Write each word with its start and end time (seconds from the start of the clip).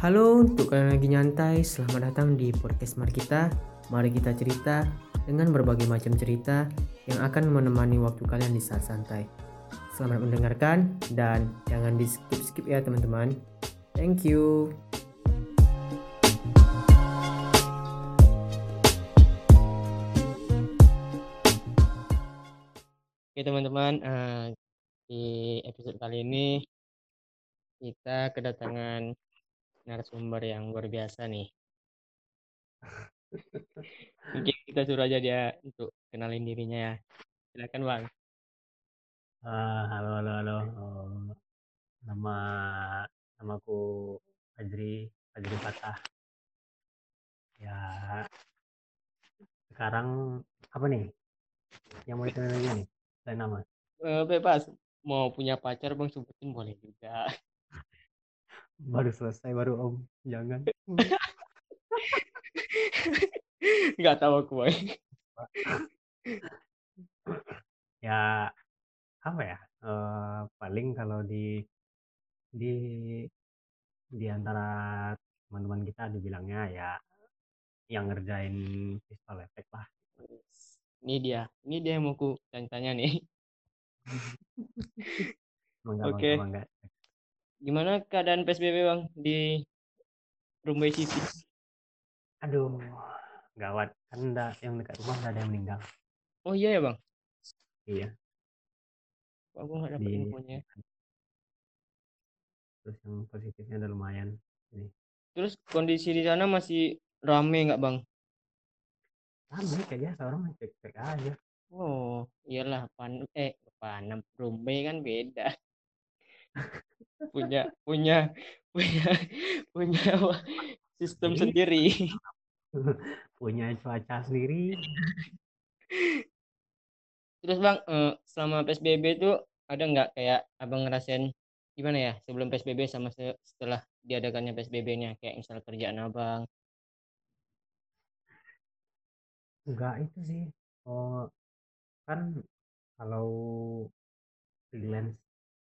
Halo 0.00 0.40
untuk 0.40 0.72
kalian 0.72 0.96
lagi 0.96 1.12
nyantai, 1.12 1.60
selamat 1.60 2.08
datang 2.08 2.32
di 2.32 2.48
podcast 2.56 2.96
Mari 2.96 3.20
Kita. 3.20 3.52
Mari 3.92 4.08
kita 4.08 4.32
cerita 4.32 4.88
dengan 5.28 5.52
berbagai 5.52 5.84
macam 5.84 6.16
cerita 6.16 6.64
yang 7.04 7.20
akan 7.20 7.52
menemani 7.52 8.00
waktu 8.00 8.24
kalian 8.24 8.56
di 8.56 8.64
saat 8.64 8.80
santai. 8.80 9.28
Selamat 9.92 10.24
mendengarkan 10.24 10.96
dan 11.12 11.52
jangan 11.68 12.00
di 12.00 12.08
skip-skip 12.08 12.64
ya 12.64 12.80
teman-teman. 12.80 13.36
Thank 13.92 14.24
you. 14.24 14.72
Oke 23.36 23.40
teman-teman, 23.44 24.00
uh, 24.00 24.48
di 25.12 25.60
episode 25.68 26.00
kali 26.00 26.24
ini 26.24 26.64
kita 27.84 28.32
kedatangan 28.32 29.12
narasumber 29.90 30.38
yang 30.46 30.70
luar 30.70 30.86
biasa 30.86 31.26
nih. 31.26 31.50
Mungkin 34.38 34.56
kita 34.70 34.86
suruh 34.86 35.02
aja 35.02 35.18
dia 35.18 35.58
untuk 35.66 35.90
kenalin 36.14 36.46
dirinya 36.46 36.78
ya. 36.78 36.94
Silakan 37.50 37.82
bang. 37.82 38.02
Uh, 39.42 39.82
halo 39.90 40.10
halo 40.22 40.32
halo. 40.38 40.56
Uh, 40.78 41.26
nama 42.06 42.36
namaku 43.42 43.78
Fajri 44.54 45.10
Fajri 45.34 45.56
Fatah. 45.58 45.98
Ya 47.58 47.78
sekarang 49.74 50.38
apa 50.70 50.86
nih? 50.86 51.10
Yang 52.06 52.14
mau 52.14 52.26
dikenal 52.30 52.50
lagi 52.54 52.68
nih? 52.78 52.86
Selain 53.26 53.38
nama? 53.42 53.58
Uh, 53.98 54.22
bebas. 54.22 54.70
Mau 55.02 55.34
punya 55.34 55.58
pacar 55.58 55.98
bang 55.98 56.12
sebutin 56.14 56.54
boleh 56.54 56.78
juga 56.78 57.26
baru 58.80 59.10
selesai 59.12 59.52
baru 59.52 59.76
om 59.76 59.94
jangan. 60.24 60.64
Nggak 64.00 64.16
tahu 64.20 64.34
aku 64.40 64.52
boy. 64.64 64.72
Ya 68.00 68.48
apa 69.20 69.42
ya 69.44 69.60
uh, 69.84 70.48
paling 70.56 70.96
kalau 70.96 71.20
di 71.20 71.60
di 72.48 72.72
di 74.08 74.26
antara 74.32 75.12
teman-teman 75.46 75.84
kita 75.84 76.08
dibilangnya 76.08 76.60
ya 76.72 76.90
yang 77.92 78.08
ngerjain 78.08 78.56
pistol 79.04 79.44
efek 79.44 79.68
lah. 79.68 79.84
Ini 81.04 81.14
dia 81.20 81.44
ini 81.68 81.84
dia 81.84 82.00
yang 82.00 82.08
mau 82.08 82.16
ku 82.16 82.40
tanya 82.48 82.96
nih. 82.96 83.20
Oke. 85.84 86.40
okay 86.40 86.40
gimana 87.60 88.00
keadaan 88.08 88.48
PSBB 88.48 88.76
bang 88.88 89.00
di 89.12 89.60
Rumbai 90.64 90.92
City? 90.96 91.20
Aduh, 92.40 92.80
gawat. 93.60 93.92
Kan 94.08 94.32
enggak, 94.32 94.56
yang 94.64 94.80
dekat 94.80 94.96
rumah 95.04 95.16
nggak 95.20 95.32
ada 95.36 95.40
yang 95.44 95.50
meninggal. 95.52 95.78
Oh 96.48 96.56
iya 96.56 96.68
ya 96.72 96.80
bang? 96.80 96.96
Iya. 97.84 98.08
Aku 99.60 99.72
nggak 99.76 99.92
dapat 100.00 100.10
infonya. 100.16 100.58
Terus 102.80 102.96
yang 103.04 103.28
positifnya 103.28 103.76
ada 103.76 103.88
lumayan. 103.92 104.40
Nih. 104.72 104.88
Terus 105.36 105.52
kondisi 105.68 106.16
di 106.16 106.24
sana 106.24 106.48
masih 106.48 106.96
rame 107.20 107.68
nggak 107.68 107.80
bang? 107.80 107.96
Rame 109.52 109.78
kayaknya 109.84 110.16
seorang 110.16 110.48
cek-cek 110.56 110.96
aja. 110.96 111.32
Oh, 111.70 112.24
iyalah 112.48 112.88
pan 112.96 113.28
eh 113.36 113.54
panam 113.76 114.24
Rumbai 114.40 114.88
kan 114.88 115.04
beda. 115.04 115.52
punya 117.28 117.68
punya 117.84 118.32
punya 118.74 119.04
punya 119.76 120.04
sistem 120.96 121.36
sendiri. 121.36 122.08
punya 123.40 123.72
cuaca 123.80 124.24
sendiri. 124.24 124.76
Terus 127.40 127.58
bang 127.60 127.78
eh, 127.88 128.12
selama 128.28 128.64
psbb 128.68 129.04
itu 129.16 129.30
ada 129.70 129.84
nggak 129.86 130.08
kayak 130.16 130.40
abang 130.60 130.84
ngerasain 130.84 131.32
gimana 131.76 131.98
ya 131.98 132.12
sebelum 132.28 132.52
psbb 132.52 132.84
sama 132.84 133.08
setelah 133.40 133.80
diadakannya 134.04 134.52
psbb-nya 134.52 135.16
kayak 135.20 135.40
misal 135.40 135.58
kerjaan 135.64 135.98
abang. 136.04 136.44
Enggak 139.64 140.04
itu 140.04 140.18
sih. 140.24 140.44
Oh 140.84 141.28
kan 142.04 142.42
kalau 142.98 143.28
freelance 144.68 145.14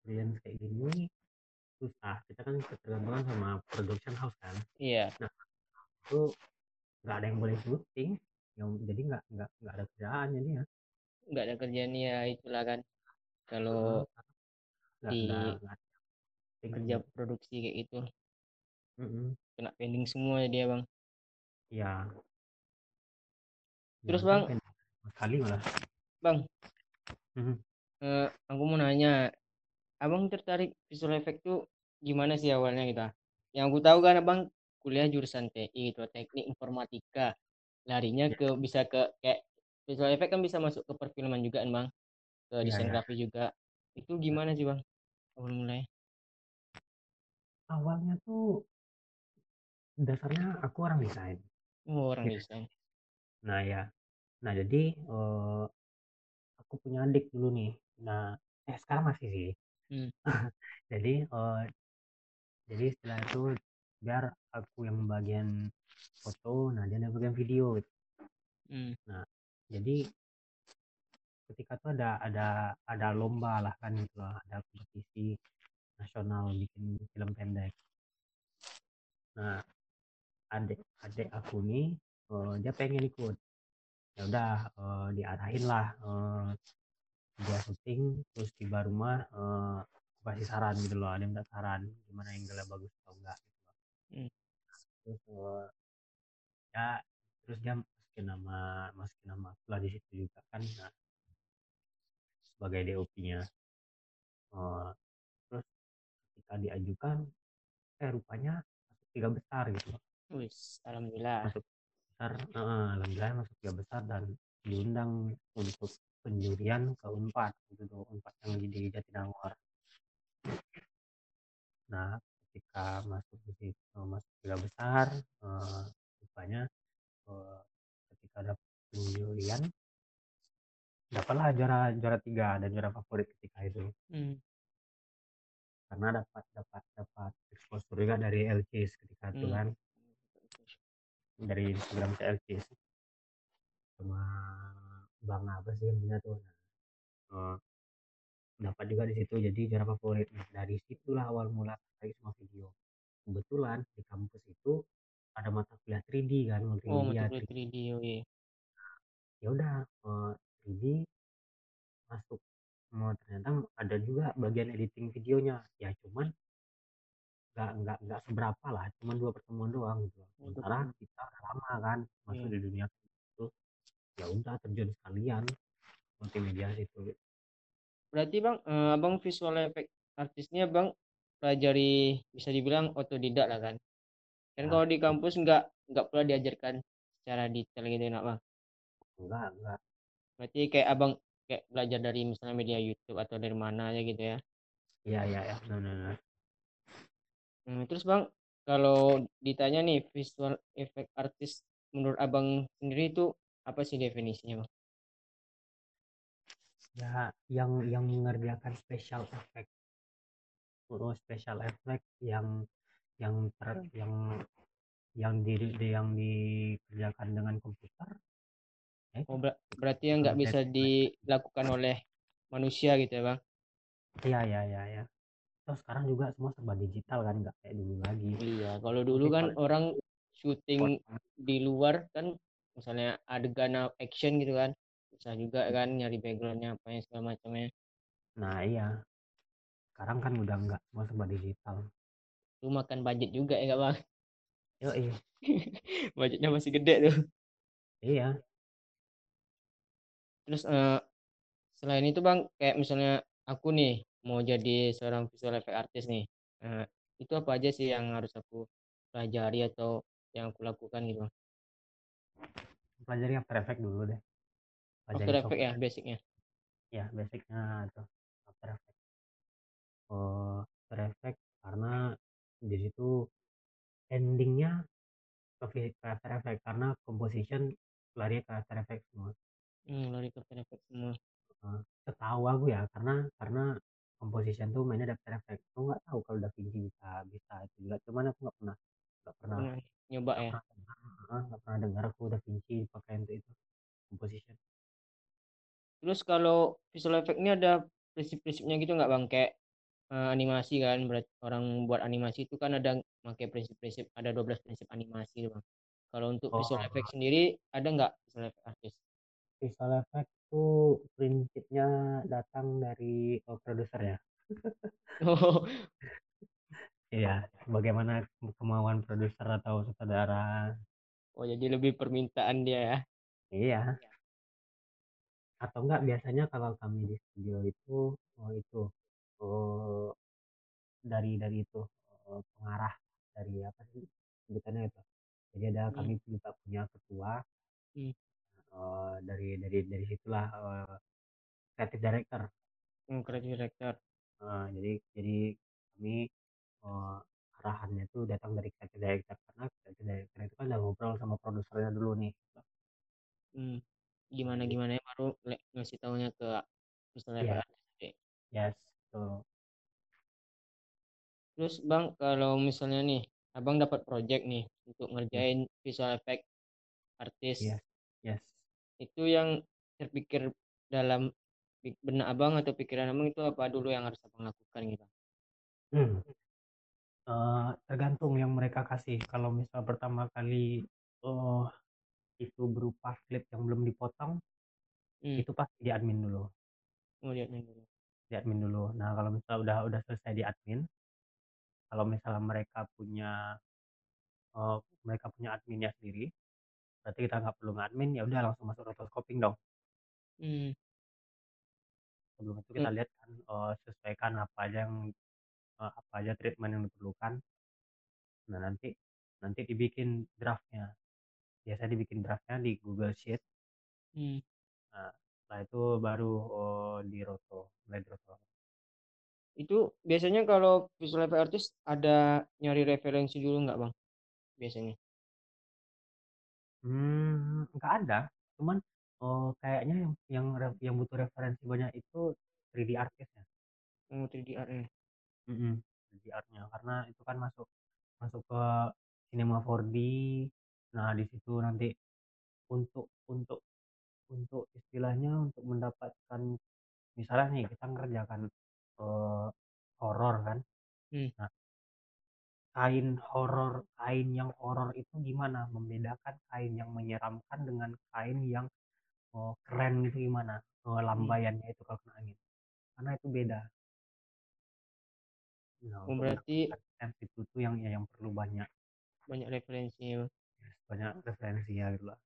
freelance 0.01 0.39
kayak 0.41 0.57
gini 0.63 1.11
susah 1.77 2.17
kita 2.25 2.41
kan 2.41 2.55
ketergantungan 2.61 3.23
sama 3.25 3.49
production 3.69 4.15
house 4.17 4.37
kan. 4.41 4.55
Iya. 4.81 5.13
Nah 5.21 5.31
itu 6.07 6.21
nggak 7.05 7.15
ada 7.21 7.25
yang 7.29 7.39
boleh 7.39 7.57
syuting 7.61 8.11
yang 8.57 8.69
jadi 8.83 9.01
nggak 9.13 9.23
nggak 9.29 9.49
nggak 9.61 9.73
ada 9.77 9.85
kerjaan 9.93 10.27
jadi 10.33 10.47
ya 10.49 10.63
nggak 11.27 11.43
ada 11.43 11.55
kerjaan 11.59 11.91
ya 11.93 12.17
itulah 12.25 12.63
kan. 12.65 12.79
Kalau 13.47 14.03
uh, 14.03 15.09
di 15.11 15.31
gak, 15.31 15.79
kerja 16.67 16.95
produksi 17.15 17.63
kayak 17.63 17.75
gitu. 17.85 17.99
Mm 18.97 19.07
-hmm. 19.07 19.25
kena 19.53 19.71
pending 19.77 20.05
semua 20.09 20.41
ya 20.41 20.49
dia 20.49 20.65
bang 20.65 20.81
iya 21.73 22.07
terus 24.07 24.23
ya, 24.23 24.27
bang? 24.29 24.41
kali 25.17 25.35
malah. 25.41 25.61
Bang? 26.23 26.37
Mm 27.35 27.43
-hmm. 27.43 27.55
uh, 28.05 28.27
aku 28.47 28.61
mau 28.63 28.77
nanya 28.79 29.33
abang 29.97 30.29
tertarik 30.29 30.73
visual 30.89 31.17
effect 31.17 31.41
tuh 31.41 31.65
gimana 32.01 32.37
sih 32.37 32.53
awalnya 32.53 32.85
kita? 32.85 33.07
Yang 33.53 33.65
aku 33.73 33.79
tahu 33.81 33.99
kan 34.05 34.15
abang 34.21 34.39
kuliah 34.81 35.09
jurusan 35.09 35.49
TI 35.49 35.93
itu 35.93 36.01
teknik 36.13 36.45
informatika. 36.45 37.33
Larinya 37.87 38.27
ke 38.29 38.53
bisa 38.59 38.83
ke 38.85 39.09
kayak 39.23 39.41
visual 39.87 40.11
effect 40.11 40.31
kan 40.35 40.41
bisa 40.43 40.59
masuk 40.59 40.83
ke 40.83 40.93
perfilman 40.93 41.39
juga 41.41 41.63
kan 41.63 41.71
bang, 41.71 41.87
ke 42.51 42.55
ya, 42.61 42.63
desain 42.67 42.87
ya. 42.87 42.91
grafis 42.99 43.17
juga. 43.17 43.45
Itu 43.95 44.19
gimana 44.19 44.53
sih 44.53 44.67
bang 44.67 44.79
awal 45.37 45.53
mulai? 45.53 45.81
Awalnya 47.69 48.17
tuh 48.25 48.65
dasarnya 49.97 50.57
aku 50.65 50.77
orang 50.81 50.99
desain. 51.05 51.37
Oh 51.87 52.11
orang 52.11 52.27
ya. 52.27 52.41
desain. 52.41 52.65
Nah 53.45 53.61
ya, 53.63 53.81
nah 54.43 54.51
jadi 54.51 54.97
uh, 55.07 55.65
aku 56.59 56.73
punya 56.81 57.05
adik 57.05 57.29
dulu 57.31 57.53
nih. 57.53 57.71
Nah 58.03 58.35
eh 58.67 58.77
sekarang 58.81 59.07
masih 59.07 59.27
sih 59.31 59.49
Hmm. 59.87 60.09
Jadi, 60.91 61.13
uh, 61.31 61.63
jadi 62.67 62.91
setelah 62.91 63.19
itu 63.23 63.41
biar 64.03 64.23
aku 64.51 64.83
yang 64.83 64.99
bagian 65.07 65.71
foto, 66.19 66.69
nah 66.75 66.83
dia 66.83 66.99
yang 66.99 67.15
bagian 67.15 67.35
video 67.35 67.79
gitu. 67.79 67.91
Hmm. 68.67 68.91
Nah, 69.07 69.23
jadi 69.71 70.03
ketika 71.47 71.79
itu 71.79 71.87
ada 71.95 72.19
ada 72.19 72.47
ada 72.83 73.07
lomba 73.15 73.63
lah 73.63 73.73
kan 73.79 73.95
gitu 73.95 74.19
lah, 74.19 74.35
ada 74.47 74.59
kompetisi 74.67 75.39
nasional 75.95 76.51
bikin 76.51 76.99
film 77.15 77.29
pendek. 77.31 77.71
Nah, 79.39 79.63
adik 80.51 80.83
adik 81.07 81.31
aku 81.31 81.63
nih, 81.63 81.95
uh, 82.35 82.59
dia 82.59 82.75
pengen 82.75 83.07
ikut. 83.07 83.35
Ya 84.17 84.21
udah, 84.27 84.53
uh, 84.75 85.07
diarahin 85.15 85.63
lah, 85.63 85.93
uh, 86.03 86.51
dia 87.45 87.57
syuting 87.61 88.25
terus 88.33 88.49
tiba 88.57 88.81
rumah 88.81 89.21
uh, 89.33 89.81
kasih 90.27 90.43
saran 90.43 90.75
gitu 90.83 90.99
loh 90.99 91.07
ada 91.07 91.23
yang 91.23 91.31
minta 91.31 91.47
saran 91.47 91.87
gimana 92.11 92.35
yang 92.35 92.43
gak 92.51 92.67
bagus 92.67 92.91
atau 93.03 93.15
enggak 93.15 93.37
gitu 93.39 93.63
loh. 93.63 93.77
Hmm. 94.11 94.29
terus 95.05 95.21
uh, 95.31 95.67
ya 96.75 96.87
terus 97.47 97.59
dia 97.63 97.73
masukin 97.79 98.25
nama 98.27 98.59
masukin 98.91 99.27
nama 99.31 99.49
setelah 99.63 99.79
di 99.79 99.89
situ 99.95 100.09
juga 100.27 100.39
kan 100.51 100.61
nah, 100.67 100.91
sebagai 102.43 102.81
DOP-nya 102.91 103.39
uh, 104.51 104.59
eh, 104.59 104.89
terus 105.47 105.65
ketika 106.35 106.53
diajukan 106.59 107.17
eh 108.03 108.09
rupanya 108.11 108.53
masuk 108.61 109.07
tiga 109.13 109.29
besar 109.33 109.63
gitu 109.73 109.87
loh. 109.93 110.01
Wis, 110.37 110.77
alhamdulillah. 110.85 111.49
Masuk 111.49 111.63
besar 111.63 112.31
uh, 112.53 112.87
alhamdulillah 112.97 113.31
masuk 113.41 113.53
tiga 113.61 113.73
besar 113.73 114.01
dan 114.05 114.23
diundang 114.65 115.33
untuk 115.55 115.89
penjurian 116.27 116.91
ke 116.99 117.07
Unpad 117.07 117.55
gitu 117.71 117.87
tuh 117.87 118.03
Unpad 118.11 118.35
yang 118.43 118.59
di 118.67 118.91
Jatinangor 118.91 119.55
nah 121.87 122.19
ketika 122.51 122.99
masuk 123.07 123.39
di 123.47 123.53
situ 123.55 123.99
masuk 124.03 124.33
tiga 124.43 124.59
besar 124.59 125.07
eh, 125.23 125.83
rupanya 126.19 126.67
eh, 127.31 127.59
ketika 128.11 128.37
ada 128.43 128.53
penjurian 128.91 129.63
dapatlah 131.07 131.55
juara 131.55 131.95
juara 131.95 132.19
tiga 132.19 132.59
dan 132.59 132.67
juara 132.75 132.91
favorit 132.91 133.31
ketika 133.39 133.63
itu 133.63 133.87
hmm. 134.11 134.35
karena 135.87 136.19
dapat 136.19 136.43
dapat 136.51 136.83
dapat 136.91 137.31
exposure 137.55 137.95
juga 138.03 138.19
dari 138.19 138.51
LCS 138.51 138.91
ketika 138.99 139.31
hmm. 139.31 139.35
itu 139.39 139.47
kan 139.47 139.67
dari 141.37 141.71
Instagram 141.71 142.11
ke 142.19 142.23
LCS 142.35 142.65
sama 143.95 144.21
bang 145.27 145.43
apa 145.51 145.69
sih 145.75 145.85
yang 145.91 145.99
punya 145.99 146.17
tuh? 146.23 146.39
Nah, 146.39 146.55
uh, 147.35 147.55
dapat 148.57 148.85
juga 148.89 149.03
di 149.11 149.13
situ. 149.19 149.35
Jadi 149.37 149.61
juara 149.69 149.85
favorit 149.85 150.27
nah, 150.33 150.47
dari 150.49 150.79
situlah 150.87 151.27
awal 151.29 151.51
mula 151.51 151.75
tertarik 151.75 152.15
sama 152.17 152.31
video. 152.39 152.71
Kebetulan 153.27 153.83
di 153.91 154.01
kampus 154.07 154.43
itu 154.47 154.73
ada 155.37 155.49
mata 155.53 155.75
kuliah 155.85 156.01
3D 156.09 156.33
kan 156.49 156.61
oh 156.65 156.73
mata 156.73 156.87
multimedia 156.87 157.23
kuliah 157.29 157.45
3D 157.45 157.75
oh 157.93 158.01
iya. 158.01 158.21
Ya 159.37 159.47
udah 159.53 159.73
eh, 159.85 160.33
3D 160.65 160.83
masuk. 162.09 162.39
Mau 162.95 163.11
ternyata 163.21 163.67
ada 163.75 163.95
juga 164.01 164.31
bagian 164.39 164.71
editing 164.73 165.11
videonya. 165.11 165.61
Ya 165.77 165.91
cuman 166.01 166.31
nggak 167.57 167.71
nggak 167.83 167.97
nggak 168.05 168.21
seberapa 168.29 168.67
lah 168.69 168.85
cuman 169.01 169.15
dua 169.17 169.31
pertemuan 169.33 169.69
doang 169.69 169.97
gitu. 170.05 170.21
Sementara 170.37 170.87
kita 170.97 171.23
lama 171.41 171.73
kan 171.81 171.99
masuk 172.25 172.47
Iya. 172.47 172.53
di 172.53 172.59
dunia 172.63 172.85
itu 173.33 173.45
ya 174.17 174.25
udah 174.27 174.55
terjun 174.65 174.89
sekalian 174.97 175.43
multimedia 176.17 176.73
itu. 176.73 177.13
Berarti 178.09 178.37
bang 178.41 178.57
eh, 178.65 178.95
abang 178.97 179.21
visual 179.21 179.55
effect 179.61 179.89
artisnya 180.17 180.65
bang 180.65 180.89
pelajari 181.37 182.17
bisa 182.33 182.49
dibilang 182.49 182.91
otodidak 182.97 183.45
lah 183.45 183.59
kan? 183.61 183.75
Kan 184.57 184.65
ya. 184.65 184.69
kalau 184.73 184.85
di 184.89 184.97
kampus 184.97 185.37
nggak 185.37 185.63
nggak 185.93 186.05
pula 186.09 186.25
diajarkan 186.25 186.81
secara 187.21 187.45
detail 187.47 187.85
gitu 187.85 188.05
nak 188.09 188.23
bang? 188.25 188.39
Enggak 189.21 189.47
enggak 189.53 189.79
berarti 190.37 190.69
kayak 190.69 190.87
abang 190.93 191.13
kayak 191.49 191.65
belajar 191.73 191.99
dari 192.01 192.21
misalnya 192.29 192.53
media 192.53 192.77
YouTube 192.77 193.17
atau 193.17 193.41
dari 193.41 193.57
mana 193.57 193.89
aja 193.89 194.01
gitu 194.05 194.21
ya? 194.21 194.37
Iya 195.07 195.21
iya 195.25 195.41
ya 195.53 195.55
benar 195.65 195.79
benar 195.81 196.15
Hmm, 197.67 197.83
terus 197.83 198.07
bang 198.07 198.23
kalau 198.63 199.27
ditanya 199.43 199.83
nih 199.83 199.99
visual 200.15 200.55
effect 200.71 201.11
artist 201.19 201.67
menurut 201.91 202.15
abang 202.15 202.63
sendiri 202.79 203.11
itu 203.11 203.35
apa 203.69 203.81
sih 203.87 203.97
definisinya 204.03 204.55
bang? 204.59 204.69
Ya 207.01 207.31
yang 207.57 207.71
yang 207.93 208.03
mengerjakan 208.11 208.73
special 208.83 209.23
effect. 209.37 209.69
Oh, 210.91 211.13
special 211.15 211.59
effect 211.69 212.03
yang 212.19 212.47
yang 213.23 213.35
ter, 213.59 213.77
yang 213.95 214.13
yang 215.21 215.35
di, 215.45 215.53
di- 215.59 215.91
yang 215.95 216.07
dikerjakan 216.19 217.27
dengan 217.37 217.55
komputer. 217.63 218.09
Itu 219.15 219.31
oh 219.31 219.37
ber- 219.43 219.59
berarti 219.79 220.05
yang 220.11 220.19
nggak 220.23 220.37
bisa 220.41 220.59
dilakukan 220.75 221.67
oleh 221.75 221.95
manusia 222.53 222.91
gitu 223.01 223.13
ya 223.19 223.23
bang? 223.27 223.39
Iya 224.27 224.39
iya 224.49 224.59
iya 224.69 224.81
ya 224.95 225.03
terus 225.63 225.79
sekarang 225.83 226.05
juga 226.11 226.25
semua 226.35 226.51
serba 226.55 226.73
digital 226.83 227.19
kan 227.27 227.35
nggak 227.43 227.55
kayak 227.61 227.75
dulu 227.79 227.95
lagi. 228.05 228.31
Iya 228.49 228.71
kalau 228.83 229.01
dulu 229.09 229.25
Mungkin 229.25 229.33
kan 229.35 229.45
orang 229.63 229.83
syuting 230.39 230.81
di 231.47 231.55
luar 231.67 231.95
kan 232.15 232.25
misalnya 232.77 233.17
adegan 233.25 233.89
action 233.97 234.37
gitu 234.37 234.53
kan 234.53 234.71
bisa 235.09 235.33
juga 235.33 235.65
kan 235.73 235.89
nyari 235.97 236.21
backgroundnya 236.21 236.77
apa 236.77 236.87
yang 236.93 237.01
segala 237.01 237.33
macamnya. 237.33 237.67
Nah 238.37 238.61
iya. 238.61 238.87
Sekarang 239.93 240.21
kan 240.21 240.33
udah 240.37 240.55
nggak 240.61 240.81
semua 240.85 241.03
serba 241.09 241.25
digital. 241.25 241.77
Itu 242.61 242.69
makan 242.69 242.99
budget 243.01 243.29
juga 243.33 243.57
ya 243.57 243.73
nggak 243.73 243.81
bang? 243.81 243.97
Yo 244.77 244.89
iya 244.93 245.13
budgetnya 246.17 246.49
masih 246.53 246.71
gede 246.77 246.93
tuh. 247.09 247.15
Iya. 248.05 248.37
Terus 250.45 250.63
eh, 250.69 250.99
selain 251.81 252.05
itu 252.05 252.21
bang 252.21 252.45
kayak 252.61 252.75
misalnya 252.77 253.25
aku 253.49 253.73
nih 253.73 254.05
mau 254.27 254.39
jadi 254.41 254.93
seorang 254.93 255.29
visual 255.33 255.57
effect 255.57 255.77
artist 255.77 256.07
nih 256.13 256.23
eh, 256.65 256.83
itu 257.17 257.33
apa 257.33 257.57
aja 257.57 257.69
sih 257.73 257.89
yang 257.89 258.13
harus 258.13 258.33
aku 258.37 258.69
pelajari 259.09 259.65
atau 259.65 260.05
yang 260.35 260.53
aku 260.53 260.61
lakukan 260.61 261.01
gitu 261.09 261.25
bang 261.25 261.33
pelajari 263.07 263.33
After 263.39 263.55
Effects 263.63 263.79
dulu 263.79 264.03
deh. 264.03 264.19
Pelajari 265.07 265.23
After 265.23 265.35
Effect 265.47 265.61
ya 265.63 265.71
basicnya? 265.79 266.17
Ya 266.91 267.05
basicnya 267.15 267.61
tuh 267.95 268.07
After 268.51 268.69
Effects. 268.75 269.03
Oh 270.11 270.59
After 270.63 270.99
Effects 271.07 271.43
karena 271.63 272.11
di 272.59 272.77
situ 272.79 273.23
endingnya 274.11 274.83
ke 275.57 275.91
After 276.03 276.31
Effects 276.37 276.63
karena 276.67 276.91
composition 277.07 277.71
lari 278.19 278.43
ke 278.43 278.51
After 278.51 278.77
Effects 278.83 279.07
semua. 279.11 279.31
Hmm, 279.87 280.11
lari 280.11 280.27
ke 280.27 280.43
After 280.43 280.59
Effect 280.59 280.83
semua. 280.91 281.11
Setahu 282.03 282.43
aku 282.47 282.65
ya 282.71 282.87
karena 282.91 283.23
karena 283.39 283.75
composition 284.19 284.71
tuh 284.75 284.83
mainnya 284.83 285.15
After 285.15 285.31
Effects. 285.31 285.63
Aku 285.71 285.91
nggak 285.91 286.01
tahu 286.07 286.19
kalau 286.27 286.39
DaVinci 286.43 286.91
bisa 286.91 287.23
bisa 287.27 287.53
itu 287.63 287.87
juga 287.87 287.95
cuman 288.03 288.31
aku 288.31 288.39
nggak 288.47 288.57
pernah 288.59 288.75
nggak 289.27 289.35
pernah 289.43 289.59
nyoba 290.07 290.31
nggak 290.39 290.47
ya? 290.47 290.51
ah, 291.27 291.41
nggak 291.43 291.59
pernah 291.67 291.77
dengar 291.83 292.03
aku 292.07 292.23
DaVinci 292.31 292.75
pakai 292.95 293.13
untuk 293.19 293.35
itu 293.43 293.51
composition 294.07 294.55
terus 295.99 296.23
kalau 296.23 296.79
visual 296.95 297.19
effect 297.19 297.35
ini 297.35 297.51
ada 297.51 297.83
prinsip-prinsipnya 298.15 298.79
gitu 298.79 298.95
nggak 298.95 299.11
bang? 299.11 299.23
Kayak 299.27 299.51
eh, 300.15 300.29
animasi 300.31 300.79
kan 300.79 301.03
berarti 301.03 301.31
orang 301.43 301.63
buat 301.89 301.99
animasi 301.99 302.47
itu 302.47 302.55
kan 302.55 302.79
ada 302.79 303.03
pakai 303.25 303.51
prinsip-prinsip 303.51 304.07
ada 304.15 304.31
12 304.31 304.63
prinsip 304.63 304.87
animasi 304.87 305.51
bang. 305.51 305.63
Kalau 306.07 306.27
untuk 306.31 306.55
visual 306.55 306.79
Oh. 306.79 306.87
effect 306.87 307.11
sendiri 307.11 307.59
ada 307.75 307.87
nggak 307.91 308.11
visual 308.23 308.47
effect 308.47 308.65
artist 308.65 308.95
visual 309.59 309.91
effect 309.99 310.29
itu 310.47 310.65
prinsipnya 311.19 311.87
datang 312.29 312.79
dari 312.79 313.41
oh, 313.51 313.59
produser 313.59 314.15
ya. 314.15 314.17
Oh 315.27 315.65
iya 317.11 317.47
bagaimana 317.67 318.23
kemauan 318.59 319.03
produser 319.05 319.47
atau 319.59 319.83
sutradara 319.87 320.75
oh 321.37 321.45
jadi 321.45 321.65
lebih 321.77 321.93
permintaan 321.99 322.65
dia 322.67 322.79
ya? 322.91 322.97
Iya. 323.51 323.95
Atau 325.63 325.79
enggak 325.87 326.01
biasanya 326.05 326.43
kalau 326.51 326.75
kami 326.81 326.99
di 327.09 327.15
studio 327.17 327.57
itu 327.65 328.13
oh 328.37 328.51
itu 328.53 328.81
oh, 329.41 330.11
dari 331.01 331.39
dari 331.39 331.63
itu 331.65 331.81
oh, 332.29 332.41
pengarah 332.57 332.93
dari 333.33 333.63
apa 333.63 333.81
sih 333.93 334.03
sebutannya 334.45 334.89
itu? 334.91 335.01
Jadi 335.55 335.65
ada 335.73 335.83
Hmm. 335.89 335.95
kami 335.97 336.13
juga 336.27 336.49
punya 336.61 336.81
ketua. 336.91 337.31
Hmm. 337.95 338.13
eh, 338.77 339.15
dari 339.23 339.57
dari 339.57 339.79
dari 339.87 340.05
situlah 340.11 340.45
eh, 340.53 340.95
creative 341.75 342.01
director. 342.03 342.41
Hmm, 343.07 343.21
creative 343.25 343.51
director. 343.55 343.93
Eh, 344.43 344.65
jadi 344.75 344.93
jadi 345.15 345.37
kami 345.97 346.15
eh, 346.87 347.17
arahannya 347.59 348.05
tuh 348.15 348.23
datang 348.23 348.55
dari 348.55 348.71
creative 348.71 349.01
director 349.01 349.35
karena 349.43 349.65
creative 349.83 350.05
director 350.07 350.39
itu 350.47 350.55
kan 350.55 350.65
udah 350.71 350.79
ngobrol 350.79 351.13
sama 351.19 351.35
produsernya 351.41 351.91
dulu 351.91 352.11
nih 352.15 352.31
hmm. 353.57 353.77
gimana 354.31 354.63
Jadi, 354.63 354.71
gimana 354.71 354.91
ya 354.95 355.01
baru 355.03 355.27
le- 355.43 355.63
ngasih 355.75 355.97
taunya 355.99 356.29
ke 356.31 356.47
visual 357.11 357.35
Iya. 357.43 357.59
Oke. 357.65 358.09
yes 358.55 358.75
terus 361.57 361.81
bang 361.81 362.13
kalau 362.21 362.61
misalnya 362.61 363.01
nih 363.01 363.25
abang 363.57 363.81
dapat 363.81 364.05
project 364.05 364.45
nih 364.45 364.69
untuk 364.85 365.09
ngerjain 365.09 365.65
visual 365.81 366.13
effect 366.13 366.45
artis 367.17 367.65
yes 367.65 367.81
yes 368.21 368.41
itu 369.01 369.25
yang 369.25 369.65
terpikir 369.97 370.53
dalam 370.93 371.33
pik- 371.81 371.97
benak 372.05 372.29
abang 372.29 372.53
atau 372.61 372.77
pikiran 372.77 373.09
abang 373.09 373.33
itu 373.33 373.41
apa 373.41 373.73
dulu 373.73 373.89
yang 373.89 374.05
harus 374.05 374.21
abang 374.21 374.47
lakukan 374.53 374.83
gitu 374.93 375.05
Hmm. 375.87 376.19
Eh, 377.27 377.69
tergantung 377.91 378.39
yang 378.39 378.55
mereka 378.55 378.87
kasih 378.87 379.19
kalau 379.27 379.51
misal 379.51 379.83
pertama 379.83 380.31
kali 380.31 380.87
oh 381.27 381.67
itu 382.39 382.63
berupa 382.71 383.19
klip 383.27 383.43
yang 383.51 383.67
belum 383.67 383.83
dipotong 383.83 384.39
hmm. 385.19 385.43
itu 385.43 385.51
pasti 385.51 385.75
di 385.83 385.91
admin 385.91 386.23
dulu 386.23 386.47
mau 387.19 387.35
lihat 387.35 387.51
nih 387.51 387.67
dulu 387.67 387.83
di 388.31 388.33
admin 388.39 388.59
dulu 388.63 388.95
nah 388.95 389.11
kalau 389.11 389.35
misal 389.35 389.59
udah 389.59 389.83
udah 389.91 389.99
selesai 390.07 390.31
di 390.39 390.43
admin 390.47 390.87
kalau 391.91 392.07
misalnya 392.07 392.39
mereka 392.39 392.87
punya 392.95 393.59
eh, 394.55 394.77
mereka 395.03 395.27
punya 395.35 395.59
adminnya 395.59 395.91
sendiri 395.99 396.31
berarti 397.03 397.19
kita 397.27 397.43
nggak 397.43 397.55
perlu 397.59 397.75
ngadmin 397.75 398.09
ya 398.15 398.23
udah 398.23 398.39
langsung 398.39 398.71
masuk 398.71 398.87
rotoscoping 398.87 399.43
dong 399.43 399.55
hmm. 400.39 400.71
sebelum 402.39 402.63
itu 402.63 402.71
kita 402.71 402.87
Hmm. 402.87 402.95
lihat 402.95 403.09
kan 403.19 403.29
eh, 403.35 403.71
sesuaikan 403.83 404.31
apa 404.39 404.59
aja 404.63 404.87
yang 404.87 405.11
eh, 405.83 405.91
apa 405.99 406.13
aja 406.21 406.33
treatment 406.39 406.71
yang 406.75 406.83
diperlukan. 406.87 407.33
Nah 408.51 408.59
nanti 408.65 408.89
nanti 409.43 409.61
dibikin 409.69 410.25
draftnya. 410.39 410.85
Biasa 411.65 411.83
dibikin 411.91 412.19
draftnya 412.25 412.57
di 412.65 412.71
Google 412.81 413.13
Sheet. 413.13 413.41
Hmm. 414.17 414.41
nah 414.89 415.13
setelah 415.13 415.61
itu 415.61 415.81
baru 416.01 416.33
oh, 416.59 416.97
di 417.05 417.19
roto 417.21 417.69
mulai 417.85 418.01
di 418.01 418.09
roto. 418.09 418.33
Itu 419.61 419.93
biasanya 420.09 420.41
kalau 420.49 420.89
visual 421.01 421.25
effect 421.25 421.43
artist 421.45 421.67
ada 421.85 422.41
nyari 422.61 422.81
referensi 422.87 423.37
dulu 423.45 423.57
nggak 423.65 423.77
bang? 423.81 423.91
Biasanya. 424.61 424.95
Hmm 426.83 427.67
nggak 427.75 427.93
ada. 428.03 428.19
Cuman 428.57 428.77
oh, 429.21 429.53
kayaknya 429.61 429.95
yang 430.03 430.13
yang 430.35 430.47
re- 430.61 430.79
yang 430.85 430.95
butuh 430.99 431.17
referensi 431.25 431.63
banyak 431.65 431.91
itu 432.01 432.33
3D 432.73 432.91
artist 432.97 433.31
ya 433.37 433.43
mau 434.15 434.27
3D 434.31 434.49
art 434.55 434.69
Mm-mm, 435.47 435.73
3D 436.11 436.25
art-nya 436.37 436.61
karena 436.73 436.95
itu 437.11 437.21
kan 437.27 437.37
masuk 437.39 437.67
masuk 438.19 438.41
ke 438.49 438.61
Cinema 439.31 439.59
4D 439.63 439.97
nah 440.95 441.11
di 441.15 441.23
situ 441.27 441.51
nanti 441.59 441.91
untuk 442.75 443.07
untuk 443.31 443.59
untuk 444.31 444.67
istilahnya 444.75 445.31
untuk 445.47 445.63
mendapatkan 445.63 446.41
misalnya 447.17 447.47
nih 447.55 447.65
kita 447.71 447.85
ngerjakan 447.87 448.41
eh, 449.01 449.47
horor 450.01 450.35
kan. 450.47 450.57
Hmm. 451.11 451.29
nah 451.39 451.49
kain 452.77 453.07
horor 453.31 453.73
kain 453.97 454.27
yang 454.39 454.51
horor 454.61 454.91
itu 455.01 455.15
gimana? 455.23 455.65
Membedakan 455.73 456.35
kain 456.51 456.73
yang 456.77 456.91
menyeramkan 456.93 457.59
dengan 457.63 457.91
kain 458.13 458.39
yang 458.45 458.67
oh, 459.33 459.55
keren 459.65 460.05
itu 460.07 460.29
gimana? 460.29 460.59
Oh, 460.85 460.99
lambaiannya 461.01 461.67
itu 461.73 461.81
kalau 461.87 461.99
kena 462.03 462.13
angin. 462.21 462.37
Karena 462.95 463.11
itu 463.17 463.27
beda 463.37 463.59
nah, 465.85 466.03
untuk 466.09 466.19
berarti 466.19 466.57
itu 467.25 467.39
tuh 467.51 467.59
yang 467.65 467.75
ya, 467.83 467.89
yang 467.95 468.05
perlu 468.11 468.29
banyak 468.39 468.67
banyak 469.29 469.47
referensinya. 469.55 470.15
Bang. 470.25 470.31
banyak 470.89 471.11
referensi 471.27 471.71
ya 471.79 471.87
gitu 471.95 472.05
lah 472.11 472.19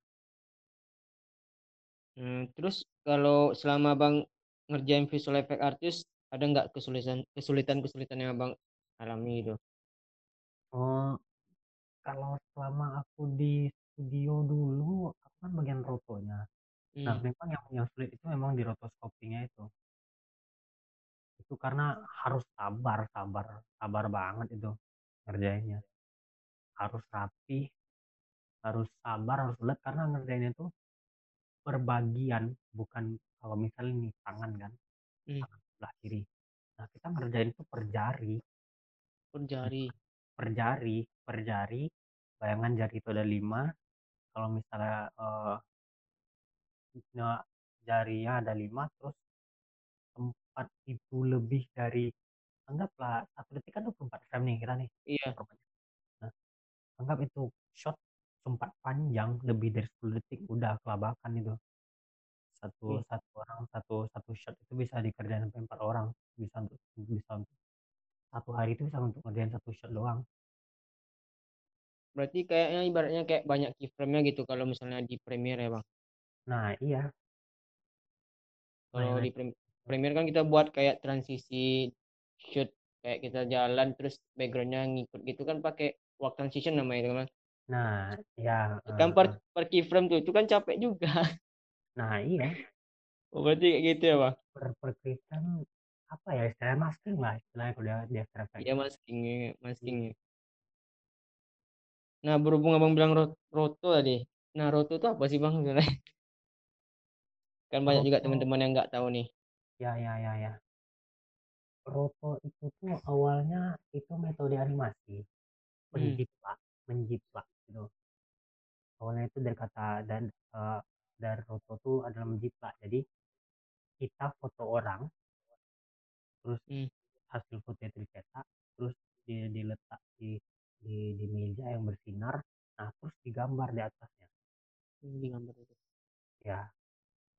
Hmm, 2.16 2.42
terus 2.56 2.76
kalau 3.08 3.52
selama 3.60 3.90
Bang 4.00 4.16
ngerjain 4.70 5.06
visual 5.12 5.36
effect 5.40 5.62
artist, 5.64 5.98
ada 6.32 6.44
nggak 6.50 6.66
kesulitan 6.74 7.18
kesulitan 7.36 7.78
kesulitan 7.84 8.18
yang 8.20 8.30
Abang 8.36 8.52
alami 9.00 9.32
gitu? 9.40 9.54
oh 10.78 11.10
kalau 12.06 12.32
selama 12.52 12.86
aku 13.00 13.22
di 13.40 13.54
studio 13.92 14.34
dulu 14.52 14.92
aku 15.24 15.36
kan 15.42 15.50
bagian 15.58 15.80
rotonya 15.88 16.38
nah 17.06 17.14
Hmm, 17.14 17.22
memang 17.26 17.48
yang 17.54 17.64
yang 17.78 17.86
sulit 17.92 18.10
itu 18.16 18.24
memang 18.34 18.52
di 18.58 18.62
rotoskopinya 18.68 19.40
itu 19.48 19.62
itu 21.52 21.60
karena 21.60 21.92
harus 22.24 22.40
sabar 22.56 23.04
sabar 23.12 23.60
sabar 23.76 24.04
banget 24.08 24.56
itu 24.56 24.72
ngerjainnya. 25.28 25.84
Harus 26.80 27.04
rapi 27.12 27.68
harus 28.64 28.88
sabar 29.04 29.36
harus 29.44 29.60
lihat 29.60 29.76
karena 29.84 30.08
ngerjainnya 30.08 30.56
itu 30.56 30.72
perbagian 31.60 32.56
bukan 32.72 33.20
kalau 33.36 33.60
misalnya 33.60 34.08
nih 34.08 34.12
tangan 34.24 34.50
kan 34.56 34.72
hmm, 35.28 35.44
tangan 35.44 35.60
sebelah 35.60 35.92
kiri. 36.00 36.20
Nah 36.80 36.86
kita 36.88 37.06
ngerjain 37.12 37.48
itu 37.52 37.62
per 37.68 37.80
jari. 37.92 38.36
Per 39.28 39.42
jari. 39.44 39.84
per 40.32 40.48
jari 40.56 40.96
per 41.04 41.36
jari 41.44 41.84
bayangan 42.40 42.72
jari 42.80 42.96
itu 42.96 43.08
ada 43.12 43.24
lima. 43.28 43.68
Kalau 44.32 44.48
misalnya 44.56 45.12
nah, 47.20 47.44
jarinya 47.84 48.40
ada 48.40 48.56
lima 48.56 48.88
terus 48.96 49.12
tempat 50.52 50.68
itu 50.84 51.16
lebih 51.32 51.62
dari 51.72 52.06
anggaplah 52.70 53.24
satu 53.34 53.50
detik 53.56 53.72
kan 53.76 53.82
24 53.86 54.20
frame 54.28 54.44
nih 54.48 54.56
kita 54.62 54.74
nih 54.80 54.88
Iya, 55.06 55.34
nah, 56.20 56.32
anggap 57.00 57.18
itu 57.26 57.42
shot 57.80 57.96
sempat 58.44 58.70
panjang 58.84 59.30
lebih 59.48 59.70
dari 59.74 59.86
10 59.90 60.14
detik 60.18 60.40
udah 60.54 60.72
kelabakan 60.84 61.32
itu. 61.40 61.52
Satu 62.60 62.88
Ih, 62.88 63.02
satu 63.08 63.28
orang 63.44 63.60
satu 63.72 63.96
satu 64.12 64.30
shot 64.40 64.54
itu 64.62 64.72
bisa 64.82 64.96
dikerjain 65.06 65.42
sampai 65.44 65.60
empat 65.68 65.80
orang 65.90 66.06
bisa 66.40 66.56
untuk 66.64 66.78
bisa 67.12 67.30
untuk 67.40 67.56
satu 68.32 68.50
hari 68.58 68.70
itu 68.76 68.82
bisa 68.88 68.98
untuk 69.08 69.20
ngerjain 69.24 69.52
satu 69.56 69.70
shot 69.78 69.92
doang. 69.98 70.20
Berarti 72.16 72.38
kayaknya 72.50 72.80
ibaratnya 72.90 73.22
kayak 73.28 73.44
banyak 73.52 73.70
keyframe-nya 73.78 74.20
gitu 74.28 74.42
kalau 74.50 74.64
misalnya 74.72 74.98
di 75.08 75.14
Premiere 75.24 75.60
ya 75.66 75.70
Bang. 75.74 75.84
nah 76.46 76.74
iya. 76.82 77.12
Kalau 78.92 79.14
banyak 79.14 79.16
di 79.24 79.30
Prem- 79.34 79.56
Premiere 79.86 80.14
kan 80.18 80.26
kita 80.30 80.42
buat 80.52 80.66
kayak 80.76 80.96
transisi 81.04 81.90
shoot 82.50 82.68
kayak 83.02 83.18
kita 83.24 83.40
jalan 83.54 83.88
terus 83.98 84.14
backgroundnya 84.38 84.80
ngikut 84.92 85.20
gitu 85.30 85.42
kan 85.48 85.58
pakai 85.66 85.88
walk 86.22 86.34
transition 86.38 86.74
namanya 86.78 87.00
itu 87.02 87.12
kan. 87.20 87.28
nah 87.70 88.16
ya 88.44 88.52
Kan 88.98 89.10
eh, 89.10 89.14
per, 89.16 89.26
per 89.54 89.64
keyframe 89.70 90.06
tuh 90.10 90.18
itu 90.22 90.30
kan 90.36 90.44
capek 90.52 90.76
juga. 90.84 91.08
nah 91.98 92.14
iya 92.30 92.44
Oh, 93.34 93.40
berarti 93.44 93.66
kayak 93.72 93.82
gitu 93.88 94.04
ya 94.10 94.16
Bang. 94.22 94.34
per 94.54 94.64
perkritan 94.80 95.44
apa 96.14 96.28
ya 96.38 96.42
istilah 96.50 96.76
masking 96.84 97.16
lah 97.24 97.32
istilahnya 97.40 97.72
kalau 97.76 97.86
dia 97.88 97.96
di 98.12 98.16
After 98.22 98.40
Effects 98.44 98.64
Iya 98.64 98.72
masking, 98.82 99.18
masking. 99.64 99.98
Nah, 102.26 102.36
berhubung 102.44 102.74
Abang 102.76 102.92
bilang 102.96 103.12
ro- 103.18 103.36
roto 103.56 103.86
tadi. 103.96 104.12
Nah, 104.58 104.66
roto 104.74 104.92
itu 104.98 105.06
apa 105.12 105.24
sih 105.30 105.38
Bang 105.42 105.52
sebenarnya? 105.58 105.86
Kan 107.72 107.80
banyak 107.86 108.02
juga 108.06 108.22
Roto 108.22 108.24
teman-teman 108.24 108.60
yang 108.62 108.70
nggak 108.74 108.90
tahu 108.94 109.06
nih. 109.16 109.26
Ya 109.82 109.92
ya 110.04 110.14
ya 110.24 110.32
ya. 110.44 110.52
Roto 111.94 112.30
itu 112.48 112.64
tuh 112.78 112.94
awalnya 113.12 113.62
itu 113.98 114.12
metode 114.24 114.56
animasi 114.64 115.16
Hmm, 115.94 116.16
penjiplak 116.16 116.58
menjiplak 116.88 117.46
gitu. 117.66 117.84
Awalnya 119.00 119.24
itu 119.28 119.38
dari 119.44 119.56
kata 119.62 119.88
dan 120.10 120.22
eh, 120.56 120.80
dari 121.22 121.40
Roto 121.48 121.72
tuh 121.84 121.96
adalah 122.08 122.26
menjiplak. 122.32 122.74
Jadi 122.82 122.98
kita 124.00 124.26
foto 124.40 124.64
orang 124.78 125.02
terus 126.42 126.62
hmm, 126.68 126.86
hasil 127.32 127.58
foto 127.66 127.80
itu 127.88 127.98
dicetak 128.04 128.46
terus 128.76 128.94
di, 129.26 129.36
diletak 129.54 130.00
di, 130.18 130.30
di 130.82 130.96
di 131.18 131.26
meja 131.34 131.66
yang 131.74 131.84
bersinar 131.88 132.36
nah 132.78 132.88
terus 132.98 133.14
digambar 133.26 133.68
di 133.76 133.80
atasnya. 133.88 134.28
Hmm, 135.02 135.16
di 135.22 135.28
gambar 135.32 135.54
itu. 135.64 135.74
ya 136.48 136.60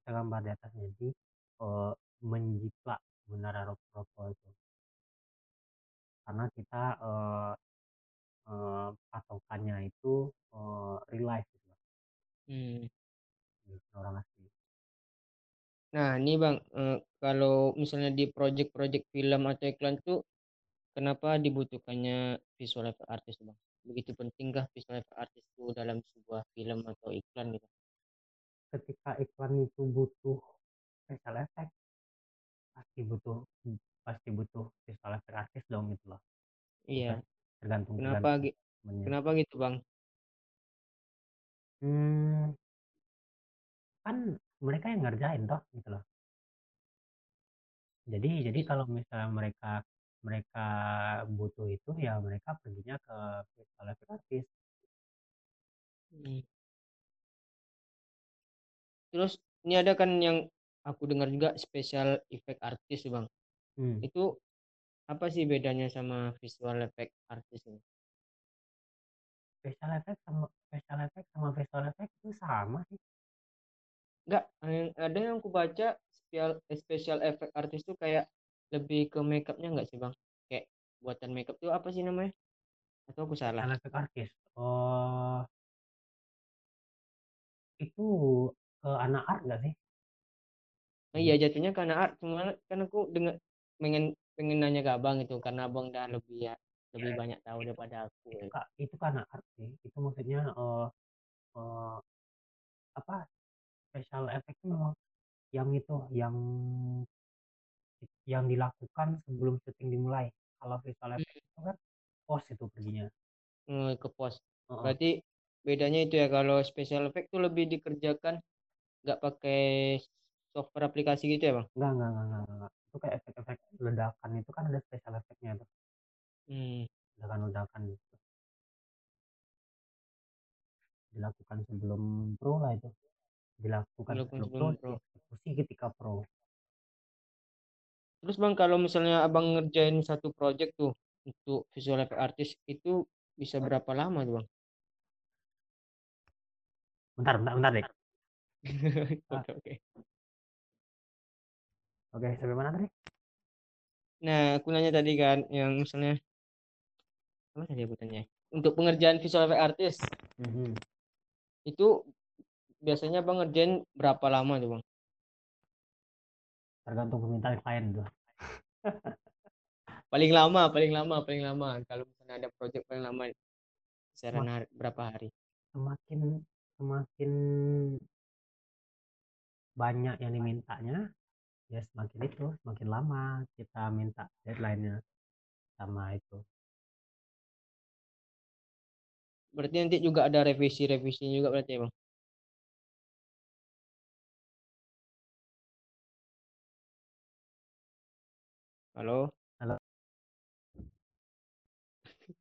kita 0.02 0.10
gambar 0.18 0.40
di 0.46 0.52
atasnya. 0.56 0.84
Jadi 0.96 1.10
eh, 1.66 1.94
menjiplak 2.22 3.02
benar 3.30 3.56
Roto 3.66 4.24
itu 4.30 4.50
karena 6.24 6.46
kita 6.56 6.84
eh, 7.04 7.54
eh, 8.52 8.90
patokannya 9.12 9.78
itu 9.90 10.32
eh, 10.56 10.98
real 11.12 11.28
life 11.28 11.48
gitu 11.54 11.72
Hmm. 12.44 12.92
bukan 13.72 13.94
orang 13.96 14.16
asli. 14.20 14.52
Nah, 15.96 16.20
ini 16.20 16.36
Bang, 16.42 16.58
eh, 16.76 17.00
kalau 17.24 17.72
misalnya 17.80 18.12
di 18.12 18.26
project-project 18.28 19.06
film 19.16 19.42
atau 19.48 19.66
iklan 19.70 19.96
tuh 20.04 20.26
kenapa 20.92 21.40
dibutuhkannya 21.40 22.42
visual 22.60 22.90
effect 22.92 23.08
artist 23.08 23.40
Bang? 23.46 23.56
Begitu 23.88 24.12
pentingkah 24.18 24.66
visual 24.76 25.00
effect 25.00 25.16
artist 25.16 25.46
itu 25.56 25.72
dalam 25.72 26.02
sebuah 26.02 26.44
film 26.58 26.84
atau 26.84 27.10
iklan 27.14 27.56
gitu? 27.56 27.68
Ketika 28.74 29.16
iklan 29.22 29.70
itu 29.70 29.82
butuh 29.86 30.40
special 31.06 31.36
effect, 31.46 31.72
pasti 32.74 33.00
butuh 33.06 33.38
pasti 34.04 34.30
butuh 34.36 34.66
visual 34.86 35.14
effect 35.16 35.38
artist 35.38 35.68
dong 35.72 35.86
gitu 35.96 36.06
loh. 36.12 36.22
Iya. 36.90 37.24
Tergantung 37.62 37.96
Kenapa 37.98 38.30
tergantung 38.38 38.58
temennya. 38.84 39.06
kenapa 39.08 39.30
gitu 39.40 39.56
Bang? 39.62 39.76
Hmm, 41.84 42.56
kan 44.04 44.18
mereka 44.64 44.86
yang 44.92 45.02
ngerjain 45.04 45.44
toh 45.48 45.62
gitu 45.76 45.88
loh. 45.94 46.04
Jadi 48.04 48.32
jadi 48.48 48.60
kalau 48.68 48.86
misalnya 48.88 49.30
mereka 49.32 49.72
mereka 50.24 50.66
butuh 51.28 51.68
itu 51.72 51.92
ya 52.00 52.20
mereka 52.20 52.56
perginya 52.64 52.96
ke 53.00 53.18
visual 53.56 53.88
effect 53.92 54.12
artist. 54.12 54.50
Hmm. 56.12 56.44
Terus 59.12 59.34
ini 59.64 59.76
ada 59.80 59.94
kan 59.96 60.10
yang 60.20 60.38
aku 60.84 61.04
dengar 61.12 61.28
juga 61.32 61.50
special 61.56 62.20
effect 62.30 62.60
artist 62.64 63.04
Bang. 63.10 63.28
Hmm. 63.80 64.00
Itu 64.04 64.38
apa 65.10 65.28
sih 65.34 65.44
bedanya 65.48 65.88
sama 65.92 66.32
visual 66.40 66.78
effect 66.88 67.12
artist 67.32 67.64
ini? 67.68 67.82
Special 69.64 69.92
effect 69.96 70.20
sama 70.28 70.46
special 70.68 71.00
effect 71.08 71.28
sama 71.32 71.50
visual 71.56 71.84
effect 71.88 72.12
itu 72.20 72.30
sama 72.36 72.80
sih. 72.92 73.00
Enggak, 74.24 74.44
yang- 74.64 74.96
ada 74.96 75.18
yang 75.20 75.36
aku 75.40 75.50
baca 75.52 75.88
special 76.08 76.52
special 76.72 77.20
effect 77.28 77.52
artist 77.56 77.84
tuh 77.84 77.98
kayak 78.00 78.26
lebih 78.72 79.12
ke 79.12 79.20
makeupnya 79.20 79.70
enggak 79.72 79.88
sih 79.92 80.00
Bang? 80.00 80.16
Kayak 80.48 80.66
buatan 81.04 81.32
makeup 81.36 81.56
tuh 81.60 81.72
apa 81.72 81.88
sih 81.92 82.04
namanya? 82.08 82.32
Atau 83.12 83.28
aku 83.28 83.36
salah? 83.36 83.64
Special 83.68 83.76
effect 83.80 83.96
artist. 83.96 84.34
Oh, 84.56 85.44
itu 87.82 88.08
ke 88.80 88.90
anak 89.06 89.24
art 89.28 89.42
gak 89.50 89.60
sih? 89.64 89.74
Nah, 91.14 91.22
iya 91.26 91.34
jatuhnya 91.42 91.72
karena 91.78 91.94
art, 92.02 92.12
cuma 92.22 92.58
kan 92.70 92.80
aku 92.86 92.98
dengar 93.16 93.36
pengen 93.82 94.04
pengen 94.38 94.58
nanya 94.62 94.82
ke 94.86 94.92
Abang 94.98 95.18
itu 95.24 95.36
karena 95.46 95.62
Abang 95.70 95.86
udah 95.94 96.06
lebih 96.14 96.38
ya 96.48 96.54
lebih 96.94 97.12
Ya, 97.12 97.18
banyak 97.20 97.40
tahu 97.46 97.60
itu 97.62 97.66
daripada 97.68 97.96
aku. 98.10 98.28
itu 98.34 98.46
ya. 98.46 98.46
kak 98.54 98.66
itu 98.84 98.96
anak 99.10 99.26
art 99.34 99.46
sih. 99.56 99.70
Itu 99.86 99.98
maksudnya 100.06 100.40
eh 100.60 100.86
eh, 101.58 101.96
apa 103.00 103.16
special 103.90 104.26
effect 104.38 104.58
itu 104.62 104.68
memang 104.74 104.94
yang 105.56 105.70
itu 105.80 105.96
yang 106.22 106.36
yang 108.28 108.46
dilakukan 108.52 109.20
sebelum 109.28 109.56
syuting 109.64 109.90
dimulai. 109.94 110.26
Kalau 110.60 110.78
visual 110.84 111.12
effect 111.20 111.38
itu 111.44 111.60
kan 111.60 111.76
post 112.28 112.46
itu 112.54 112.66
perginya. 112.72 113.06
Hmm, 113.68 113.96
ke 114.02 114.08
pos. 114.18 114.36
Heeh. 114.70 114.80
Berarti 114.84 115.10
bedanya 115.68 116.00
itu 116.06 116.16
ya 116.22 116.28
kalau 116.36 116.58
special 116.70 117.04
effect 117.08 117.28
tuh 117.34 117.42
lebih 117.46 117.66
dikerjakan 117.74 118.36
nggak 119.04 119.20
pakai 119.26 119.62
software 120.54 120.86
aplikasi 120.88 121.24
gitu 121.34 121.44
ya 121.50 121.54
Bang? 121.58 121.68
Enggak, 121.74 121.92
enggak, 121.92 122.10
enggak, 122.10 122.24
enggak, 122.24 122.44
enggak. 122.54 122.72
Itu 122.86 122.98
kayak 123.02 123.16
efek-efek 123.20 123.58
ledakan 123.82 124.30
itu 124.38 124.52
kan 124.54 124.64
ada 124.70 124.80
special 124.86 125.14
effectnya 125.18 125.52
tuh. 125.58 125.70
Hmm, 126.48 126.82
Ledakan-ledakan 127.18 127.82
gitu. 127.90 128.16
Dilakukan 131.14 131.58
sebelum 131.66 132.02
pro 132.38 132.54
lah 132.62 132.72
itu. 132.78 132.90
Dilakukan 133.58 134.16
sebelum 134.22 134.30
pro, 134.30 134.38
sebelum 134.38 134.70
pro. 134.78 134.94
dieksekusi 135.02 135.50
ketika 135.66 135.88
pro. 135.90 136.22
Terus 138.24 138.38
Bang 138.40 138.56
kalau 138.56 138.80
misalnya 138.80 139.26
Abang 139.28 139.58
ngerjain 139.58 140.00
satu 140.00 140.32
project 140.32 140.72
tuh 140.80 140.96
untuk 141.28 141.68
visual 141.76 142.00
effect 142.04 142.22
artist 142.22 142.54
itu 142.72 143.04
bisa 143.36 143.60
berapa 143.60 143.92
lama 143.92 144.24
tuh 144.24 144.34
bang? 144.40 144.48
Bentar, 147.18 147.36
bentar, 147.38 147.54
bentar, 147.58 147.72
Dek. 147.76 147.86
oke, 149.36 149.52
oke. 149.60 149.74
Oke, 152.14 152.30
sampai 152.38 152.54
mana 152.54 152.70
tadi? 152.70 152.86
Nah, 154.22 154.62
aku 154.62 154.70
nanya 154.70 154.94
tadi 154.94 155.18
kan, 155.18 155.50
yang 155.50 155.82
misalnya, 155.82 156.22
apa 157.58 157.66
tadi 157.66 157.82
aku 157.90 157.98
tanya? 157.98 158.22
Untuk 158.54 158.78
pengerjaan 158.78 159.18
visual 159.18 159.50
effect 159.50 159.64
artist, 159.66 160.00
Mhm. 160.38 160.78
itu 161.66 162.06
biasanya 162.86 163.26
bang 163.26 163.38
ngerjain 163.42 163.74
berapa 163.98 164.26
lama 164.30 164.54
tuh 164.62 164.70
bang? 164.78 164.84
Tergantung 166.86 167.20
permintaan 167.26 167.58
klien 167.66 167.86
tuh. 167.98 168.08
Paling 170.14 170.30
lama, 170.30 170.70
paling 170.70 170.92
lama, 170.94 171.16
paling 171.26 171.42
lama. 171.42 171.82
Kalau 171.90 172.06
misalnya 172.06 172.46
ada 172.46 172.50
project 172.54 172.86
paling 172.86 173.04
lama, 173.10 173.34
kisaran 174.14 174.46
hari, 174.46 174.66
berapa 174.70 175.02
hari? 175.02 175.28
Semakin 175.74 176.46
semakin 176.78 177.32
banyak 179.74 180.16
yang 180.22 180.32
dimintanya, 180.38 181.10
ya 181.74 181.82
semakin 181.90 182.20
itu, 182.30 182.46
semakin 182.62 182.88
lama 182.96 183.22
kita 183.58 183.90
minta 183.90 184.30
deadline-nya 184.46 185.02
sama 185.74 186.14
itu. 186.14 186.38
Berarti 189.54 189.76
nanti 189.82 189.98
juga 190.02 190.30
ada 190.30 190.46
revisi-revisi 190.46 191.26
juga 191.34 191.50
berarti 191.54 191.72
ya 191.78 191.80
bang? 191.86 191.94
Halo? 198.94 199.34
Halo. 199.58 199.76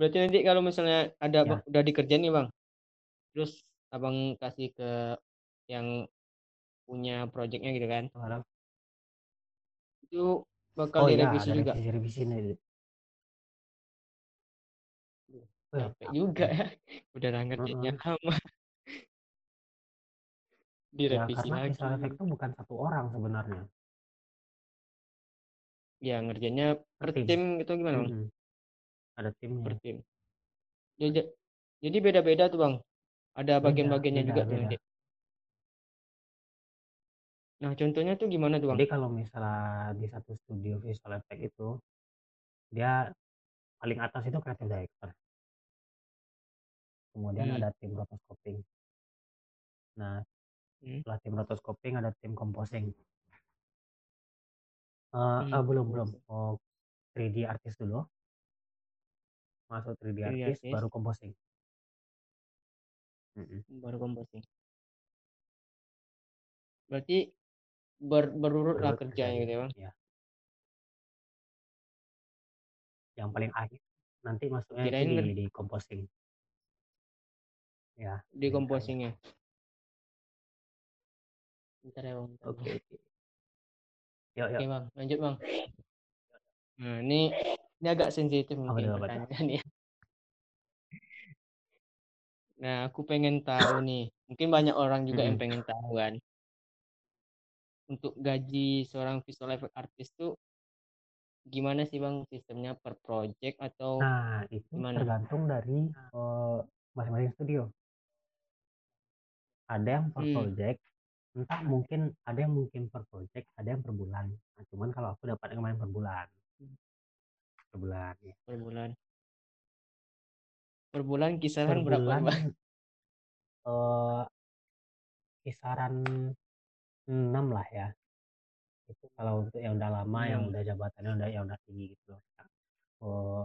Berarti 0.00 0.16
nanti 0.16 0.38
kalau 0.48 0.64
misalnya 0.64 1.12
ada 1.20 1.40
Ya. 1.44 1.56
udah 1.68 1.82
dikerjain 1.84 2.24
nih 2.24 2.32
bang, 2.32 2.48
terus 3.36 3.60
abang 3.92 4.40
kasih 4.40 4.72
ke 4.72 5.20
yang 5.68 6.08
punya 6.88 7.28
projectnya 7.28 7.76
gitu 7.76 7.88
kan? 7.88 8.08
Halo. 8.16 8.40
Itu 10.12 10.44
bakal 10.76 11.00
Oh 11.00 11.08
iya, 11.08 11.24
direvisi 11.24 11.48
ada 11.48 11.56
juga. 11.56 11.72
revisi-revisi 11.72 12.20
nih. 12.28 12.60
Capek 15.72 16.08
juga 16.12 16.46
ya. 16.52 16.66
Udah 17.16 17.30
ngerjainnya 17.48 17.92
lama. 17.96 18.36
Ya, 20.92 21.24
Direvisi 21.24 21.48
karena 21.48 21.56
lagi. 21.56 21.72
effect 21.72 22.12
itu 22.20 22.24
bukan 22.28 22.50
satu 22.52 22.74
orang 22.76 23.04
sebenarnya. 23.08 23.62
Ya 26.04 26.20
ngerjainnya 26.20 26.68
per 27.00 27.16
tim. 27.16 27.24
tim 27.24 27.42
itu 27.64 27.72
gimana 27.72 27.96
bang? 28.04 28.28
Ada 29.16 29.30
timnya. 29.40 29.64
Per 29.64 29.74
tim. 29.80 29.96
Jadi, 31.00 31.20
jadi 31.80 31.96
beda-beda 32.04 32.52
tuh 32.52 32.60
bang. 32.60 32.74
Ada 33.32 33.64
bagian-bagiannya 33.64 34.22
juga 34.28 34.44
tuh 34.44 34.52
beda. 34.52 34.60
nanti. 34.68 34.91
Nah 37.62 37.78
contohnya 37.78 38.18
tuh 38.18 38.26
gimana 38.26 38.58
tuh 38.58 38.74
bang? 38.74 38.82
Jadi 38.82 38.90
kalau 38.90 39.06
misalnya 39.06 39.94
di 39.94 40.10
satu 40.10 40.34
studio 40.34 40.82
visual 40.82 41.14
effect 41.14 41.40
itu, 41.46 41.78
dia 42.74 43.06
paling 43.78 44.02
atas 44.02 44.22
itu 44.26 44.38
creative 44.42 44.66
director. 44.66 45.10
Kemudian 47.14 47.54
Hmm. 47.54 47.58
ada 47.62 47.70
tim 47.78 47.94
rotoscoping. 47.94 48.58
Nah, 49.94 50.26
Hmm. 50.82 51.06
setelah 51.06 51.18
tim 51.22 51.34
rotoscoping 51.38 51.94
ada 52.02 52.10
tim 52.18 52.34
composing. 52.34 52.90
Uh, 55.14 55.46
Hmm. 55.46 55.52
uh, 55.54 55.62
belum 55.62 55.86
belum. 55.92 56.08
Oh, 56.26 56.58
3D 57.14 57.46
artist 57.46 57.78
dulu. 57.78 58.02
Masuk 59.70 59.94
3D, 60.02 60.18
3D 60.18 60.42
artist, 60.50 60.66
baru 60.66 60.88
composing. 60.90 61.30
Mm-mm. 63.38 63.60
Baru 63.80 63.96
composing. 64.02 64.42
Berarti 66.88 67.32
ber, 68.02 68.34
berurut 68.34 68.82
lah 68.82 68.98
Berurut 68.98 69.00
kerjanya 69.06 69.38
kerjanya, 69.38 69.42
gitu 69.46 69.52
ya 69.52 69.58
bang? 69.62 69.70
Ya. 69.78 69.90
Yang 73.22 73.28
paling 73.30 73.52
akhir 73.54 73.80
nanti 74.22 74.44
masuknya 74.50 74.84
Kirain 74.86 75.08
di, 75.10 75.34
di 75.34 75.44
composing. 75.50 76.02
Ya. 77.98 78.18
di 78.34 78.38
paling 78.38 78.54
composingnya. 78.54 79.12
Bentar 81.82 82.02
ya 82.02 82.14
bang. 82.18 82.30
terakhir. 82.38 82.50
Oke, 82.50 82.70
oke. 82.78 82.96
Yuk, 84.32 84.48
yuk. 84.48 84.58
Oke 84.58 84.66
bang, 84.66 84.84
lanjut 84.96 85.18
bang. 85.22 85.36
Nah 86.82 86.96
ini 87.04 87.20
ini 87.78 87.88
agak 87.90 88.10
sensitif 88.10 88.56
mungkin 88.58 88.90
tuh? 88.90 88.98
pertanyaan 88.98 89.46
ya. 89.60 89.62
Nah 92.62 92.76
aku 92.86 93.02
pengen 93.02 93.42
tahu 93.42 93.82
nih, 93.82 94.06
mungkin 94.30 94.48
banyak 94.54 94.74
orang 94.78 95.02
juga 95.06 95.26
yang 95.26 95.36
pengen 95.38 95.66
tahu 95.66 95.98
kan. 95.98 96.14
Untuk 97.92 98.16
gaji 98.16 98.88
seorang 98.88 99.20
visual 99.20 99.52
effect 99.52 99.76
artist 99.76 100.16
tuh 100.16 100.32
gimana 101.44 101.82
sih 101.84 101.98
bang 102.00 102.24
sistemnya 102.32 102.72
per 102.72 102.96
project 103.04 103.60
atau 103.60 104.00
Nah, 104.00 104.48
itu 104.48 104.64
gimana? 104.72 104.96
tergantung 104.96 105.42
dari 105.44 105.78
eh, 105.92 106.58
masing-masing 106.96 107.32
studio. 107.36 107.62
Ada 109.68 109.88
yang 110.00 110.06
per 110.12 110.24
Hmm. 110.24 110.34
project, 110.36 110.78
entah 111.36 111.60
mungkin 111.64 112.00
ada 112.28 112.38
yang 112.44 112.52
mungkin 112.52 112.88
per 112.92 113.02
project, 113.08 113.46
ada 113.56 113.68
yang 113.76 113.80
per 113.84 113.92
bulan. 113.92 114.32
Nah, 114.32 114.64
cuman 114.72 114.88
kalau 114.92 115.08
aku 115.12 115.28
dapat 115.32 115.52
kemarin 115.52 115.76
per 115.76 115.90
bulan. 115.92 116.26
Per 117.72 117.76
bulan. 117.76 118.14
ya. 118.24 118.34
Per 118.48 118.56
bulan. 118.60 118.90
Per 120.92 121.02
bulan 121.08 121.30
Per 121.36 121.40
kisaran 121.42 121.80
berapa 121.88 122.04
bulan 122.04 122.20
bang? 122.24 122.40
eh, 123.68 124.22
kisaran 125.42 125.94
6 127.08 127.46
lah 127.50 127.66
ya. 127.72 127.86
Itu 128.90 129.06
kalau 129.16 129.46
untuk 129.46 129.58
yang 129.58 129.74
udah 129.78 129.90
lama, 130.02 130.20
yang 130.28 130.42
Enam. 130.44 130.50
udah 130.52 130.62
jabatannya 130.62 131.10
udah 131.18 131.28
yang 131.32 131.42
udah 131.48 131.58
tinggi 131.66 131.84
gitu 131.94 132.04
loh. 132.14 132.22
Oh, 133.02 133.42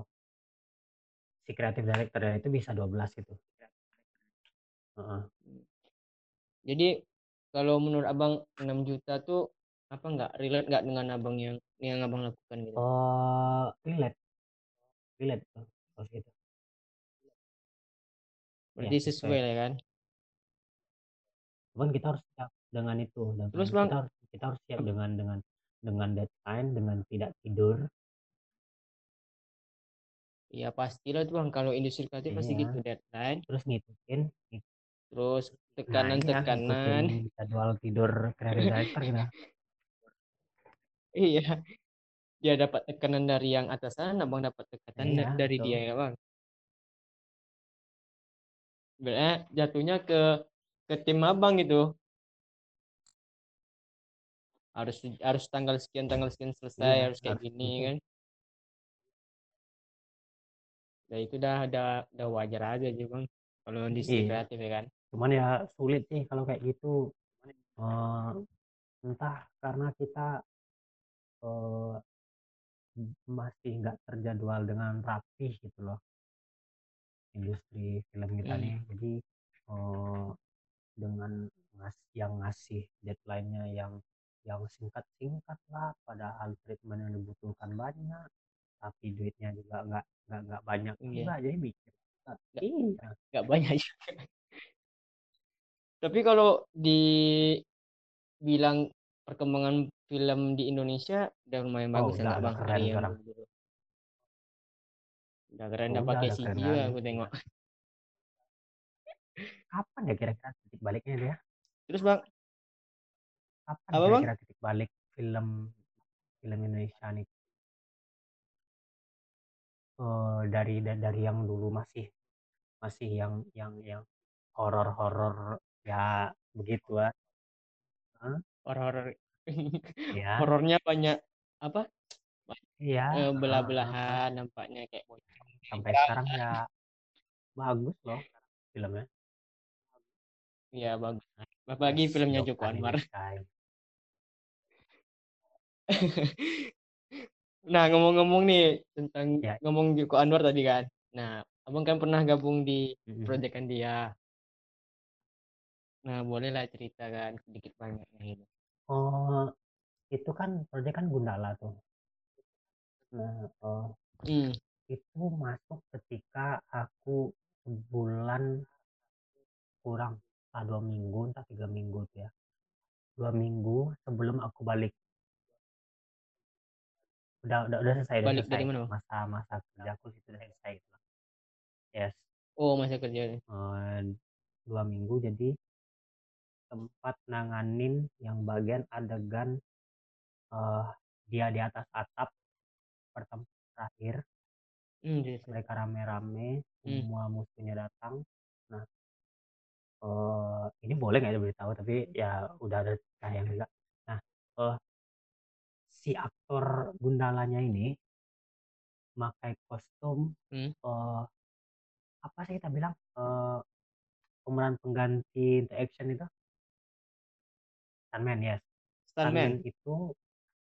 si 1.46 1.52
creative 1.58 1.88
director 1.88 2.22
itu 2.38 2.48
bisa 2.52 2.70
12 2.78 3.10
gitu. 3.17 3.34
Heeh. 4.98 5.22
Jadi 6.67 6.88
kalau 7.56 7.80
menurut 7.80 8.08
abang 8.12 8.34
6 8.60 8.84
juta 8.84 9.24
tuh 9.24 9.50
apa 9.88 10.04
nggak 10.04 10.32
relate 10.41 10.67
nggak 10.67 10.84
dengan 10.84 11.06
abang 11.15 11.38
yang 11.39 11.56
yang 11.80 12.04
abang 12.04 12.28
lakukan 12.28 12.58
gitu? 12.67 12.78
Oh, 12.78 13.72
relate. 13.88 14.17
Relate 15.22 15.43
tuh. 15.54 15.65
Terus 15.96 16.10
gitu. 16.12 16.30
Berarti 18.78 18.98
Ya, 18.98 19.06
sesuai 19.10 19.39
lah 19.41 19.50
ya 19.50 19.58
kan? 19.58 19.74
cuman 21.74 21.89
kita 21.93 22.06
harus 22.10 22.24
siap 22.34 22.50
dengan 22.72 22.98
itu 23.00 23.24
dengan 23.34 23.50
Terus, 23.54 23.70
Bang? 23.72 23.88
kita 23.88 23.98
harus 24.04 24.12
kita 24.32 24.44
harus 24.52 24.60
siap 24.68 24.82
dengan 24.84 25.10
dengan 25.16 25.38
dengan 25.82 26.10
deadline 26.18 26.68
dengan 26.76 26.98
tidak 27.08 27.32
tidur 27.44 27.78
Iya 30.48 30.72
pastilah 30.72 31.28
tuh 31.28 31.44
bang 31.44 31.50
kalau 31.52 31.76
industri 31.76 32.08
kreatif 32.08 32.32
pasti 32.32 32.56
Iya. 32.56 32.62
gitu 32.64 32.76
deadline, 32.80 33.40
terus 33.44 33.64
ngikutin 33.68 34.22
terus 35.12 35.46
nah 35.52 35.56
iya 35.60 35.68
tekanan-tekanan. 35.76 37.04
ngikutin 37.04 37.06
jadwal 37.36 37.70
tidur 37.84 38.12
creative 38.40 38.64
director 38.72 39.02
gitu 39.04 39.24
Iya. 41.18 41.66
Dia 42.38 42.54
dapat 42.54 42.86
tekanan 42.86 43.26
dari 43.26 43.50
yang 43.58 43.68
atasan, 43.74 44.22
abang 44.22 44.46
dapat 44.46 44.62
tekanan 44.70 45.08
Iya, 45.18 45.28
dari 45.36 45.58
betul. 45.58 45.66
dia 45.68 45.80
ya 45.90 45.94
bang. 45.98 46.14
Berarti 49.02 49.52
jatuhnya 49.58 49.96
ke 50.06 50.22
ke 50.88 50.96
tim 51.04 51.20
abang 51.28 51.58
gitu. 51.60 51.97
Harus 54.78 54.98
harus 55.28 55.44
tanggal 55.54 55.76
sekian 55.84 56.06
tanggal 56.12 56.30
sekian 56.34 56.54
selesai 56.60 56.86
Iya, 56.86 57.04
harus 57.06 57.20
kayak 57.24 57.38
harus 57.38 57.44
gini 57.46 57.70
gitu. 57.72 57.86
kan. 57.88 57.96
Ya 61.12 61.18
itu 61.26 61.36
dah 61.44 61.56
ada 61.66 61.80
udah 62.13 62.28
wajar 62.38 62.62
aja 62.78 62.86
aja 62.92 63.04
bang. 63.13 63.24
Kalau 63.63 63.80
industri 63.90 64.20
Iya. 64.24 64.28
kreatif 64.30 64.58
ya 64.66 64.70
kan. 64.78 64.86
cuman 65.12 65.32
ya 65.40 65.48
sulit 65.80 66.04
sih 66.12 66.22
kalau 66.30 66.44
kayak 66.48 66.62
gitu 66.68 66.88
Eh, 67.78 68.32
entah 69.06 69.38
karena 69.62 69.88
kita 70.00 70.28
eh, 71.46 71.96
masih 73.30 73.72
nggak 73.82 73.98
terjadwal 74.10 74.62
dengan 74.66 74.94
rapih 75.06 75.54
gitu 75.62 75.80
loh 75.86 76.00
industri 77.38 78.02
film 78.10 78.30
kita 78.42 78.54
Hmm. 78.58 78.62
nih 78.66 78.76
jadi 78.90 79.12
eh, 79.70 80.28
dengan 80.98 81.32
ngas 81.78 81.98
yang 82.18 82.34
ngasih 82.42 82.84
deadline-nya 83.06 83.63
yang 83.80 83.94
yang 84.48 84.64
singkat-singkat 84.72 85.60
lah 85.68 85.92
padahal 86.08 86.56
treatment 86.64 87.04
yang 87.04 87.12
dibutuhkan 87.14 87.70
banyak 87.76 88.28
tapi 88.80 89.06
duitnya 89.12 89.52
juga 89.52 89.84
nggak 89.84 90.06
nggak 90.28 90.42
nggak 90.48 90.62
banyak 90.64 90.96
Iya. 90.98 91.12
juga 91.12 91.34
jadi 91.44 91.58
mikir 91.60 91.92
Nggak- 92.28 92.64
iya 92.64 93.08
Nggak 93.32 93.46
banyak 93.48 93.74
juga. 93.84 94.08
Tapi 95.98 96.20
kalau 96.22 96.50
dibilang 96.78 97.68
perkembangan 99.26 99.76
film 100.08 100.40
di 100.56 100.64
Indonesia 100.72 101.28
udah 101.50 101.60
lumayan 101.66 101.92
Oh, 101.92 101.96
bagus 102.08 102.16
ya 102.16 102.24
udah, 102.24 102.32
udah 102.32 102.44
bang 102.46 102.56
keren 102.56 102.82
sekarang. 102.88 103.14
dulu. 103.20 103.44
udah 105.48 105.68
keren 105.68 105.90
udah, 105.90 105.98
udah 105.98 106.08
pakai 106.12 106.28
udah 106.30 106.36
CG 106.38 106.44
keren 106.46 106.58
juga 106.62 106.70
banget. 106.78 106.88
aku 106.88 107.00
tengok 107.04 107.30
kapan 109.68 110.02
ya 110.10 110.16
kira-kira 110.18 110.50
titik 110.64 110.82
baliknya 110.82 111.16
dia 111.20 111.36
terus 111.88 112.02
bang 112.02 112.20
Apa, 113.68 114.00
Bang? 114.00 114.24
kira-kira 114.24 114.34
titik 114.40 114.60
balik 114.64 114.90
film 115.16 115.48
film 116.40 116.60
Indonesia 116.64 117.08
nih 117.12 117.28
Eh, 119.98 120.42
dari 120.54 120.78
da- 120.86 120.94
dari 120.94 121.26
yang 121.26 121.50
dulu 121.50 121.74
masih 121.74 122.06
masih 122.78 123.10
yang 123.18 123.34
yang 123.58 123.74
yang 123.82 124.04
horor-horor 124.54 125.58
ya 125.82 126.30
begitu 126.54 127.02
ah 127.02 127.10
Hah? 128.22 128.38
horor 128.62 129.18
ya 130.22 130.38
horornya 130.38 130.78
banyak 130.86 131.18
apa 131.58 131.90
iya 132.78 133.10
eh, 133.10 133.18
ah, 133.18 133.26
ah, 133.26 133.30
ah. 133.34 133.38
belah-belahan 133.42 134.30
nampaknya 134.38 134.86
kayak 134.86 135.10
pocong 135.10 135.50
sampai 135.66 135.92
sekarang 135.98 136.28
ya 136.30 136.50
bagus 137.58 137.98
loh 138.06 138.22
filmnya 138.70 139.06
Iya 140.78 140.94
bagus 141.02 141.26
apalagi 141.66 142.06
Yes, 142.06 142.14
filmnya 142.14 142.42
Joko 142.46 142.70
Anwar. 142.70 143.02
nah 147.73 147.84
ngomong-ngomong 147.91 148.43
nih 148.47 148.84
tentang 148.95 149.28
Ya. 149.43 149.56
ngomong 149.63 149.95
Joko 150.00 150.15
Anwar 150.19 150.43
tadi 150.43 150.62
kan. 150.63 150.84
Nah 151.15 151.43
abang 151.67 151.84
kan 151.84 152.00
pernah 152.00 152.23
gabung 152.23 152.63
di 152.63 152.95
proyekan 153.28 153.67
dia 153.67 154.15
nah 156.08 156.23
bolehlah 156.23 156.63
cerita 156.71 157.12
kan 157.12 157.36
sedikit 157.43 157.76
banyak 157.76 158.08
gitu 158.23 158.47
oh 158.88 159.52
itu 160.08 160.32
kan 160.32 160.63
proyek 160.71 160.95
kan 160.95 161.12
Gundala 161.12 161.52
tuh. 161.60 161.76
Nah 163.12 163.52
oh, 163.60 163.91
hmm. 164.23 164.56
itu 164.88 165.23
masuk 165.36 165.84
ketika 165.91 166.63
aku 166.71 167.36
bulan 167.91 168.63
kurang 169.84 170.23
entah 170.47 170.63
dua 170.63 170.80
minggu 170.80 171.19
entah 171.28 171.43
tiga 171.52 171.67
minggu 171.67 172.08
tuh 172.15 172.23
ya. 172.23 172.30
Dua 173.19 173.36
minggu 173.36 173.91
sebelum 174.08 174.39
aku 174.39 174.63
balik 174.63 174.95
udah 177.48 177.60
udah 177.72 177.78
udah 177.80 177.94
selesai 178.04 178.18
udah 178.20 178.28
Balik 178.28 178.44
selesai 178.44 178.54
dari 178.60 178.66
mana, 178.68 178.78
Bang? 178.84 178.90
masa 178.92 179.18
masa 179.26 179.54
kerjaku 179.64 180.06
sih 180.14 180.22
udah 180.28 180.40
selesai 180.44 180.72
gitu. 180.78 180.96
yes 181.96 182.14
oh 182.60 182.74
masa 182.76 182.96
kerja 183.00 183.22
Eh, 183.40 184.00
dua 184.68 184.84
minggu 184.84 185.16
jadi 185.24 185.50
tempat 186.68 187.16
nanganin 187.32 188.12
yang 188.20 188.44
bagian 188.44 188.84
adegan 188.92 189.56
eh 190.52 190.86
dia 191.28 191.48
di 191.52 191.60
atas 191.60 191.84
atap 191.92 192.28
pertemuan 193.16 193.48
terakhir 193.76 194.16
hmm, 195.04 195.20
gitu. 195.24 195.46
mereka 195.52 195.72
rame-rame 195.80 196.64
Hmm. 196.88 197.04
semua 197.04 197.28
musuhnya 197.28 197.88
datang 197.88 198.24
nah 198.72 198.84
eh 200.04 200.66
ini 200.88 200.94
boleh 200.96 201.18
nggak 201.20 201.36
diberitahu 201.36 201.72
tapi 201.76 201.96
ya 202.16 202.48
udah 202.64 202.78
ada 202.84 202.94
tayang 203.20 203.48
juga 203.52 203.66
nah 204.08 204.20
eh 204.64 204.76
si 206.08 206.15
aktor 206.15 206.96
Gundalanya 207.04 207.60
ini 207.60 207.91
pakai 209.12 209.60
kostum 209.67 210.32
Hmm. 210.48 210.72
eh 210.72 211.24
apa 212.24 212.39
sih 212.48 212.56
kita 212.56 212.72
bilang 212.72 212.96
eh 213.20 213.60
pemeran 214.48 214.80
pengganti 214.80 215.67
The 215.67 215.76
Action 215.84 216.15
itu 216.15 216.24
Stuntman 218.08 218.39
yes 218.39 218.63
stuntman 219.12 219.60
Stuntman 219.60 219.67
itu 219.67 220.15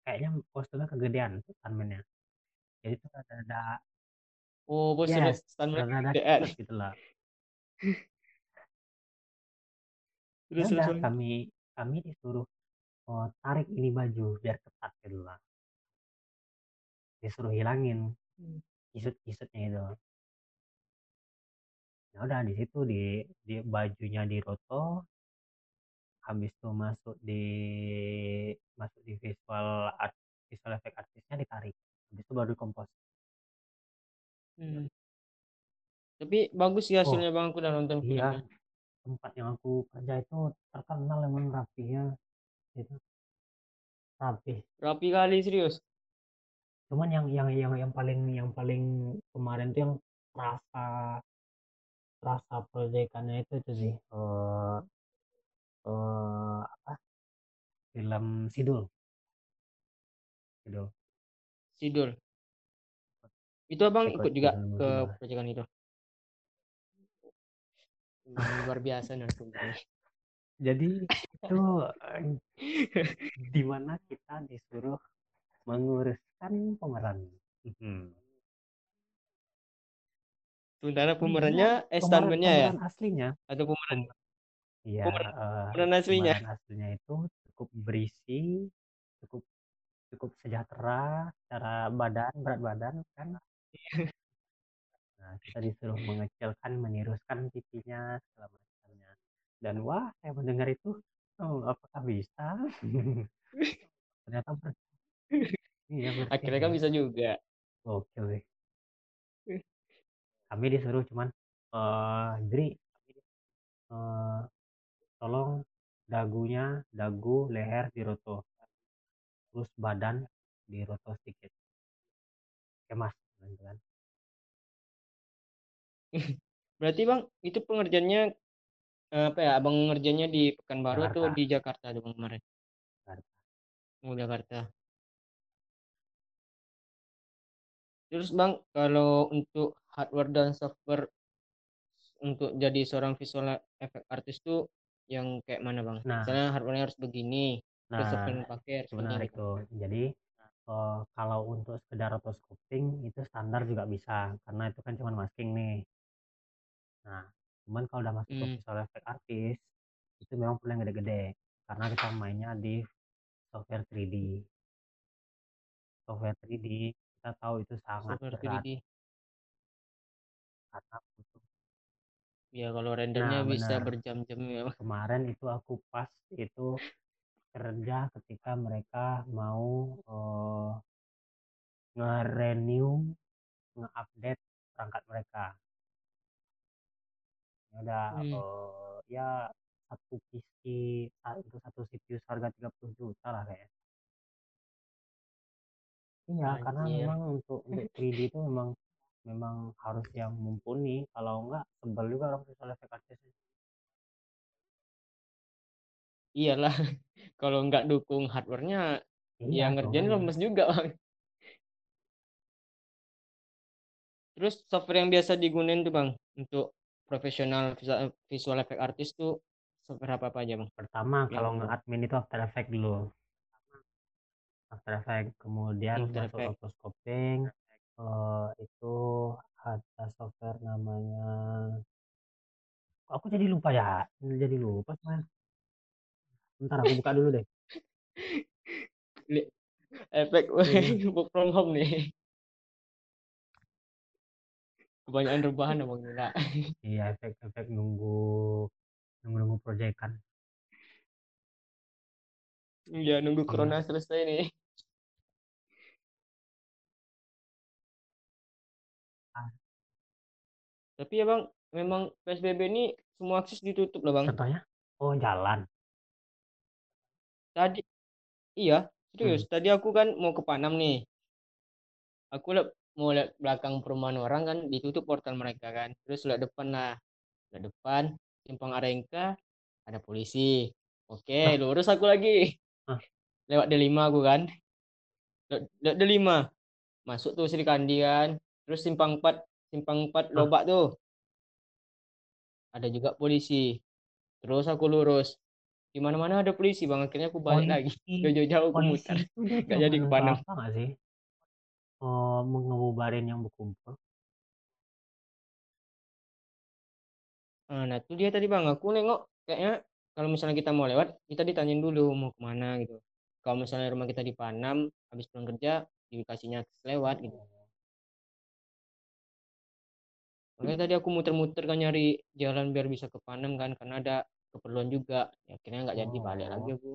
kayaknya 0.03 0.43
kostumnya 0.51 0.91
kegedean 0.91 1.39
Stuntman-nya 1.47 2.03
jadi 2.83 2.99
itu 2.99 3.07
ada 3.15 3.35
ada 3.47 3.63
oh 4.67 4.99
bos 4.99 5.07
sudah 5.07 5.31
yes 5.31 5.47
stuntman 5.47 5.87
kegedean. 5.87 6.43
cepet 6.43 6.67
gitu 6.67 6.75
lah 6.75 6.91
terus 10.51 10.67
ya 10.67 10.67
terus 10.67 10.83
udah 10.83 10.99
Bang. 10.99 11.03
kami 11.07 11.47
kami 11.79 12.03
disuruh 12.03 12.43
oh, 13.09 13.27
tarik 13.43 13.69
ini 13.73 13.89
baju 13.91 14.37
biar 14.39 14.57
ketat 14.61 14.93
gitu 15.03 15.25
lah 15.25 15.39
disuruh 17.19 17.51
hilangin 17.51 18.15
Hmm. 18.39 18.63
kisut-kisutnya 18.95 19.61
itu 19.67 19.83
ya 22.15 22.19
udah 22.23 22.47
di 22.47 22.55
situ 22.55 22.79
di 22.87 23.27
di 23.43 23.59
bajunya 23.67 24.23
di 24.31 24.39
roto 24.39 25.03
habis 26.23 26.55
itu 26.55 26.71
masuk 26.71 27.19
di 27.19 27.43
masuk 28.79 29.03
di 29.03 29.19
visual 29.19 29.91
art 29.91 30.15
visual 30.47 30.79
effect 30.79 30.95
artisnya 31.03 31.35
ditarik 31.35 31.75
habis 32.15 32.23
itu 32.23 32.33
baru 32.37 32.55
kompos 32.55 32.87
Hmm. 34.59 34.91
tapi 36.19 36.51
bagus 36.51 36.91
sih 36.91 36.99
hasilnya 36.99 37.31
bang 37.31 37.51
aku 37.51 37.59
udah 37.63 37.75
nonton 37.75 37.99
iya. 38.07 38.39
filmnya 38.39 38.59
tempat 39.07 39.33
yang 39.39 39.49
aku 39.55 39.87
kerja 39.95 40.15
itu 40.19 40.39
terkenal 40.75 41.19
emang 41.27 41.51
rapinya 41.55 42.15
itu. 42.79 42.95
Rapi. 44.19 44.55
Rapi 44.83 45.07
kali 45.15 45.39
serius? 45.43 45.79
Cuman 46.91 47.13
yang 47.13 47.27
yang 47.31 47.49
yang 47.53 47.73
yang 47.77 47.93
paling 47.93 48.21
yang 48.33 48.51
paling 48.51 49.15
kemarin 49.31 49.71
tuh 49.71 49.81
yang 49.85 49.93
rasa 50.35 50.87
rasa 52.19 52.55
proyekannya 52.75 53.47
itu 53.47 53.53
itu 53.63 53.73
sih 53.79 53.95
eh 53.95 54.79
eh, 55.87 56.61
apa? 56.65 56.93
Film 57.95 58.25
Sidul. 58.51 58.89
Sidul. 60.65 60.87
Sidul. 61.79 62.11
Itu 63.69 63.83
abang 63.85 64.09
Ikut 64.09 64.19
ikut 64.19 64.33
juga 64.33 64.51
ke 64.57 64.89
proyekan 65.21 65.47
itu? 65.53 65.65
Luar 68.29 68.79
biasa 68.81 69.17
narasumbernya 69.17 69.77
jadi 70.67 70.89
itu 71.07 71.59
eh, 72.11 72.23
di 73.55 73.63
mana 73.63 73.93
kita 74.11 74.35
disuruh 74.51 74.99
menguruskan 75.69 76.53
pemeran 76.81 77.19
Hmm. 77.83 78.17
sementara 80.81 81.13
pemerannya 81.21 81.69
eh 81.95 82.01
stuntman-nya 82.01 82.53
ya 82.63 82.69
pemeran 82.71 82.81
aslinya 82.89 83.29
atau 83.51 83.65
pemeran 83.71 84.01
Iya, 84.89 85.05
Pemeran- 85.05 85.35
eh, 85.37 85.67
pemeran 85.75 85.91
aslinya 85.99 86.35
pemeran 86.35 86.47
aslinya 86.55 86.89
itu 86.97 87.15
cukup 87.45 87.69
berisi, 87.87 88.41
cukup 89.21 89.43
cukup 90.11 90.31
sejahtera 90.41 91.29
secara 91.45 91.73
badan, 91.93 92.33
berat 92.45 92.61
badan 92.69 92.95
kan. 93.17 93.29
Nah, 95.21 95.35
kita 95.45 95.59
disuruh 95.67 95.99
mengecilkan, 96.09 96.73
meniruskan 96.85 97.39
pipinya 97.53 98.17
segala 98.25 98.49
macamnya. 98.55 98.68
Dan 99.59 99.83
wah, 99.83 100.07
saya 100.23 100.33
mendengar 100.39 100.71
itu, 100.71 100.95
oh, 101.43 101.67
apakah 101.67 102.03
bisa? 102.07 102.47
Ternyata 104.25 104.51
ber 104.55 104.73
iya 105.89 106.13
bersih 106.13 106.33
akhirnya 106.37 106.61
kan 106.61 106.73
bisa 106.77 106.89
juga 106.93 107.41
Oke, 107.89 108.21
weh. 108.21 108.43
Kami 110.53 110.67
disuruh 110.69 111.01
cuman, 111.09 111.29
eh 111.73 112.33
Dri, 112.53 112.69
eh, 113.89 114.41
tolong 115.17 115.65
dagunya, 116.05 116.85
dagu, 116.93 117.49
leher 117.49 117.89
diroto. 117.97 118.45
Terus 119.53 119.69
badan 119.81 120.29
diroto 120.69 121.17
sedikit. 121.25 121.49
Oke 122.85 122.95
mas, 123.01 123.17
gitu 123.41 123.57
kan. 123.65 123.77
berarti 126.81 127.03
bang 127.09 127.21
itu 127.45 127.59
pengerjaannya 127.65 128.23
eh, 129.15 129.27
apa 129.31 129.41
ya 129.47 129.51
abang 129.59 129.77
ngerjainnya 129.89 130.29
di 130.37 130.43
Pekanbaru 130.59 131.01
atau 131.09 131.23
Jakarta. 131.25 131.37
di 131.39 131.43
Jakarta 131.53 131.87
tuh 131.95 132.03
bang 132.05 132.15
kemarin 132.17 132.41
Jakarta. 133.07 133.23
oh 134.05 134.15
Jakarta 134.23 134.59
terus 138.11 138.31
bang 138.39 138.53
kalau 138.77 139.29
untuk 139.37 139.69
hardware 139.95 140.31
dan 140.37 140.49
software 140.61 141.05
untuk 142.19 142.51
jadi 142.59 142.81
seorang 142.83 143.15
visual 143.21 143.47
effect 143.85 144.07
artist 144.11 144.41
tuh 144.43 144.67
yang 145.09 145.41
kayak 145.47 145.63
mana 145.67 145.81
bang 145.87 145.99
Nah. 146.05 146.21
misalnya 146.21 146.47
hardware 146.55 146.83
harus 146.85 146.99
begini 146.99 147.63
terus 147.89 148.07
Nah, 148.07 148.11
software 148.13 148.35
yang 148.37 148.45
pakai 148.53 148.75
harus 148.85 148.91
itu 148.91 148.97
begini 148.99 149.09
menarik 149.09 149.29
gitu. 149.33 149.39
tuh. 149.41 149.55
Jadi 149.83 150.03
eh, 150.69 150.99
kalau 151.17 151.41
untuk 151.55 151.75
sekedar 151.89 152.09
rotoscoping 152.15 152.85
itu 153.09 153.21
standar 153.31 153.63
juga 153.65 153.85
bisa 153.89 154.17
karena 154.45 154.63
itu 154.71 154.81
kan 154.85 154.95
cuma 155.01 155.13
masking 155.25 155.49
nih. 155.57 155.75
Nah, 157.09 157.25
cuman 157.69 157.85
kalau 157.93 158.01
udah 158.01 158.15
masuk 158.17 158.33
ke 158.41 158.47
Hmm. 158.49 158.57
visual 158.57 158.79
effect 158.81 159.05
artist 159.05 159.61
itu 160.25 160.33
memang 160.41 160.57
perlu 160.59 160.71
yang 160.73 160.83
gede-gede. 160.89 161.37
Karena 161.69 161.85
kita 161.93 162.09
mainnya 162.17 162.51
di 162.57 162.81
software 163.53 163.85
3D. 163.93 164.17
Software 166.09 166.37
3D 166.41 166.67
kita 166.97 167.31
tahu 167.37 167.55
itu 167.61 167.75
sangat 167.85 168.17
software 168.17 168.33
berat. 168.33 168.65
3D 168.65 168.81
karena 170.73 170.97
butuh 171.17 171.43
ya 172.53 172.69
kalau 172.73 172.93
rendernya 172.97 173.41
Nah, 173.45 173.51
bisa 173.53 173.75
berjam-jam 173.85 174.41
ya 174.49 174.63
kemarin 174.81 175.23
itu 175.33 175.45
aku 175.49 175.73
pas 175.93 176.09
itu 176.37 176.69
kerja 177.53 178.09
ketika 178.15 178.53
mereka 178.57 179.25
mau 179.29 179.97
eh, 180.09 180.71
nge-renew 181.99 182.89
nge-update 183.79 184.41
perangkat 184.75 185.03
mereka 185.11 185.45
ya 187.79 187.85
udah 187.87 188.07
hmm. 188.19 188.35
uh, 188.35 188.99
ya 189.07 189.29
satu 189.87 190.19
PC 190.35 190.63
untuk 191.39 191.63
satu 191.63 191.81
CPU 191.87 192.19
harga 192.27 192.51
30 192.59 192.99
juta 192.99 193.29
lah 193.31 193.47
kayak. 193.47 193.71
Iya 196.29 196.51
karena 196.61 196.83
memang 196.91 197.21
untuk 197.39 197.63
untuk 197.65 197.87
3D 197.97 198.35
itu 198.35 198.39
memang 198.43 198.75
memang 199.23 199.71
harus 199.79 200.07
yang 200.11 200.35
mumpuni. 200.35 201.07
Kalau 201.15 201.47
enggak 201.47 201.65
sebel 201.79 202.07
juga 202.11 202.25
orang 202.35 202.43
visual 202.45 202.75
effect 202.75 202.93
artist 202.93 203.23
iyalah 206.39 206.71
kalau 207.41 207.67
nggak 207.67 207.91
dukung 207.91 208.31
hardwarenya 208.31 209.03
iya, 209.43 209.67
ya 209.67 209.75
ngerjain 209.75 210.07
lemes 210.07 210.39
juga 210.39 210.71
bang. 210.71 210.89
Terus 214.39 214.63
software 214.71 215.03
yang 215.03 215.11
biasa 215.11 215.35
digunain 215.35 215.83
tuh 215.83 215.91
bang 215.91 216.09
untuk 216.39 216.78
profesional 217.09 217.73
visual 218.29 218.61
effect 218.61 218.79
artist 218.79 219.17
tuh 219.17 219.41
software 219.89 220.21
apa 220.21 220.29
aja 220.37 220.61
bang? 220.61 220.69
Pertama 220.77 221.25
yang 221.27 221.41
kalau 221.41 221.51
nge-admin 221.57 222.05
itu 222.05 222.15
After 222.15 222.39
Effects 222.45 222.71
dulu. 222.71 223.09
After 224.69 224.93
Effects 225.01 225.33
kemudian 225.41 225.97
After 226.05 226.13
masuk 226.13 226.29
Effect. 226.29 226.49
rotoscoping 226.53 227.39
uh, 227.97 228.53
itu 228.61 228.97
ada 229.65 230.05
software 230.15 230.61
namanya 230.61 231.33
aku 233.09 233.33
jadi 233.33 233.49
lupa 233.49 233.73
ya 233.73 234.05
jadi 234.21 234.57
lupa 234.61 234.93
mas. 235.01 235.25
Ntar 236.61 236.85
aku 236.85 237.01
buka 237.01 237.17
dulu 237.17 237.29
deh. 237.41 237.45
Efek 240.13 240.53
iya. 240.69 241.09
work 241.17 241.29
from 241.33 241.49
home 241.53 241.73
nih 241.73 242.13
kebanyakan 245.09 245.41
rebahan 245.49 245.81
abang 245.81 246.05
gila 246.05 246.29
iya 246.85 247.17
efek-efek 247.17 247.73
nunggu 247.73 248.69
nunggu 249.25 249.37
nunggu 249.41 249.57
proyekan 249.65 250.21
iya 252.93 253.25
nunggu 253.25 253.43
iya. 253.45 253.49
corona 253.49 253.81
selesai 253.81 254.21
nih. 254.29 254.45
Ah. 259.33 259.49
tapi 261.01 261.15
ya 261.17 261.25
bang 261.25 261.43
memang 261.73 262.13
psbb 262.29 262.61
ini 262.69 262.93
semua 263.19 263.43
akses 263.43 263.65
ditutup 263.65 264.05
lah 264.07 264.13
bang. 264.15 264.27
Contohnya? 264.31 264.61
Oh 265.03 265.13
jalan. 265.19 265.67
Tadi 267.57 267.83
iya 268.55 268.87
serius. 269.17 269.43
Hmm. 269.49 269.51
tadi 269.59 269.69
aku 269.75 269.89
kan 269.91 270.15
mau 270.15 270.31
ke 270.31 270.43
Panam 270.47 270.79
nih. 270.79 271.03
Aku 272.31 272.53
mau 272.99 273.15
lihat 273.15 273.39
belakang 273.39 273.79
perumahan 273.79 274.19
orang 274.19 274.43
kan 274.43 274.59
ditutup 274.67 275.07
portal 275.07 275.39
mereka 275.39 275.71
kan. 275.71 275.95
Terus 276.03 276.27
lihat 276.27 276.43
depan 276.43 276.75
lah. 276.75 276.93
Lihat 277.55 277.63
depan 277.71 278.03
simpang 278.43 278.75
Arengka 278.75 279.39
ada 279.87 279.99
polisi. 280.03 280.67
Oke 281.07 281.55
lurus 281.57 281.87
aku 281.87 282.11
lagi. 282.11 282.59
Hah? 282.91 282.99
lewat 283.49 283.67
D5 283.73 283.97
aku 283.97 284.21
kan. 284.21 284.41
Lewat 285.81 285.97
D5 285.97 286.29
masuk 287.09 287.33
tuh 287.33 287.49
Sri 287.49 287.65
Kandi 287.65 288.05
kan. 288.05 288.37
Terus 288.69 288.85
simpang 288.85 289.17
4 289.19 289.41
simpang 289.73 290.13
4 290.13 290.37
lobak 290.37 290.69
tuh. 290.69 290.93
Ada 292.77 292.93
juga 292.93 293.17
polisi. 293.17 293.81
Terus 294.45 294.69
aku 294.69 294.85
lurus. 294.87 295.41
Di 295.89 296.05
mana-mana 296.05 296.45
ada 296.45 296.53
polisi 296.53 296.85
bang. 296.85 297.09
Akhirnya 297.09 297.33
aku 297.33 297.41
balik 297.41 297.67
lagi. 297.67 297.93
Jauh-jauh 298.37 298.69
aku 298.71 298.81
muter. 298.85 299.25
Gak 299.65 299.79
jadi 299.81 299.97
ke 299.97 300.07
oh, 302.05 302.41
ngebubarin 302.47 303.27
yang 303.31 303.41
berkumpul. 303.45 303.95
Nah, 307.69 307.85
nah 307.85 307.97
itu 308.01 308.13
dia 308.17 308.29
tadi 308.33 308.47
bang. 308.49 308.65
Aku 308.73 308.87
nengok 308.97 309.21
kayaknya 309.45 309.85
kalau 310.17 310.29
misalnya 310.33 310.57
kita 310.61 310.71
mau 310.73 310.87
lewat 310.89 311.09
kita 311.31 311.43
ditanyain 311.49 311.81
dulu 311.85 312.11
mau 312.17 312.31
ke 312.33 312.41
mana 312.41 312.81
gitu. 312.83 312.97
Kalau 313.45 313.57
misalnya 313.63 313.89
rumah 313.93 314.09
kita 314.09 314.23
di 314.25 314.33
Panam 314.33 314.89
habis 315.13 315.27
pulang 315.31 315.47
kerja 315.53 315.85
dikasihnya 316.11 316.65
lewat 316.89 317.17
gitu. 317.25 317.37
Makanya 320.59 320.79
tadi 320.85 320.93
aku 320.99 321.09
muter-muter 321.15 321.65
kan 321.71 321.79
nyari 321.79 322.19
jalan 322.35 322.75
biar 322.75 322.91
bisa 322.91 323.07
ke 323.07 323.19
Panam 323.23 323.55
kan 323.61 323.79
karena 323.79 323.95
ada 324.03 324.17
keperluan 324.51 324.89
juga. 324.91 325.31
Ya 325.47 325.55
akhirnya 325.61 325.81
nggak 325.87 325.99
jadi 326.03 326.19
balik 326.19 326.47
oh. 326.49 326.51
lagi 326.57 326.71
aku. 326.75 326.91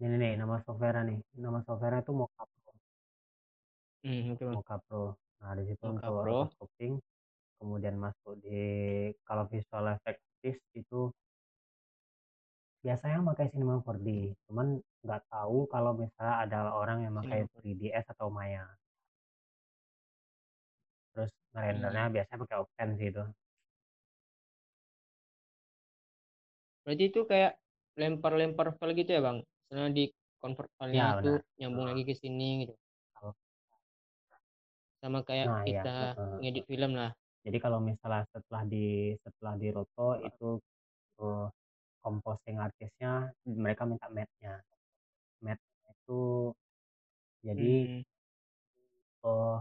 Ini 0.00 0.14
nih 0.18 0.32
nama 0.40 0.56
software 0.64 1.04
nih. 1.04 1.18
Nama 1.36 1.58
software 1.66 2.00
itu 2.00 2.12
mau 2.16 2.28
Pro 4.04 4.12
hmm, 4.12 4.36
okay, 4.36 4.46
Mocha 4.52 4.76
Pro 4.84 5.16
nah 5.40 5.56
di 5.56 5.64
situ 5.64 5.84
Mocha 5.88 6.08
untuk 6.12 6.68
Pro. 6.76 6.92
kemudian 7.56 7.96
masuk 7.96 8.36
di 8.44 8.60
kalau 9.24 9.48
visual 9.48 9.96
effects 9.96 10.60
itu 10.76 11.08
biasanya 12.84 13.24
pakai 13.24 13.48
Cinema 13.48 13.80
4D 13.80 14.36
cuman 14.44 14.76
nggak 15.00 15.22
tahu 15.32 15.64
kalau 15.72 15.96
misalnya 15.96 16.44
ada 16.44 16.58
orang 16.76 17.08
yang 17.08 17.16
pakai 17.16 17.48
3ds 17.48 18.04
atau 18.12 18.28
Maya 18.28 18.68
terus 21.16 21.32
ngerendernya 21.56 22.04
hmm. 22.04 22.14
biasanya 22.20 22.38
pakai 22.44 22.56
Opten 22.60 22.90
sih 23.00 23.08
itu 23.08 23.24
Berarti 26.84 27.04
itu 27.08 27.24
kayak 27.24 27.56
lempar-lempar 27.96 28.76
file 28.76 28.92
gitu 28.92 29.16
ya 29.16 29.24
bang? 29.24 29.40
Misalnya 29.40 29.90
di 29.96 30.04
convert 30.36 30.68
filenya 30.76 31.00
ya, 31.00 31.08
itu 31.16 31.32
benar. 31.40 31.56
nyambung 31.56 31.84
lagi 31.88 32.02
ke 32.04 32.12
sini 32.12 32.68
gitu. 32.68 32.74
Sama 35.04 35.20
kayak 35.20 35.46
nah, 35.52 35.60
iya. 35.68 35.84
kita 35.84 35.96
ya. 36.16 36.24
ngedit 36.40 36.64
film 36.64 36.96
lah. 36.96 37.12
Jadi 37.44 37.60
kalau 37.60 37.76
misalnya 37.84 38.24
setelah 38.32 38.64
di 38.64 39.12
setelah 39.20 39.54
di 39.60 39.68
roto 39.68 40.16
itu 40.16 40.56
uh, 41.20 41.52
composing 42.00 42.56
artisnya 42.56 43.28
mereka 43.44 43.84
minta 43.84 44.08
matnya. 44.08 44.64
Mat 45.44 45.60
itu 45.92 46.56
jadi 47.44 48.00
hmm. 48.00 49.28
uh, 49.28 49.60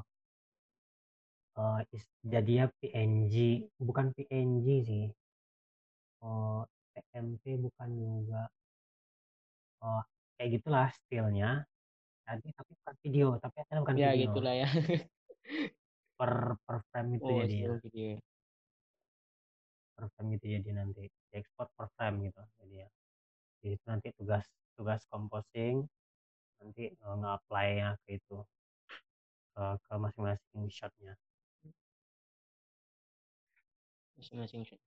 uh, 1.60 1.80
jadi 2.24 2.52
ya 2.64 2.66
PNG 2.80 3.68
bukan 3.84 4.16
PNG 4.16 4.68
sih. 4.88 5.06
Uh, 6.24 6.64
bukan 7.44 7.90
juga 8.00 8.48
oh 9.84 10.02
kayak 10.40 10.50
gitulah 10.60 10.88
stylenya 10.96 11.68
tadi 12.24 12.48
tapi 12.56 12.72
bukan 12.80 12.96
video 13.04 13.28
tapi 13.38 13.58
bukan 13.68 13.96
ya 14.00 14.16
video 14.16 14.22
gitulah 14.32 14.54
ya 14.56 14.70
per 16.14 16.58
per 16.64 16.78
frame 16.90 17.20
itu 17.20 17.28
oh, 17.28 17.38
jadi 17.44 17.56
ya. 17.56 17.68
video. 17.82 18.10
per 19.94 20.06
frame 20.14 20.30
gitu 20.38 20.46
jadi 20.58 20.70
nanti 20.74 21.04
di 21.06 21.34
export 21.38 21.70
per 21.78 21.88
frame 21.94 22.30
gitu 22.30 22.42
jadi 22.64 22.76
ya 22.86 22.90
jadi 23.62 23.74
itu 23.78 23.86
nanti 23.88 24.08
tugas 24.18 24.46
tugas 24.74 25.02
composing 25.08 25.86
nanti 26.64 26.96
uh, 27.04 27.16
nge-apply 27.20 27.68
nya 27.78 27.90
ke 28.08 28.18
itu 28.18 28.40
ke, 29.54 29.64
ke 29.84 29.94
masing-masing 30.00 30.66
shotnya 30.72 31.14
masing-masing 34.18 34.64
shot 34.66 34.82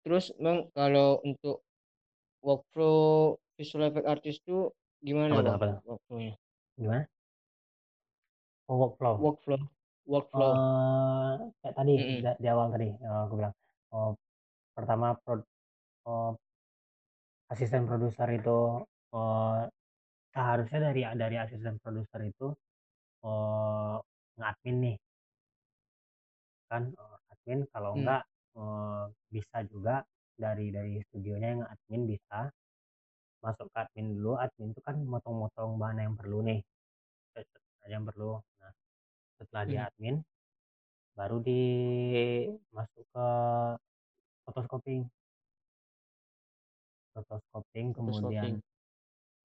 Terus 0.00 0.32
Bang 0.40 0.72
kalau 0.72 1.20
untuk 1.24 1.60
workflow 2.40 3.36
visual 3.60 3.92
effect 3.92 4.08
artist 4.08 4.40
itu 4.40 4.72
gimana 5.04 5.36
apa, 5.36 5.44
Bang 5.44 5.56
apa? 5.60 5.68
workflow-nya? 5.84 6.34
Gimana? 6.80 7.04
Oh, 8.70 8.78
workflow. 8.78 9.18
Workflow. 9.18 9.60
Workflow. 10.06 10.52
Uh, 10.54 11.50
kayak 11.58 11.74
tadi 11.74 11.92
mm 11.98 12.06
-hmm. 12.22 12.38
di, 12.38 12.46
awal 12.46 12.66
tadi 12.70 12.88
uh, 13.02 13.26
aku 13.26 13.34
bilang 13.42 13.54
uh, 13.90 14.14
pertama 14.78 15.18
pro, 15.18 15.42
uh, 16.06 16.32
asisten 17.50 17.90
produser 17.90 18.30
itu 18.30 18.86
uh, 19.10 19.66
seharusnya 20.30 20.94
dari 20.94 21.02
dari 21.18 21.36
asisten 21.42 21.82
produser 21.82 22.22
itu 22.30 22.54
uh, 23.26 23.98
ngadmin 24.38 24.76
nih 24.86 24.96
kan 26.70 26.94
uh, 26.94 27.18
admin 27.34 27.66
kalau 27.74 27.98
hmm. 27.98 28.06
enggak 28.06 28.22
uh, 28.54 29.10
bisa 29.34 29.66
juga 29.66 30.06
dari 30.38 30.70
dari 30.70 31.02
studionya 31.10 31.58
yang 31.58 31.62
admin 31.66 32.06
bisa 32.06 32.46
masuk 33.42 33.66
ke 33.74 33.78
admin 33.82 34.14
dulu 34.14 34.38
admin 34.38 34.70
itu 34.70 34.80
kan 34.86 34.94
motong-motong 35.02 35.74
bahan 35.74 35.98
yang 36.06 36.14
perlu 36.14 36.46
nih 36.46 36.62
yang 37.88 38.04
perlu. 38.04 38.36
Nah 38.60 38.72
setelah 39.40 39.64
hmm. 39.64 39.70
di 39.70 39.76
admin 39.80 40.16
baru 41.16 41.36
di 41.42 41.62
masuk 42.72 43.04
ke 43.12 43.28
rotoscoping 44.48 45.04
rotoscoping 47.12 47.86
kemudian 47.92 48.62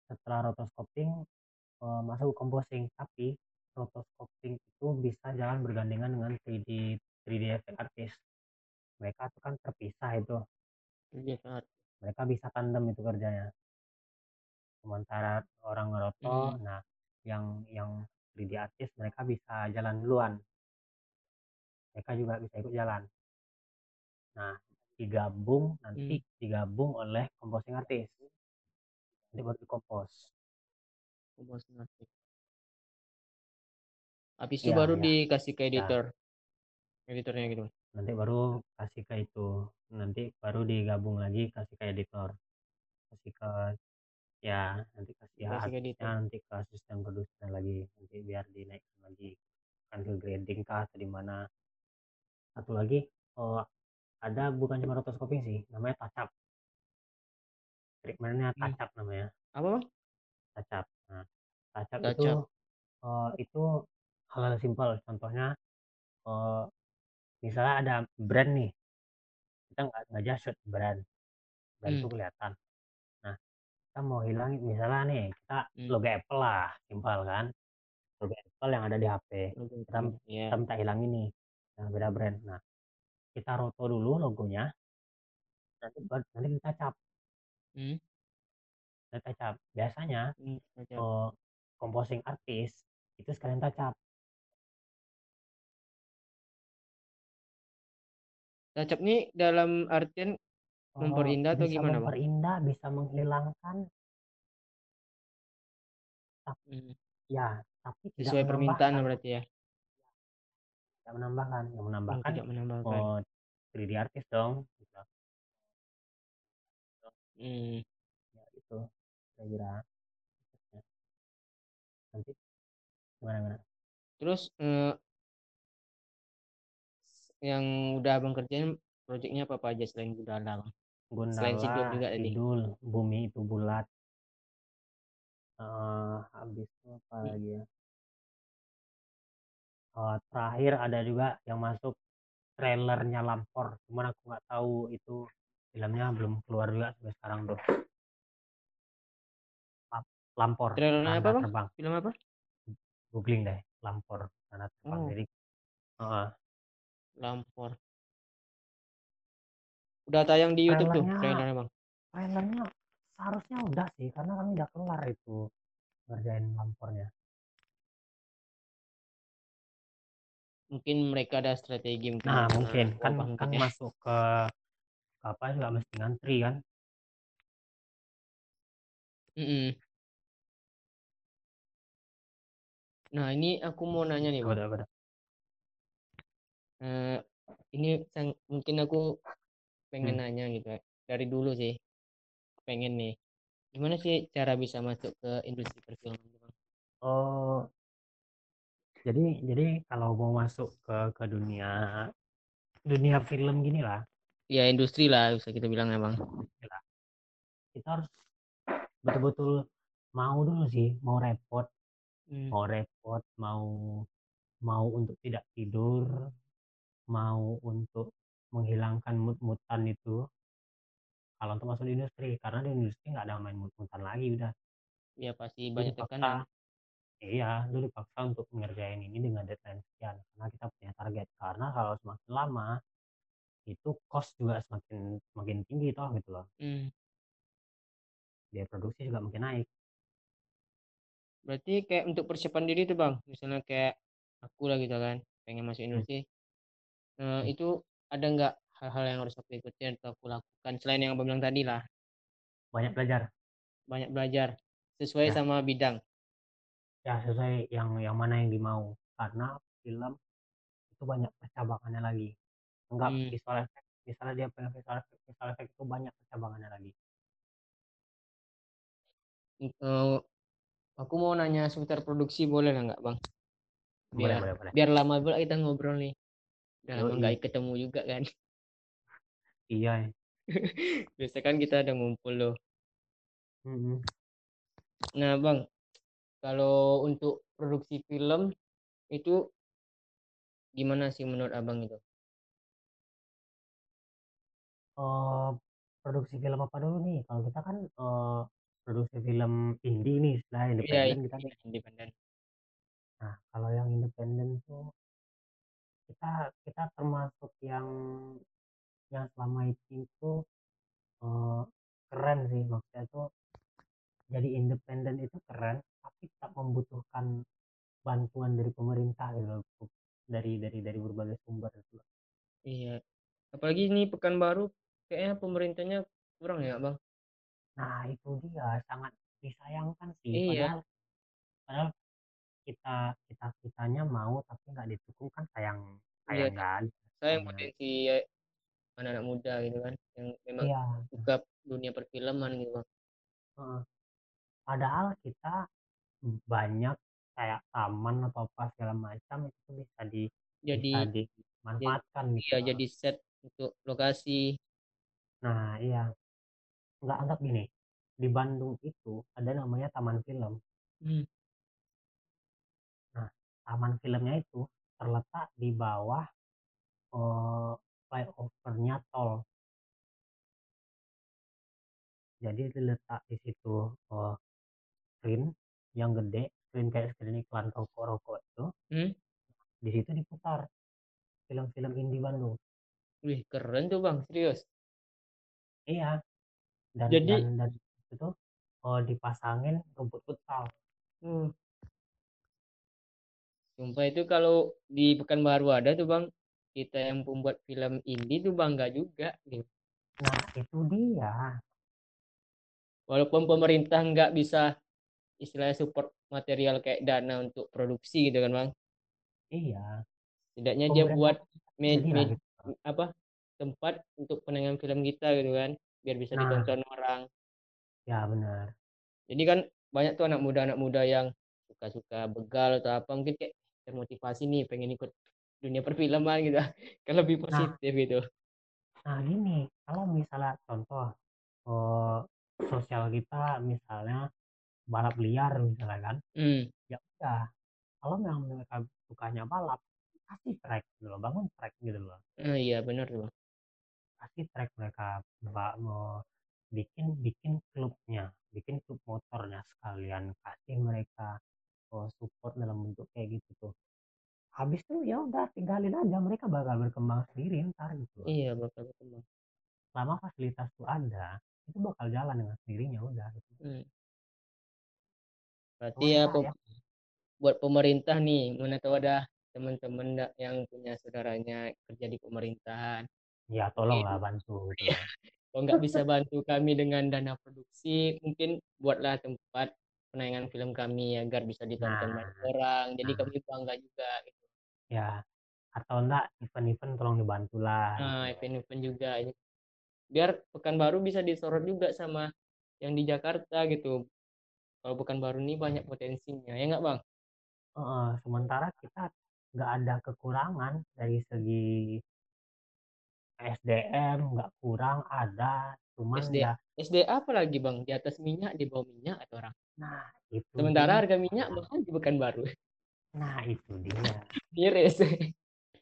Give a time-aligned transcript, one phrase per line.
[0.09, 1.09] setelah rotoscoping
[1.83, 3.37] uh, masuk composing tapi
[3.77, 8.17] rotoscoping itu bisa jalan bergandengan dengan 3D 3D effect artist
[8.99, 10.37] mereka tuh kan terpisah itu.
[11.15, 11.63] Iya
[11.99, 13.47] mereka bisa tandem itu kerjanya.
[14.83, 16.63] Sementara orang ngeroto hmm.
[16.63, 16.79] nah
[17.23, 18.03] yang yang
[18.39, 20.33] 3D artis mereka bisa jalan duluan
[21.91, 23.03] mereka juga bisa ikut jalan
[24.39, 24.55] nah
[24.95, 26.37] digabung nanti Hmm.
[26.39, 28.07] digabung oleh composing artis
[29.29, 30.31] nanti baru dikompos
[31.39, 32.11] Composing artis.
[34.43, 35.03] Habis itu Iya, baru iya.
[35.07, 35.67] dikasih ke Ya.
[35.71, 36.03] editor.
[37.07, 37.65] Editornya gitu.
[37.95, 42.37] nanti baru kasih ke itu nanti baru digabung lagi kasih ke editor
[43.09, 43.49] kasih ke
[44.39, 46.05] ya nanti kasih ya artisnya editor.
[46.07, 49.31] nanti ke asisten produser lagi nanti biar dinaikkan lagi.
[49.91, 51.43] Kan ke grading kah atau di mana.
[52.55, 53.03] Satu lagi
[53.39, 53.61] oh,
[54.19, 56.29] ada bukan cuma rotoscoping sih namanya touch up
[58.03, 58.61] treatmentnya Hmm.
[58.71, 59.27] touch up namanya.
[59.55, 59.83] Apa bang?
[60.55, 61.23] touch up nah
[61.75, 62.31] touch up Touch itu
[63.03, 63.63] eh, itu
[64.31, 64.89] hal-hal simpel.
[65.07, 65.55] Contohnya
[66.27, 66.63] eh,
[67.43, 68.71] misalnya ada brand nih.
[69.71, 70.99] Kita nggak nggak just shoot brand.
[71.79, 72.01] Brand Hmm.
[72.03, 72.51] itu kelihatan.
[72.55, 72.68] nah
[73.99, 75.89] kita mau hilangin misalnya nih kita Hmm.
[75.91, 77.45] logo Apple lah simpel kan
[78.15, 79.99] logo Apple yang ada di HP Logo kita.
[80.23, 80.45] Iya.
[80.47, 81.27] kita minta hilangin nih
[81.75, 82.59] yang beda brand nah
[83.35, 84.71] kita roto dulu logonya
[85.83, 86.93] nanti baru- nanti kita cap
[87.75, 87.99] Hmm.
[89.11, 90.63] kita cap biasanya Hmm.
[90.79, 91.27] eh,
[91.75, 92.71] composing artis
[93.19, 93.91] itu sekalian up
[98.71, 100.39] Touch up ini dalam artian
[100.97, 102.09] Memperindah atau bisa gimana, Bang?
[102.09, 103.75] memperindah bisa menghilangkan
[106.65, 106.91] hmm.
[107.29, 109.41] ya tapi tidak sesuai permintaan menambahkan berarti ya.
[110.99, 112.99] tidak menambahkan yang Hmm, menambahkan tidak menambahkan.
[112.99, 113.17] oh
[113.69, 114.99] 3D artis dong gitu.
[117.39, 117.79] Hmm.
[118.35, 118.77] ya itu
[119.37, 119.71] kira-kira
[122.11, 122.31] nanti
[123.21, 123.57] gimana gimana
[124.19, 124.91] Terus eh,
[127.39, 127.63] yang
[128.03, 128.75] udah abang kerjain
[129.07, 130.69] proyeknya apa, apa aja selain Gundala bang?
[131.09, 132.21] Selain Sidul Gundala juga tadi.
[132.29, 133.85] Sidul bumi itu bulat
[135.59, 137.27] Eh, habis itu apa Hmm.
[137.27, 137.63] lagi ya
[139.89, 141.91] Eh, terakhir ada juga yang masuk
[142.55, 145.27] trailernya Lampor cuman aku nggak tahu itu
[145.69, 147.59] filmnya belum keluar juga sampai sekarang tuh
[149.91, 151.41] Lam- Lampor Trailernya apa bang?
[151.43, 152.11] terbang Film apa?
[153.11, 155.07] googling deh Lampor Tanda terbang Oh.
[155.09, 155.23] jadi
[155.99, 156.27] eh,
[157.19, 157.71] Lampor.
[160.09, 161.69] Udah tayang di YouTube tuh Trailernya- bang.
[162.09, 162.63] trailernya
[163.13, 165.37] seharusnya udah sih karena kami udah kelar itu
[166.09, 167.07] ngerjain Lampornya
[170.69, 172.29] Mungkin mereka ada strategi mungkin.
[172.29, 173.59] nah mungkin kan mungkin kan ya.
[173.65, 174.17] masuk ke
[175.19, 176.55] ke apa juga mesti ngantri kan
[179.33, 179.71] Mm-mm.
[183.09, 184.51] Nah ini aku mau nanya nih bang.
[184.53, 184.87] Udah, udah.
[186.79, 187.17] Eh,
[187.73, 188.03] ini
[188.45, 189.15] mungkin aku
[189.91, 190.21] pengen Hmm.
[190.21, 190.79] nanya gitu ya.
[191.09, 191.73] Dari dulu sih
[192.67, 193.13] pengen nih.
[193.73, 196.53] Gimana sih cara bisa masuk ke industri perfilman bang?
[197.01, 197.69] Oh,
[199.05, 201.71] jadi jadi kalau mau masuk ke ke dunia
[202.83, 204.03] dunia film gini lah,
[204.55, 206.15] Ya industri lah bisa kita bilang ya bang.
[207.73, 208.07] kita harus
[209.05, 209.51] betul-betul
[210.19, 211.65] mau dulu sih, mau repot,
[212.29, 212.49] Hmm.
[212.51, 213.63] mau repot, mau
[214.67, 216.05] mau untuk tidak tidur,
[217.15, 218.07] mau untuk
[218.55, 220.25] menghilangkan mood-moodan itu.
[221.39, 224.51] Kalau untuk masuk di industri, karena di industri nggak ada main mood-moodan lagi udah.
[225.17, 226.45] Ya pasti Lu banyak dipaksa, tekanan.
[227.23, 231.27] iya, lu dipaksa untuk mengerjain ini dengan deadline sekian, karena kita punya target.
[231.39, 232.67] Karena kalau semakin lama,
[233.69, 234.99] itu cost juga semakin
[235.31, 236.45] semakin tinggi toh gitu loh.
[236.59, 236.89] Hmm.
[238.51, 239.67] Biaya produksi juga makin naik.
[241.45, 243.95] Berarti kayak untuk persiapan diri tuh bang, misalnya kayak
[244.43, 245.87] aku lah gitu kan, pengen masuk Hmm.
[245.87, 246.27] industri,
[247.19, 247.51] Eh, Hmm.
[247.51, 247.83] itu
[248.13, 251.61] ada nggak hal-hal yang harus aku ikutin atau aku lakukan selain yang abang bilang tadi
[251.65, 251.81] lah,
[252.73, 253.21] Banyak belajar.
[253.89, 254.49] banyak belajar
[255.01, 255.33] sesuai Ya.
[255.33, 255.97] sama bidang.
[257.07, 258.81] Ya sesuai yang yang mana yang dimau.
[259.17, 260.13] Karena film
[260.93, 262.29] itu banyak percabangannya lagi.
[262.91, 263.29] Enggak Hmm.
[263.31, 263.85] visual effect.
[264.07, 266.91] Misalnya dia pengen visual effect, visual effect itu banyak percabangannya lagi.
[269.59, 270.15] Eh,
[271.01, 273.17] aku mau nanya seputar produksi boleh nggak bang?
[274.13, 274.73] Boleh, Biar boleh, boleh.
[274.75, 276.13] biar lama pula kita ngobrol nih.
[276.83, 278.23] Udah lama nggak ketemu juga kan.
[279.69, 279.91] Iya.
[280.01, 280.09] ya.
[281.17, 282.53] Biasa kan kita ada ngumpul loh.
[283.65, 284.01] Mm-mm.
[285.19, 285.59] Nah bang,
[286.43, 288.41] kalau untuk produksi film
[289.13, 289.49] itu
[290.77, 291.97] gimana sih menurut abang itu?
[294.99, 295.49] Eh,
[296.03, 297.17] produksi film apa dulu nih?
[297.27, 298.39] Kalau kita kan eh,
[298.83, 299.53] produksi film
[299.87, 301.55] indie nih, istilah Iya, independen kita ini nih.
[301.67, 302.09] independen.
[303.19, 304.83] Nah, kalau yang independen tuh
[306.09, 307.85] kita kita termasuk yang
[309.13, 310.31] yang selama itu itu
[312.09, 313.29] keren sih maksudnya tuh
[314.29, 317.45] jadi independen itu keren tapi tak membutuhkan
[318.01, 319.89] bantuan dari pemerintah gitu loh.
[320.29, 321.97] dari dari dari berbagai sumber itu
[322.65, 322.97] iya
[323.53, 324.69] apalagi ini Pekanbaru
[325.09, 325.99] kayaknya pemerintahnya
[326.41, 326.97] kurang ya bang
[327.77, 329.13] nah itu dia sangat
[329.45, 330.79] disayangkan sih iya padahal
[331.65, 331.87] padahal
[332.69, 335.79] kita kita kitanya mau tapi nggak didukung kan sayang
[336.29, 336.77] iya sayang nggak
[337.17, 337.89] sayang namanya potensi
[338.99, 342.87] anak-anak muda gitu kan yang memang iya suka dunia perfilman gitu bang
[343.57, 343.81] Heeh.
[344.67, 345.55] padahal kita
[346.45, 346.95] banyak
[347.33, 350.23] kayak taman atau apa segala macam itu bisa di
[350.59, 352.65] jadi bisa jadi dimanfaatkan gitu iya loh.
[352.69, 354.59] jadi set untuk lokasi
[355.39, 356.11] Nah, iya.
[356.99, 357.63] Nggak anggap gini.
[358.19, 360.59] Di Bandung itu ada namanya Taman Film.
[360.99, 361.23] hmm.
[363.69, 364.65] Taman Filmnya itu
[364.97, 366.25] terletak di bawah
[367.13, 367.73] eh,
[368.09, 369.45] flyovernya tol.
[372.41, 374.35] Jadi diletak di situ eh,
[375.21, 375.53] screen
[375.93, 378.65] yang gede, screen kayak screen iklan rokok-rokok itu.
[378.89, 379.09] Hmm?
[379.77, 380.65] Di situ diputar
[381.45, 382.57] film-film indie Bandung.
[383.21, 384.63] Wih keren tuh bang serius
[385.89, 386.21] Iya,
[386.93, 387.71] dan jadi dan dan
[388.13, 388.27] itu
[388.85, 390.69] oh, dipasangin rumput futsal.
[391.25, 391.49] hmm,
[393.79, 396.25] sumpah itu kalau di Pekanbaru ada tuh bang
[396.75, 399.63] kita yang pembuat film indie tuh bangga juga gitu
[400.19, 401.63] Nah, itu dia.
[403.07, 404.75] walaupun pemerintah nggak bisa
[405.39, 408.69] istilahnya support material kayak dana untuk produksi gitu kan bang
[409.49, 410.03] Iya,
[410.53, 411.39] setidaknya dia buat
[411.79, 412.75] med, med- gitu.
[412.83, 413.15] apa
[413.55, 415.71] tempat untuk penayangan film kita gitu kan
[416.03, 417.21] biar bisa Nah, ditonton orang
[418.03, 418.75] ya benar.
[419.31, 419.59] jadi kan
[419.95, 421.31] banyak tuh anak muda anak muda yang
[421.71, 423.55] suka-suka begal atau apa mungkin kayak
[423.89, 425.09] termotivasi nih pengen ikut
[425.59, 426.61] dunia perfilman gitu
[427.05, 428.19] kan lebih Nah, positif gitu
[428.99, 431.09] nah gini, kalau misalnya contoh
[431.65, 432.19] eh,
[432.67, 434.29] sosial kita misalnya
[434.89, 436.61] balap liar misalnya kan, hmm.
[436.89, 437.41] ya udah.
[437.99, 438.75] Kalau memang mereka
[439.05, 439.79] sukanya balap,
[440.25, 442.19] kasih track gitu loh, bangun track gitu loh.
[442.41, 443.29] Ah, iya benar tuh.
[444.19, 446.25] Kasih track mereka, mbak mau
[446.73, 451.37] bikin bikin klubnya, bikin klub motornya sekalian, kasih mereka
[451.93, 453.73] oh, support dalam bentuk kayak gitu tuh.
[454.55, 458.27] Habis tuh ya udah tinggalin aja mereka bakal berkembang sendiri ntar gitu loh.
[458.27, 459.23] iya bakal berkembang
[459.89, 463.51] Selama fasilitas tuh ada, itu bakal jalan dengan sendirinya udah gitu.
[463.65, 463.83] hmm.
[465.79, 466.53] berarti ya Pemerintah pe- ya,
[467.39, 469.23] buat pemerintah nih mana tahu ada
[469.55, 473.03] teman-teman da- yang punya saudaranya kerja di pemerintahan
[473.49, 474.99] ya tolonglah bantu gitu loh.
[475.49, 479.73] kalau nggak bisa bantu kami dengan dana produksi mungkin buatlah tempat
[480.11, 482.85] penayangan film kami agar bisa ditonton Nah, banyak orang.
[482.99, 484.43] Jadi nah, kami bangga juga gitu.
[484.89, 485.09] ya
[485.69, 488.01] atau enggak event-event tolong dibantu lah gitu.
[488.01, 488.31] nah loh.
[488.33, 489.11] event-event juga
[490.09, 492.33] biar Pekanbaru bisa disorot juga sama
[492.81, 494.09] yang di Jakarta gitu.
[494.81, 496.99] Kalau Pekanbaru ini banyak potensinya ya nggak bang?
[497.77, 499.03] Heeh, sementara kita
[499.53, 501.99] nggak ada kekurangan dari segi
[503.39, 505.77] SDM nggak kurang ada.
[505.95, 507.83] Cuman SD ya SD apa lagi bang?
[507.85, 510.97] Di atas minyak di bawah minyak atau orang nah itu sementara dia.
[511.01, 512.43] harga minyak mahal di Pekanbaru
[513.15, 514.21] nah itu dia.
[514.53, 515.01] Miris.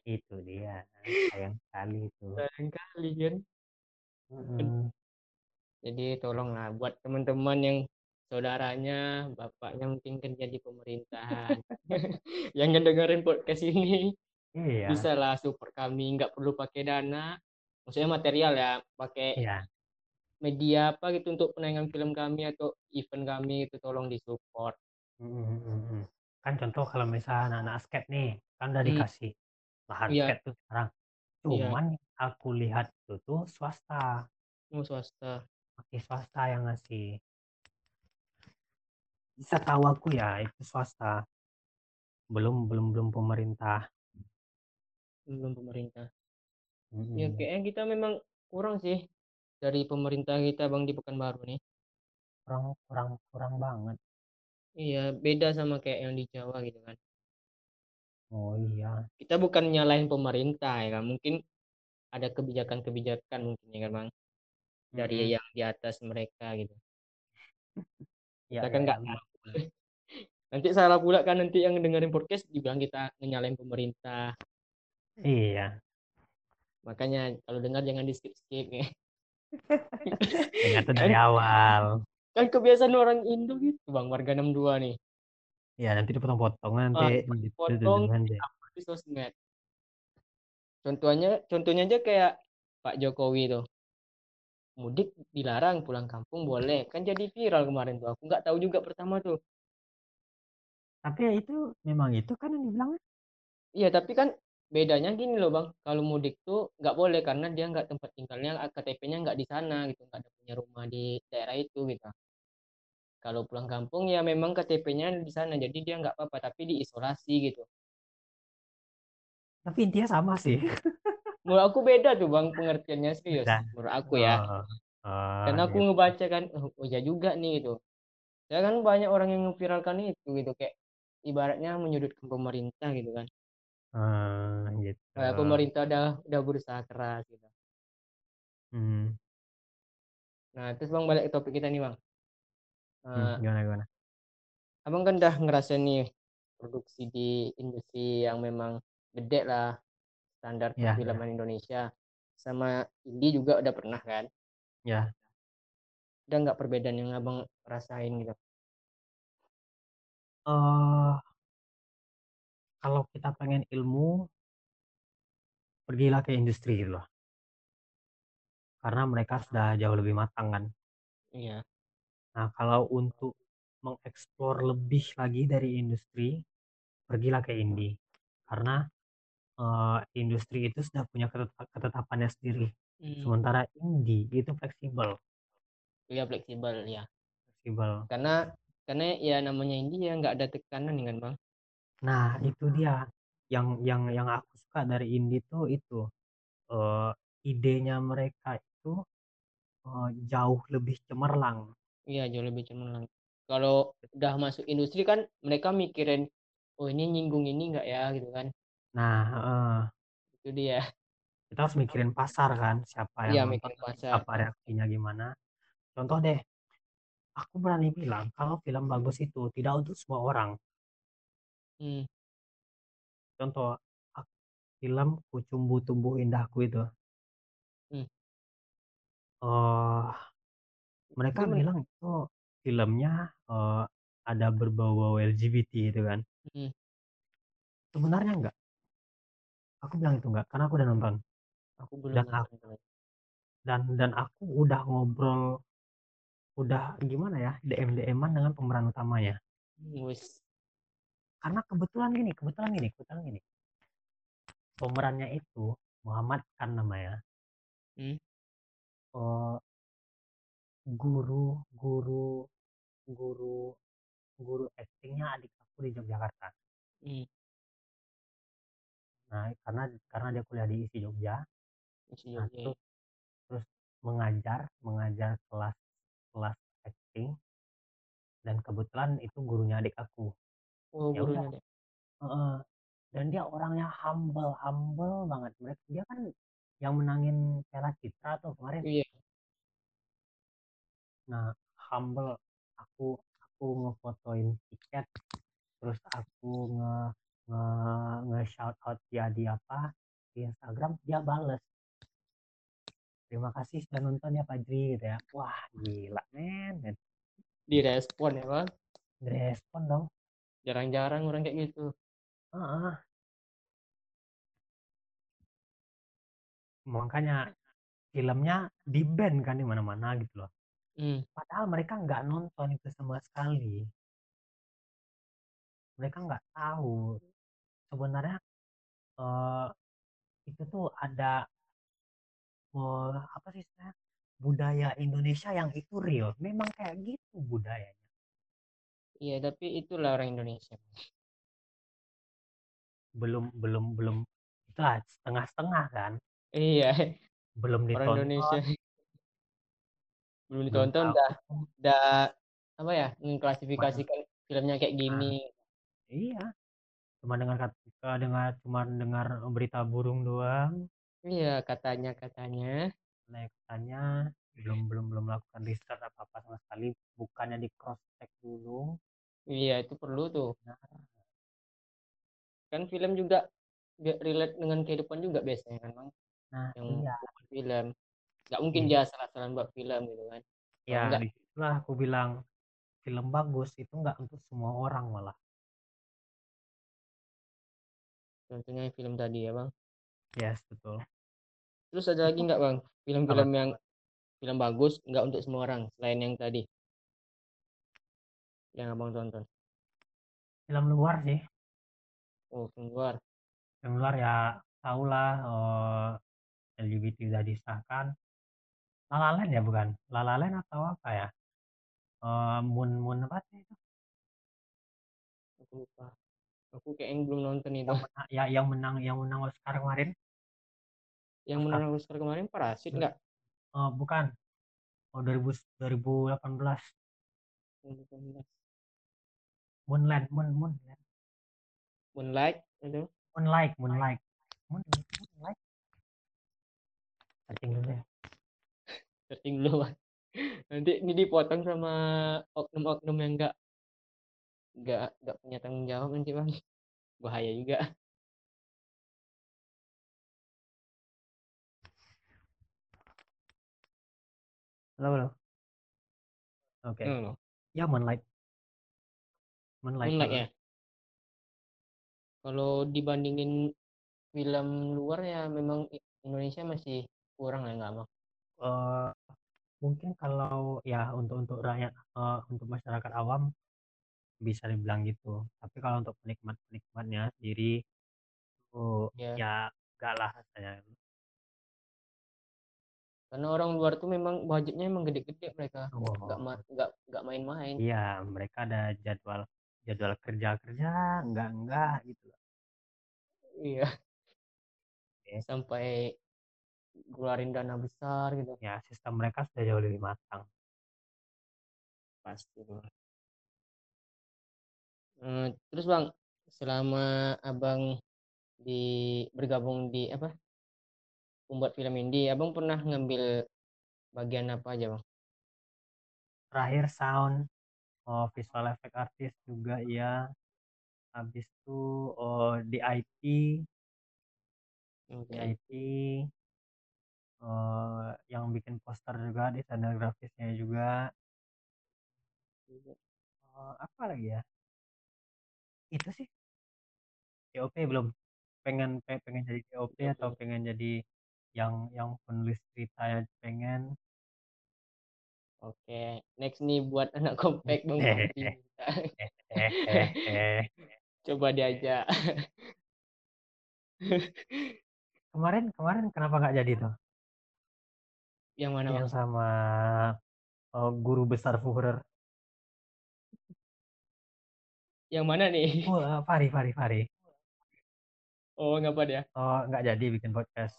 [0.08, 0.80] Itu dia.
[1.04, 2.26] Sayang sekali itu.
[2.32, 3.34] Sayang kali kan
[5.78, 7.78] jadi tolonglah buat teman-teman yang
[8.28, 11.56] saudaranya bapaknya mungkin kerja di pemerintahan.
[12.58, 14.12] Yang ngedengerin podcast ini
[14.52, 14.92] iya.
[14.92, 16.18] bisa lah support kami.
[16.18, 17.40] Nggak perlu pakai dana.
[17.88, 19.64] Maksudnya material ya pakai iya
[20.38, 24.74] media apa gitu untuk penayangan film kami atau event kami itu tolong disupport.
[25.18, 26.02] Mm, mm, mm.
[26.38, 29.30] kan contoh kalau misalnya anak-anak skate nih kan udah hmm, dikasih
[29.90, 30.24] lahan iya.
[30.30, 30.88] skate tuh sekarang.
[31.48, 31.66] Iya.
[31.66, 34.30] Cuman yang aku lihat itu tuh swasta.
[34.70, 35.42] Mau swasta.
[35.74, 37.18] Masih swasta yang ngasih.
[39.34, 41.26] Bisa tahu aku ya itu swasta.
[42.30, 43.90] Belum belum belum pemerintah.
[45.26, 46.06] Belum pemerintah.
[47.18, 47.36] Ya Mm-mm.
[47.36, 49.04] kayaknya kita memang kurang sih
[49.62, 51.58] dari pemerintah kita bang di Pekanbaru nih?
[52.44, 53.96] Kurang kurang kurang banget.
[54.82, 56.96] Iya beda sama kayak yang di Jawa gitu kan?
[58.34, 58.86] Oh iya.
[59.20, 61.04] Kita bukan nyalahin pemerintah ya kan?
[61.10, 61.34] Mungkin
[62.16, 64.08] ada kebijakan-kebijakan mungkin ya kan bang?
[64.98, 65.32] Dari Mm-mm.
[65.34, 66.74] yang di atas mereka gitu.
[68.50, 69.18] Ya kita ya kan ya nggak benar.
[69.18, 69.24] tahu.
[70.52, 74.32] Nanti salah pula kan nanti yang dengerin podcast dibilang kita nyalain pemerintah.
[75.16, 75.80] Iya.
[76.86, 78.86] Makanya kalau dengar jangan di skip skip ya
[80.68, 82.04] ingat kan dari awal.
[82.36, 84.94] kan kebiasaan orang Indo gitu bang warga 62 nih.
[85.78, 88.10] Ya nanti dipotong-potong nanti ah, potong
[88.74, 89.34] di sosmed.
[90.86, 92.32] Contohnya contohnya aja kayak
[92.82, 93.64] Pak Jokowi tuh.
[94.78, 96.86] Mudik dilarang pulang kampung boleh.
[96.86, 99.42] Kan jadi viral kemarin tuh aku nggak tahu juga pertama tuh.
[101.02, 102.90] Tapi ya itu memang itu kan yang dibilang
[103.76, 104.32] Iya, tapi kan
[104.74, 109.16] bedanya gini loh bang, kalau mudik tuh nggak boleh karena dia nggak tempat tinggalnya, KTP-nya
[109.24, 112.06] nggak di sana gitu, nggak ada punya rumah di daerah itu gitu.
[113.24, 117.62] Kalau pulang kampung ya memang KTP-nya di sana, jadi dia nggak apa-apa, tapi diisolasi gitu.
[119.66, 120.56] Tapi intinya sama sih.
[121.44, 123.64] Menurut aku beda tuh bang pengertiannya serius, Beda.
[123.72, 124.36] menurut aku ya.
[124.44, 124.64] Oh,
[125.08, 125.84] oh, Karena aku gitu.
[125.88, 127.72] ngebaca kan, oh, oh ya juga nih gitu.
[128.52, 130.74] Ya kan banyak orang yang memviralkan itu gitu, kayak
[131.24, 133.26] ibaratnya menyudutkan pemerintah gitu kan.
[133.92, 135.02] Hmm, gitu.
[135.14, 137.46] Kayak pemerintah udah udah berusaha keras gitu.
[138.72, 139.18] Hmm,
[140.56, 141.94] Nah, terus bang balik ke topik kita nih bang.
[143.14, 143.84] hmm, Eh, gimana gimana?
[144.86, 146.02] abang kan udah ngerasain nih
[146.58, 147.28] produksi di
[147.62, 148.72] industri yang memang
[149.16, 149.68] gede lah
[150.38, 151.82] standar Ya, ya, perfilman Indonesia.
[152.44, 152.68] Sama
[153.08, 154.24] indie juga udah pernah kan.
[154.84, 155.14] ya.
[156.30, 157.38] Ada nggak perbedaan yang abang
[157.72, 158.34] rasain gitu?
[160.46, 161.12] Eh,
[162.78, 164.26] kalau kita pengen ilmu,
[165.86, 167.06] pergilah ke industri gitu loh.
[168.78, 170.64] Karena mereka sudah jauh lebih matang kan.
[171.34, 171.66] Iya.
[172.38, 173.34] Nah, kalau untuk
[173.82, 176.38] mengeksplor lebih lagi dari industri,
[177.08, 177.98] pergilah ke indie.
[178.46, 178.86] Karena
[179.58, 182.70] eh, industri itu sudah punya ketet- ketetapannya sendiri.
[183.02, 183.18] Hmm.
[183.22, 185.18] Sementara indie itu fleksibel,
[186.06, 187.02] Iya fleksibel ya.
[187.58, 188.06] fleksibel.
[188.06, 188.50] Karena
[188.86, 191.34] karena ya namanya indie ya nggak ada tekanan kan bang.
[192.06, 192.94] Nah, itu dia
[193.54, 196.06] yang yang yang aku suka dari indie tuh itu
[196.72, 197.10] eh,
[197.50, 198.92] idenya mereka itu
[199.88, 201.60] eh, jauh lebih cemerlang.
[202.10, 203.04] Iya jauh lebih cemerlang.
[203.48, 203.74] Kalau
[204.16, 206.22] udah masuk industri kan mereka mikirin,
[206.80, 208.46] oh ini nyinggung ini nggak ya gitu kan.
[208.96, 209.78] Nah, eh,
[210.40, 210.80] Itu dia.
[211.48, 214.18] kita harus mikirin pasar kan, siapa yang Iya nonton, mikirin pasar.
[214.20, 215.24] siapa reaksinya gimana.
[215.96, 216.38] Contoh deh,
[217.40, 220.50] aku berani bilang kalau film bagus itu tidak untuk semua orang.
[221.80, 222.02] Hmm.
[223.38, 223.70] Contoh,
[224.18, 224.30] ak-
[224.80, 226.82] film Kucumbu Tumbuh Indahku itu,
[227.90, 228.04] Hmm.
[229.42, 230.28] eh
[231.18, 232.10] mereka Itu men bilang itu
[232.64, 233.12] filmnya
[233.52, 233.82] eh,
[234.30, 236.20] ada berbau-bau LGBT gitu kan.
[236.54, 236.68] hmm.
[237.92, 238.54] Sebenarnya enggak.
[239.84, 241.14] Aku bilang itu enggak, karena aku udah nonton.
[241.82, 242.78] Aku belum Dan aku, nonton
[243.68, 245.42] dan dan aku udah ngobrol,
[246.62, 249.34] udah gimana ya, DM DM-an dengan pemeran utamanya.
[249.80, 250.40] Hmm, Wis.
[251.38, 253.40] Karena kebetulan gini, kebetulan gini, kebetulan gini.
[254.78, 255.74] Pemerannya itu
[256.06, 257.18] Muhammad kan namanya.
[257.98, 258.14] Hmm.
[259.18, 259.56] eh,
[260.86, 262.46] guru, guru,
[263.10, 263.74] guru,
[264.38, 266.48] guru actingnya adik aku di Yogyakarta.
[267.02, 267.26] Hmm.
[269.28, 271.36] Nah, karena karena dia kuliah di ISI Jogja,
[272.08, 272.72] Isi nah Jogja.
[272.72, 272.80] terus
[273.44, 273.64] terus
[274.00, 275.76] mengajar, mengajar kelas
[276.32, 276.58] kelas
[276.88, 277.36] acting
[278.46, 280.32] dan kebetulan itu gurunya adik aku.
[280.98, 281.62] Oh Ya udah, gurunya deh.
[282.26, 282.54] heeh.
[283.14, 285.52] dan dia orangnya humble, humble banget.
[285.62, 286.18] Mereka dia kan
[286.82, 288.82] yang menangin Piala Citra tuh kemarin.
[288.84, 289.06] Iya.
[291.30, 291.54] Nah,
[291.88, 292.36] humble.
[292.78, 295.06] Aku aku ngefotoin tiket,
[295.82, 296.94] terus aku nge
[297.48, 297.64] nge
[298.28, 299.90] nge shout out dia di apa
[300.34, 301.62] di Instagram, dia bales.
[303.28, 305.18] Terima kasih sudah nonton ya Fajri gitu ya.
[305.34, 306.74] Wah, gila men.
[306.80, 306.94] men.
[307.68, 308.68] Direspon ya bang.
[309.20, 310.04] Direspon dong.
[310.66, 311.84] Jarang-jarang orang kayak gitu.
[312.54, 312.94] Heeh.
[316.88, 317.52] Makanya
[318.12, 318.56] filmnya
[318.94, 320.50] di band kan di mana-mana gitu loh.
[320.98, 321.22] Hmm.
[321.36, 323.86] Padahal mereka nggak nonton itu sama sekali.
[325.98, 327.18] Mereka nggak tahu
[327.90, 328.36] sebenarnya
[329.20, 329.66] eh,
[330.50, 331.46] itu tuh ada
[332.76, 333.92] eh, apa sih istilahnya,
[334.44, 336.30] budaya Indonesia yang itu real.
[336.46, 337.97] Memang kayak gitu budayanya.
[339.18, 340.78] Iya tapi itulah orang Indonesia.
[343.18, 344.16] Belum belum belum
[344.70, 346.12] itulah setengah-setengah kan.
[346.54, 346.94] Iya.
[347.58, 348.78] Belum Orang Indonesia ditonton,
[350.48, 351.12] belum belum ditonton tahu.
[351.12, 351.30] udah
[351.82, 352.06] udah
[352.78, 355.42] apa ya mengklasifikasikan filmnya kayak gini.
[355.42, 356.44] nah, iya,
[357.18, 360.86] cuma dengar kata dengar cuma dengar berita burung doang.
[361.26, 362.94] Iya katanya katanya.
[363.26, 366.94] Nah, katanya belum belum belum melakukan riset apa apa sama sekali.
[367.18, 368.94] Bukannya di cross check dulu.
[369.48, 370.50] Iya itu perlu tuh.
[370.68, 370.76] Nah,
[372.68, 373.48] Kan film juga
[373.98, 376.08] relate dengan kehidupan juga biasanya kan bang.
[376.52, 377.14] nah Yang iya.
[377.16, 377.86] buat film.
[378.48, 380.42] Gak mungkin Di, dia asal-asalan buat film gitu kan.
[380.84, 382.30] Ya enggak di situlah aku bilang
[383.04, 385.36] film bagus itu nggak untuk semua orang malah.
[388.48, 389.68] contohnya film tadi ya bang.
[390.40, 391.04] Yes, betul.
[391.92, 393.70] Terus ada lagi nggak bang film-film yang
[394.40, 396.64] film bagus nggak untuk semua orang selain yang tadi
[398.74, 399.44] yang abang tonton.
[400.68, 401.40] Film luar sih.
[402.52, 403.16] Oh film luar.
[403.78, 406.08] yang luar ya tau lah uh,
[406.82, 408.06] LGBT udah disahkan.
[409.08, 409.94] Lalalen ya bukan?
[410.10, 411.28] Lalalen atau apa ya?
[412.18, 413.74] Uh, Moon Moon apa sih itu?
[415.62, 416.10] Aku lupa.
[416.74, 417.86] Aku kayaknya belum nonton itu.
[417.86, 420.10] Yang menang, ya yang menang yang menang Oscar kemarin.
[421.46, 421.70] Yang Oscar.
[421.70, 423.14] menang Oscar kemarin Parasit enggak
[423.78, 424.34] oh bukan.
[425.16, 426.36] Oh 2000, 2018
[427.86, 428.57] 2018
[429.88, 431.00] Moonland Moon Moonland
[432.12, 434.20] Moonlight itu Moonlight Moonlight.
[434.68, 435.58] Moon, Moonlight.
[437.48, 438.02] Searching dulu ya.
[439.32, 439.94] Searching dulu Bang.
[440.68, 441.92] nanti ini dipotong sama
[442.52, 443.54] oknum-oknum yang enggak
[444.76, 446.50] enggak enggak punya tanggung jawab nanti bang.
[447.24, 447.78] Bahaya juga.
[455.00, 455.28] Halo halo.
[456.84, 457.02] Oke.
[457.02, 457.06] Okay.
[457.08, 457.32] halo.
[457.72, 458.22] ya Moonlight
[459.82, 460.46] Moonlight, Moonlight ya.
[462.42, 463.70] Kalau dibandingin
[464.34, 465.86] film luar ya memang
[466.22, 467.06] Indonesia masih
[467.38, 468.08] kurang ya nggak bang?
[468.58, 469.10] Uh,
[469.78, 473.54] mungkin kalau ya untuk untuk rakyat uh, untuk masyarakat awam
[474.42, 475.46] bisa dibilang gitu.
[475.62, 477.82] Tapi kalau untuk penikmat penikmatnya sendiri
[478.74, 479.54] oh ya, ya
[479.98, 480.72] enggak lah rasanya.
[483.28, 485.92] Karena orang luar tuh memang budgetnya emang gede-gede mereka.
[485.92, 486.02] Oh.
[486.02, 487.76] nggak ma nggak nggak main-main.
[487.78, 489.46] Iya mereka ada jadwal
[489.88, 490.90] jadwal kerja kerja
[491.24, 492.28] enggak enggak gitu
[493.62, 493.88] iya.
[495.26, 495.40] Okay.
[495.44, 496.14] sampai
[497.12, 498.54] keluarin dana besar gitu.
[498.62, 500.42] Ya sistem mereka sudah jauh lebih matang.
[502.24, 502.60] Pasti
[505.18, 506.04] hmm, terus bang
[506.58, 507.98] selama abang
[508.58, 510.34] di bergabung di apa
[511.48, 513.46] membuat film indie abang pernah ngambil
[514.12, 515.02] bagian apa aja bang?
[516.48, 517.36] Terakhir sound
[518.08, 520.26] oh, visual effect artist juga ya
[521.12, 521.80] habis itu
[522.16, 523.22] oh, di IT
[525.12, 525.24] okay.
[525.28, 525.68] di IT
[527.42, 531.10] uh, yang bikin poster juga desainer grafisnya juga.
[532.68, 534.40] Uh, apa lagi ya?
[535.90, 536.28] Itu sih.
[537.56, 538.12] DOP belum.
[538.62, 541.02] Pengen pengen jadi DOP atau pengen jadi
[541.56, 543.96] yang yang penulis ceritanya pengen
[545.58, 547.98] Oke, next nih buat anak kompak Bang.
[551.26, 552.06] Coba diajak.
[555.34, 556.94] kemarin kemarin kenapa nggak jadi tuh?
[558.54, 558.88] Yang mana?
[558.94, 559.48] Yang sama
[560.78, 561.98] oh, guru besar Fuhrer.
[565.10, 565.88] Yang mana nih?
[565.88, 567.00] Oh, uh, Fari, Fari, Fari.
[568.58, 569.22] Oh, ngapa dia?
[569.34, 570.74] Oh, nggak jadi bikin podcast.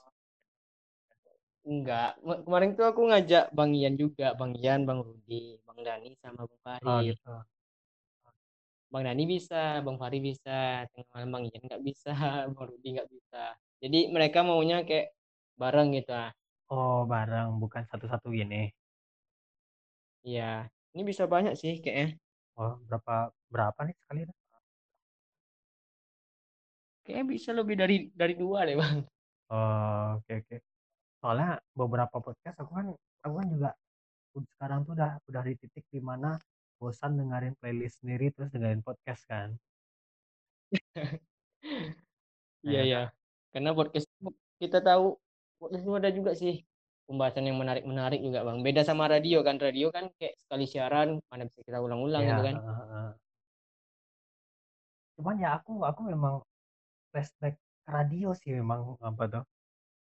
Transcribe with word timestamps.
Enggak. 1.68 2.16
Kemarin 2.24 2.72
tuh 2.78 2.86
aku 2.88 3.02
ngajak 3.12 3.52
Bang 3.52 3.76
Ian 3.76 4.00
juga, 4.00 4.32
Bang 4.40 4.56
Ian, 4.56 4.88
Bang 4.88 5.04
Rudi, 5.04 5.60
Bang 5.68 5.80
Dani 5.84 6.16
sama 6.24 6.48
Bang 6.48 6.62
Fari. 6.64 6.86
Oh, 6.88 7.00
gitu. 7.04 7.34
Bang 8.90 9.04
Dani 9.06 9.24
bisa, 9.28 9.84
Bang 9.84 10.00
Fari 10.00 10.18
bisa, 10.24 10.88
tengah 10.90 11.08
malam 11.12 11.30
Bang 11.36 11.44
Ian 11.52 11.64
nggak 11.68 11.84
bisa, 11.84 12.12
Bang 12.56 12.66
Rudi 12.70 12.88
nggak 12.96 13.10
bisa. 13.12 13.54
Jadi 13.80 14.12
mereka 14.12 14.44
maunya 14.44 14.84
kayak 14.88 15.12
bareng 15.60 15.96
gitu 15.96 16.12
ah. 16.16 16.32
Oh, 16.70 17.04
bareng, 17.04 17.60
bukan 17.60 17.84
satu-satu 17.90 18.30
gini. 18.32 18.72
Iya, 20.24 20.68
ini 20.94 21.02
bisa 21.08 21.24
banyak 21.26 21.54
sih 21.56 21.80
kayaknya. 21.84 22.20
Oh, 22.60 22.76
berapa 22.88 23.32
berapa 23.48 23.80
nih 23.88 23.96
sekali? 24.04 24.20
Kayaknya 27.08 27.26
bisa 27.26 27.50
lebih 27.56 27.76
dari 27.80 27.96
dari 28.14 28.36
dua 28.38 28.68
deh 28.68 28.78
bang. 28.78 29.00
Oh, 29.50 30.20
oke 30.20 30.30
okay, 30.30 30.36
oke. 30.44 30.46
Okay. 30.46 30.60
Soalnya 31.20 31.60
beberapa 31.76 32.18
podcast 32.24 32.56
aku 32.60 32.72
kan 32.72 32.88
aku 33.28 33.34
kan 33.36 33.48
juga 33.52 33.70
sekarang 34.56 34.88
tuh 34.88 34.94
udah 34.96 35.20
udah 35.28 35.42
di 35.44 35.54
titik 35.60 35.86
di 35.92 36.00
mana 36.00 36.40
bosan 36.80 37.20
dengerin 37.20 37.60
playlist 37.60 38.00
sendiri 38.00 38.32
terus 38.32 38.50
dengerin 38.56 38.82
podcast 38.84 39.24
kan. 39.28 39.50
Iya 42.60 42.82
ya. 42.84 43.02
Karena 43.56 43.72
podcast 43.72 44.04
kita 44.60 44.84
tahu 44.84 45.16
podcast 45.64 45.84
itu 45.84 45.94
ada 45.96 46.12
juga 46.12 46.32
sih 46.36 46.60
pembahasan 47.08 47.48
yang 47.48 47.56
menarik-menarik 47.56 48.20
juga 48.20 48.44
bang. 48.44 48.60
Beda 48.60 48.84
sama 48.84 49.08
radio 49.08 49.42
kan, 49.42 49.56
radio 49.58 49.90
kan 49.96 50.12
kayak 50.20 50.36
sekali 50.44 50.68
siaran 50.68 51.24
mana 51.32 51.48
bisa 51.48 51.64
kita 51.64 51.80
ulang-ulang 51.80 52.24
ya, 52.24 52.30
gitu 52.36 52.42
kan. 52.52 52.56
Uh, 52.60 52.70
uh. 52.70 53.10
Cuman 55.18 55.36
ya 55.40 55.56
aku 55.56 55.88
aku 55.88 56.02
memang 56.04 56.44
flashback 57.16 57.56
ke 57.58 57.90
radio 57.90 58.36
sih 58.36 58.54
memang 58.54 59.00
apa 59.02 59.24
tuh 59.26 59.44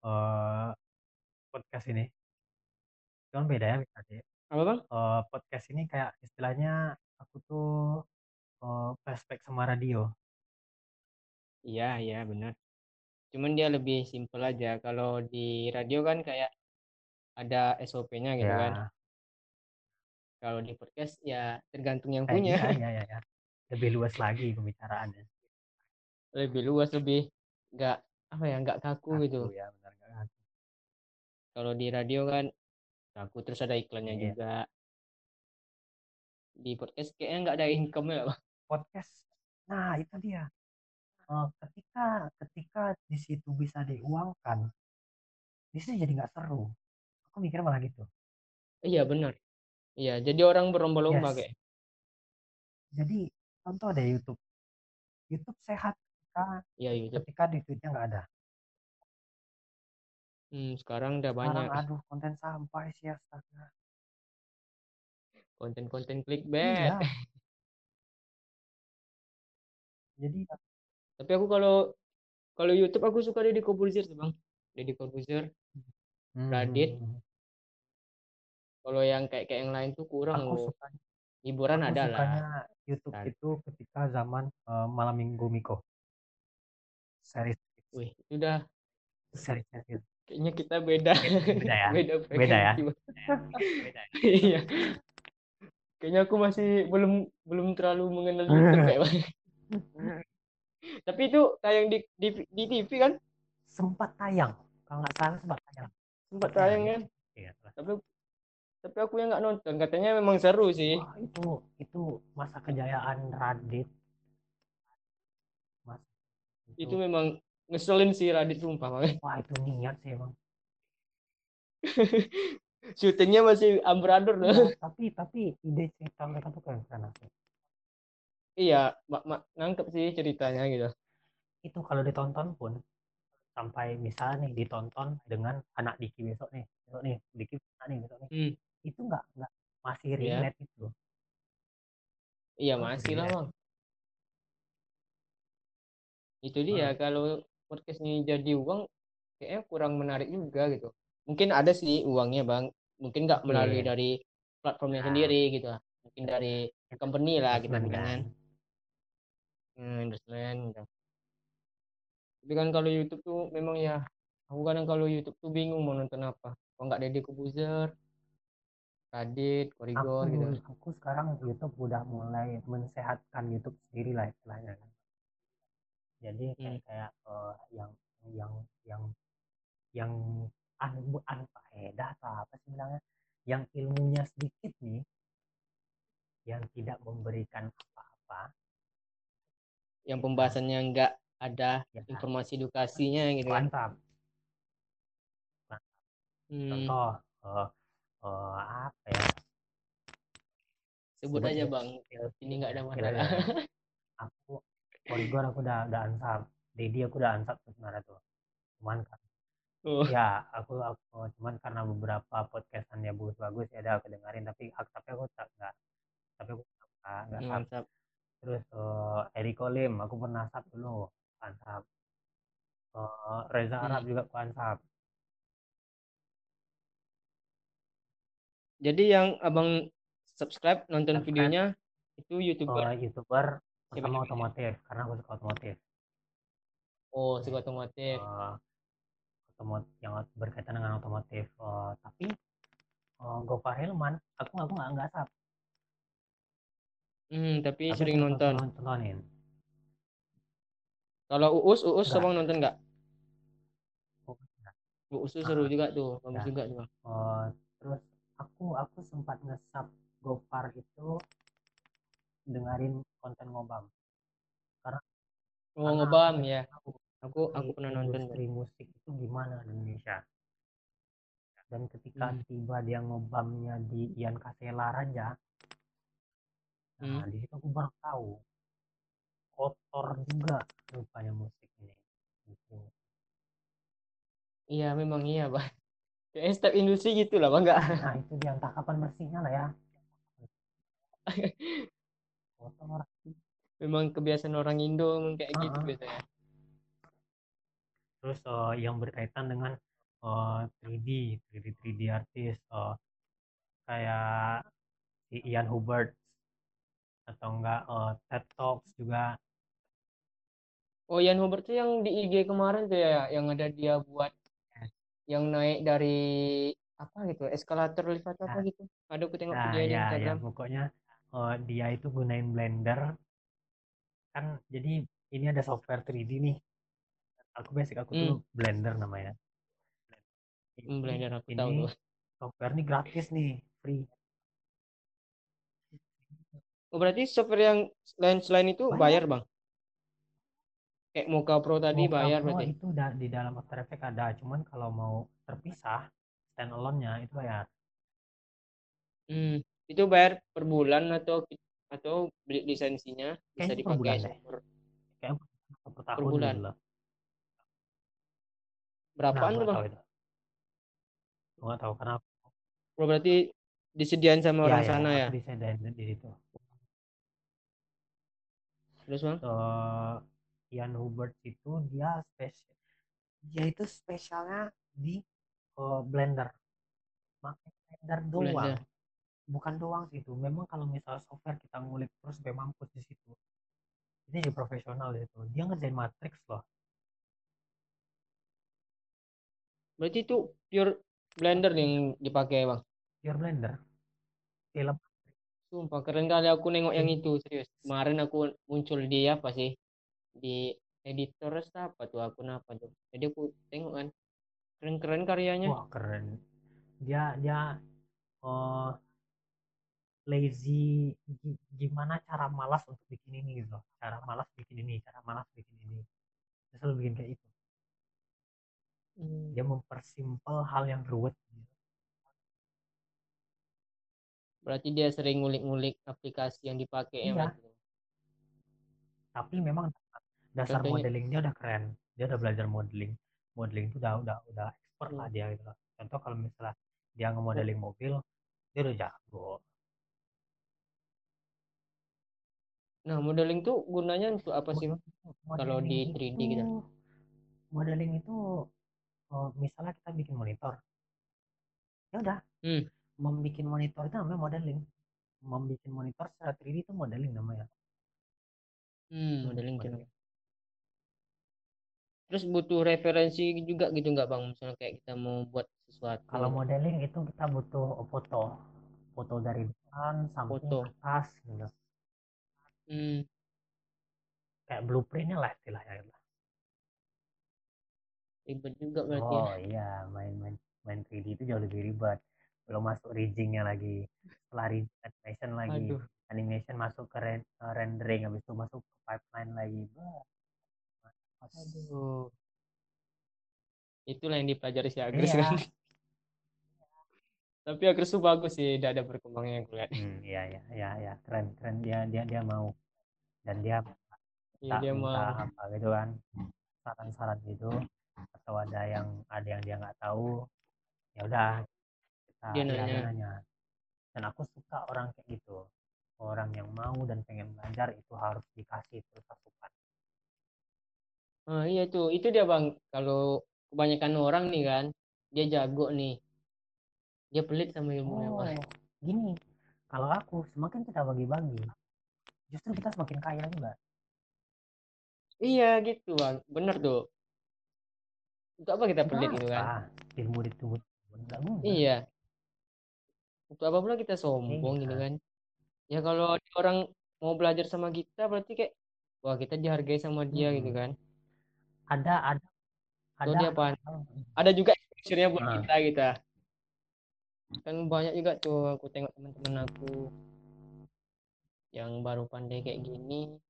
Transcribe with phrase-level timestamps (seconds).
[0.04, 0.70] uh,
[1.52, 2.08] podcast ini.
[3.28, 4.16] Cuman beda ya tadi.
[4.48, 4.80] Apa bang?
[4.88, 7.70] Uh, podcast ini kayak istilahnya aku tuh
[8.64, 10.08] uh, flashback sama radio.
[11.62, 12.52] Iya, iya benar.
[13.32, 14.80] Cuman dia lebih simpel aja.
[14.80, 16.50] Kalau di radio kan kayak
[17.38, 18.60] ada SOP-nya gitu ya.
[18.60, 18.72] kan.
[20.42, 22.58] Kalau di podcast ya tergantung yang eh, punya.
[22.58, 23.18] Iya, iya, iya, iya.
[23.72, 25.24] Lebih luas lagi pembicaraannya.
[26.36, 27.28] Lebih luas, lebih
[27.72, 27.98] nggak
[28.32, 29.42] apa ya, nggak kaku, kaku gitu.
[29.56, 29.68] Ya.
[31.52, 32.48] Kalau di radio kan
[33.12, 34.22] kaku terus ada iklannya iya.
[34.28, 34.52] juga.
[36.52, 38.40] Di podcast kayaknya nggak ada income ya, Bang.
[38.68, 39.12] Podcast.
[39.68, 40.48] Nah, itu dia
[41.32, 44.68] uh, ketika ketika di situ bisa diuangkan
[45.72, 46.68] di situ jadi nggak seru
[47.30, 48.04] aku mikir malah gitu
[48.84, 49.32] iya benar
[49.96, 51.36] iya jadi orang berlomba-lomba yes.
[51.40, 51.52] kayak
[52.92, 53.18] jadi
[53.64, 54.40] contoh deh YouTube
[55.32, 57.24] YouTube sehat ketika iya, YouTube.
[57.24, 58.22] ketika di tweetnya nggak ada
[60.52, 63.72] hmm, sekarang udah sekarang, banyak aduh konten sampai sih astaga
[65.56, 66.98] konten-konten clickbait iya.
[70.22, 70.38] jadi
[71.18, 71.96] tapi aku kalau
[72.52, 74.30] kalau YouTube aku suka Deddy Corbuzier sih bang
[74.76, 75.48] Deddy Corbuzier
[76.32, 77.20] Hmm, Radit hmm, hmm.
[78.80, 80.88] kalau yang kayak kayak yang lain tuh kurang Aku loh suka
[81.44, 82.48] hiburan aku ada lah sukanya
[82.88, 83.24] YouTube Kan.
[83.28, 85.84] itu ketika zaman eh, malam minggu Miko.
[87.20, 87.60] Series
[87.92, 88.64] wih itu udah
[89.36, 90.11] series series.
[90.24, 91.88] Kayaknya kita beda Beda ya?
[91.90, 92.72] beda Beda ya?
[92.78, 92.82] frekuensi,
[93.92, 94.08] Bang.
[94.46, 94.60] iya
[95.98, 97.12] kayaknya aku masih belum
[97.44, 99.14] belum terlalu mengenal YouTube Bang.
[101.06, 103.12] tapi itu tayang di, di di TV kan
[103.64, 104.52] Sempat tayang.
[104.84, 105.88] Kalau nggak salah sempat tayang.
[106.28, 107.00] sempat tayang kan
[107.32, 107.50] Iya.
[107.72, 107.96] tapi
[108.82, 111.44] tapi aku yang nggak nonton katanya memang seru sih Wah, itu
[111.78, 112.00] itu
[112.34, 113.88] masa kejayaan Radit.
[115.82, 116.02] Mas
[116.76, 117.38] itu memang
[117.72, 119.02] ngeselin sih Radit sumpah Bang.
[119.24, 120.32] wah itu niat sih emang.
[123.00, 127.08] syutingnya masih amburadul loh Iya, tapi tapi ide cerita mereka tuh keren keren
[128.58, 130.88] iya mak mak nangkep sih ceritanya gitu
[131.62, 132.72] Itu kalau ditonton pun
[133.54, 138.18] sampai misalnya nih ditonton dengan anak Diki besok nih, besok nih Diki besok nih besok
[138.22, 138.28] nih.
[138.32, 138.50] hmm.
[138.88, 139.50] Itu nggak nggak
[139.86, 140.36] masih Iya.
[140.42, 140.84] relate itu.
[142.62, 143.48] iya Oh, masih lah bang
[146.42, 147.38] itu dia kalau
[147.72, 148.84] podcast ini jadi uang
[149.40, 150.92] kayaknya kurang menarik juga gitu
[151.24, 152.64] mungkin ada sih uangnya bang
[153.00, 153.88] mungkin nggak melalui Mungkin.
[153.88, 154.10] dari
[154.60, 155.08] platformnya Nah.
[155.08, 155.68] sendiri gitu
[156.04, 156.54] mungkin dari
[157.00, 158.04] company lah Investment bilang kan.
[158.04, 158.20] kan
[159.80, 160.82] hmm, investment gitu.
[162.44, 164.04] tapi kan kalau YouTube tuh memang ya
[164.52, 167.88] aku kadang kalau YouTube tuh bingung mau nonton apa kalau nggak Deddy Corbuzier
[169.12, 174.72] Radit Aku Korigor gitu aku sekarang YouTube udah mulai mensehatkan YouTube sendiri lah istilahnya.
[176.22, 176.86] Jadi kayak Hmm.
[176.86, 177.90] kayak eh, yang
[178.30, 178.52] yang
[178.86, 179.02] yang
[179.92, 180.12] yang
[180.78, 183.00] anu bukan faedah atau apa sih bilangnya
[183.42, 185.02] yang ilmunya sedikit nih
[186.46, 188.54] yang tidak memberikan apa-apa.
[190.06, 191.12] Yang pembahasannya nggak
[191.42, 192.02] ada ya.
[192.06, 193.66] informasi edukasinya gitu kan?
[193.66, 193.90] Mantap.
[196.52, 197.10] Hmm, contoh
[197.42, 197.68] eh,
[198.26, 199.26] eh, apa ya?
[201.22, 201.86] Sebut sebut aja bang.
[202.42, 203.26] ini nggak ada masalah.
[204.22, 204.62] aku
[205.12, 206.40] koridor aku udah udah ansap.
[206.72, 208.18] Dedi aku udah ansap tuh sebenarnya tuh.
[208.80, 209.20] Cuman kan
[209.84, 214.44] oh, ya aku aku cuman karena beberapa podcastannya bagus-bagus ya udah aku dengerin.
[214.48, 215.74] Tapi tapi aku tak nggak
[216.40, 217.84] tapi aku nggak nggak sap mantap
[218.42, 221.06] terus eh Eriko Lim aku pernah sap dulu
[221.44, 221.82] ansap.
[222.92, 223.86] Eh, Reza Hmm.
[223.88, 224.76] Arab juga aku ansap.
[228.82, 229.86] Jadi yang abang
[230.34, 231.26] subscribe nonton Subscribe.
[231.30, 231.64] videonya
[232.18, 232.82] itu youtuber.
[232.90, 233.46] Eh, youtuber
[233.92, 235.74] Siapa sama otomotif karena aku suka otomotif.
[237.12, 238.16] Oh suka otomotif.
[238.18, 238.52] Eh,
[239.52, 241.44] otomotif yang berkaitan dengan otomotif.
[241.44, 242.26] Eh, tapi
[243.20, 245.28] eh, Gofar Hilman aku aku nggak nggak sap
[247.28, 248.54] hmm, tapi tapi sering nonton.
[248.56, 249.18] tontonin
[251.28, 252.76] kalau uus uus abang nonton nggak?
[254.28, 254.36] Oh,
[255.20, 256.44] uus tuh seru Ah, juga tuh bagus ya.
[256.48, 256.84] juga tuh.
[256.84, 257.44] Eh,
[257.80, 258.00] terus
[258.40, 259.86] aku aku sempat ngesap
[260.24, 261.08] Gofar itu
[262.46, 263.84] dengerin konten ngobam.
[265.72, 266.62] Oh Karena ngebam aku ya.
[266.68, 266.90] aku
[267.24, 270.16] aku industri- pernah nonton industri musik itu gimana di Indonesia.
[271.72, 272.44] Dan ketika Hmm.
[272.44, 275.32] tiba dia ngobamnya di Ian Kasela Raja
[277.02, 277.34] nah Hmm.
[277.34, 278.28] di situ aku baru tahu.
[279.52, 280.62] Kotor juga
[280.92, 281.90] rupanya musik ini
[282.46, 282.92] musik.
[284.68, 285.66] iya memang iya bang
[286.32, 287.78] kayak setiap industri gitu lah bang nggak?
[288.00, 289.66] Nah itu dia entah kapan bersihnya lah ya
[293.82, 295.86] memang kebiasaan orang Indo memang kayak gitu Ah, ah.
[295.86, 296.20] biasanya
[298.22, 299.72] terus eh, yang berkaitan dengan
[300.22, 301.08] eh, 3D
[301.50, 302.94] 3D 3D artis eh,
[303.86, 304.62] kayak
[305.32, 306.14] Ian Hubert
[307.26, 309.34] atau enggak eh, TED Talks juga
[311.12, 314.32] Oh, Ian Hubert tuh yang di IG kemarin tuh ya, yang ada dia buat
[315.28, 316.18] yang naik dari
[316.96, 318.88] apa gitu, eskalator lift atau apa gitu.
[319.12, 320.36] Ada aku tengok nah video di ya ya Instagram.
[320.40, 320.82] pokoknya
[321.36, 323.00] eh, dia itu gunain Blender.
[324.34, 324.92] Kan jadi
[325.36, 326.56] ini ada software 3D nih.
[327.58, 329.32] Aku basic aku tuh Blender namanya.
[330.80, 331.72] Hmm, Blender aku ini tahu
[332.40, 334.02] software ini gratis nih free.
[336.92, 337.78] Oh, berarti software yang
[338.20, 339.00] lain selain itu Bayar.
[339.00, 339.42] bayar, Bang?
[341.12, 342.66] Kayak Mocha Pro tadi Mocha bayar Pro berarti.
[342.72, 344.26] itu da- di dalam After Effects ada.
[344.40, 345.14] Cuman kalau mau
[345.48, 346.08] terpisah
[346.52, 347.64] standalone-nya itu bayar.
[349.28, 349.60] Hmm,
[349.92, 351.44] itu bayar per bulan atau
[351.92, 354.54] atau beli lisensinya bisa Kayaknya per bulan dipakai seumur
[355.20, 355.34] kayak
[355.92, 356.54] per tahun bulan.
[356.56, 356.64] gitu.
[356.64, 356.74] Nah,
[359.18, 359.94] berapaan gua tuh, nggak Bang?
[361.62, 362.14] nggak tahu karena
[363.00, 363.34] Oh, berarti
[363.96, 365.28] disediain sama ya, orang ya, sana ya.
[365.32, 366.28] disediain di situ.
[369.08, 369.38] Terus, Bang?
[369.42, 370.16] Eh,
[370.76, 372.72] Ian Hubert itu dia spesial
[373.42, 375.18] dia itu spesialnya di
[375.76, 376.48] uh, Blender
[377.42, 378.78] pakai Blender doang Blender.
[379.52, 383.30] Bukan doang sih itu memang kalau misal software kita ngulik terus sampai mampus di situ
[384.32, 386.64] ini jadi profesional itu dia ngerjain matrix loh
[390.00, 390.36] berarti itu
[390.72, 390.96] pure
[391.32, 392.80] Blender yang dipakai bang
[393.20, 393.72] pure Blender
[394.72, 394.96] film
[395.72, 397.64] Sumpah keren kali aku nengok yang itu serius.
[397.80, 399.72] Kemarin aku muncul di apa sih?
[400.36, 400.68] Di
[401.00, 402.92] editor apa tuh akun apa tuh.
[403.08, 404.06] Jadi aku tengok kan.
[404.76, 405.72] Keren-keren karyanya.
[405.72, 406.36] Wah, keren.
[407.00, 407.80] Dia dia
[408.44, 408.92] oh
[410.22, 411.10] lazy
[411.74, 416.02] gimana cara malas untuk bikin ini gitu Cara malas bikin ini, cara malas bikin ini.
[416.70, 417.48] Dia selalu bikin kayak itu.
[419.18, 419.46] Hmm.
[419.54, 421.62] Dia mempersimpel hal yang ruwet gitu.
[424.62, 427.50] Berarti dia sering ngulik-ngulik aplikasi yang dipakai iya.
[427.50, 427.70] ya.
[429.34, 429.90] Tapi memang
[430.50, 431.84] dasar Contohnya, modelingnya udah keren.
[432.18, 433.12] Dia udah belajar modeling.
[433.58, 435.18] Modeling itu udah udah udah expert hmm.
[435.18, 435.62] lah dia gitu.
[435.98, 436.74] Contoh kalau misalnya
[437.14, 437.86] dia ngemodeling hmm.
[437.86, 438.12] mobil,
[438.74, 439.62] dia udah jago.
[443.02, 444.86] Nah, modeling tuh gunanya untuk apa sih,
[445.58, 446.64] Kalau di 3D itu, gitu.
[447.74, 448.34] Modeling itu
[449.32, 450.78] oh, misalnya kita bikin monitor.
[452.14, 452.38] Ya udah.
[452.62, 452.86] Hmm.
[453.18, 454.80] Membuat monitor itu namanya modeling.
[455.42, 457.66] Membuat monitor secara 3D itu modeling namanya.
[459.10, 460.06] Hmm, modeling gitu
[462.32, 464.56] terus butuh referensi juga gitu nggak bang?
[464.56, 466.32] Misalnya kayak kita mau buat sesuatu.
[466.32, 468.56] Kalau modeling itu kita butuh foto.
[469.12, 470.88] Foto dari depan samping foto.
[470.88, 471.68] atas gitu
[472.92, 473.20] hmm.
[474.68, 476.12] kayak blueprintnya lah istilahnya gitu.
[478.42, 479.40] ribet juga berarti ya.
[479.40, 479.56] oh ya.
[479.64, 482.18] iya main main main 3D itu jauh lebih ribet
[482.66, 484.06] belum masuk riggingnya lagi
[484.46, 486.02] setelah rigging animation lagi Aduh.
[486.30, 490.22] animation masuk ke re uh, rendering habis itu masuk ke pipeline lagi bah.
[491.42, 492.30] Aduh.
[494.06, 495.42] itulah yang dipelajari si Agres iya.
[495.42, 495.54] kan
[497.62, 501.12] tapi Agres tuh bagus sih tidak ada perkembangannya gue lihat hmm, iya iya iya ya.
[501.22, 502.74] keren keren dia dia dia mau
[503.42, 503.78] dan dia
[504.62, 505.42] iya, dia minta mau.
[505.46, 506.08] apa gitu kan
[506.82, 507.70] saran-saran gitu
[508.42, 510.46] atau ada yang ada yang dia nggak tahu
[511.14, 511.50] ya udah
[512.42, 512.86] nah, dia nanya.
[512.86, 513.30] Ya, nanya.
[514.12, 515.64] Dan aku suka orang kayak gitu.
[516.22, 519.70] Orang yang mau dan pengen belajar itu harus dikasih terus asupan.
[521.50, 522.76] Oh, iya tuh itu dia bang.
[522.94, 524.84] Kalau kebanyakan orang nih kan
[525.32, 526.20] dia jago nih.
[527.32, 528.44] Dia pelit sama ilmu oh,
[529.00, 529.34] gini.
[529.88, 531.58] Kalau aku semakin kita bagi-bagi
[532.52, 533.72] justru kita semakin kaya juga
[535.42, 536.38] iya gitu bang.
[536.46, 537.10] Bener tuh.
[538.62, 539.90] Untuk apa kita pelit gitu kan?
[540.14, 540.78] Ilmu ditunggu
[541.66, 542.06] iya.
[543.50, 545.12] Untuk apa pula kita sombong gitu kan?
[545.90, 546.88] Ya kalau orang
[547.18, 548.72] mau belajar sama kita berarti kayak
[549.26, 550.56] wah kita dihargai sama dia hmm.
[550.62, 550.90] gitu kan?
[551.90, 552.46] Ada ada
[553.18, 553.78] ada dia apa
[554.34, 555.54] ada juga exposure buat nah.
[555.62, 556.08] kita kita
[557.62, 560.08] kan banyak juga tuh aku tengok teman-teman aku
[561.72, 563.40] yang baru pandai kayak gini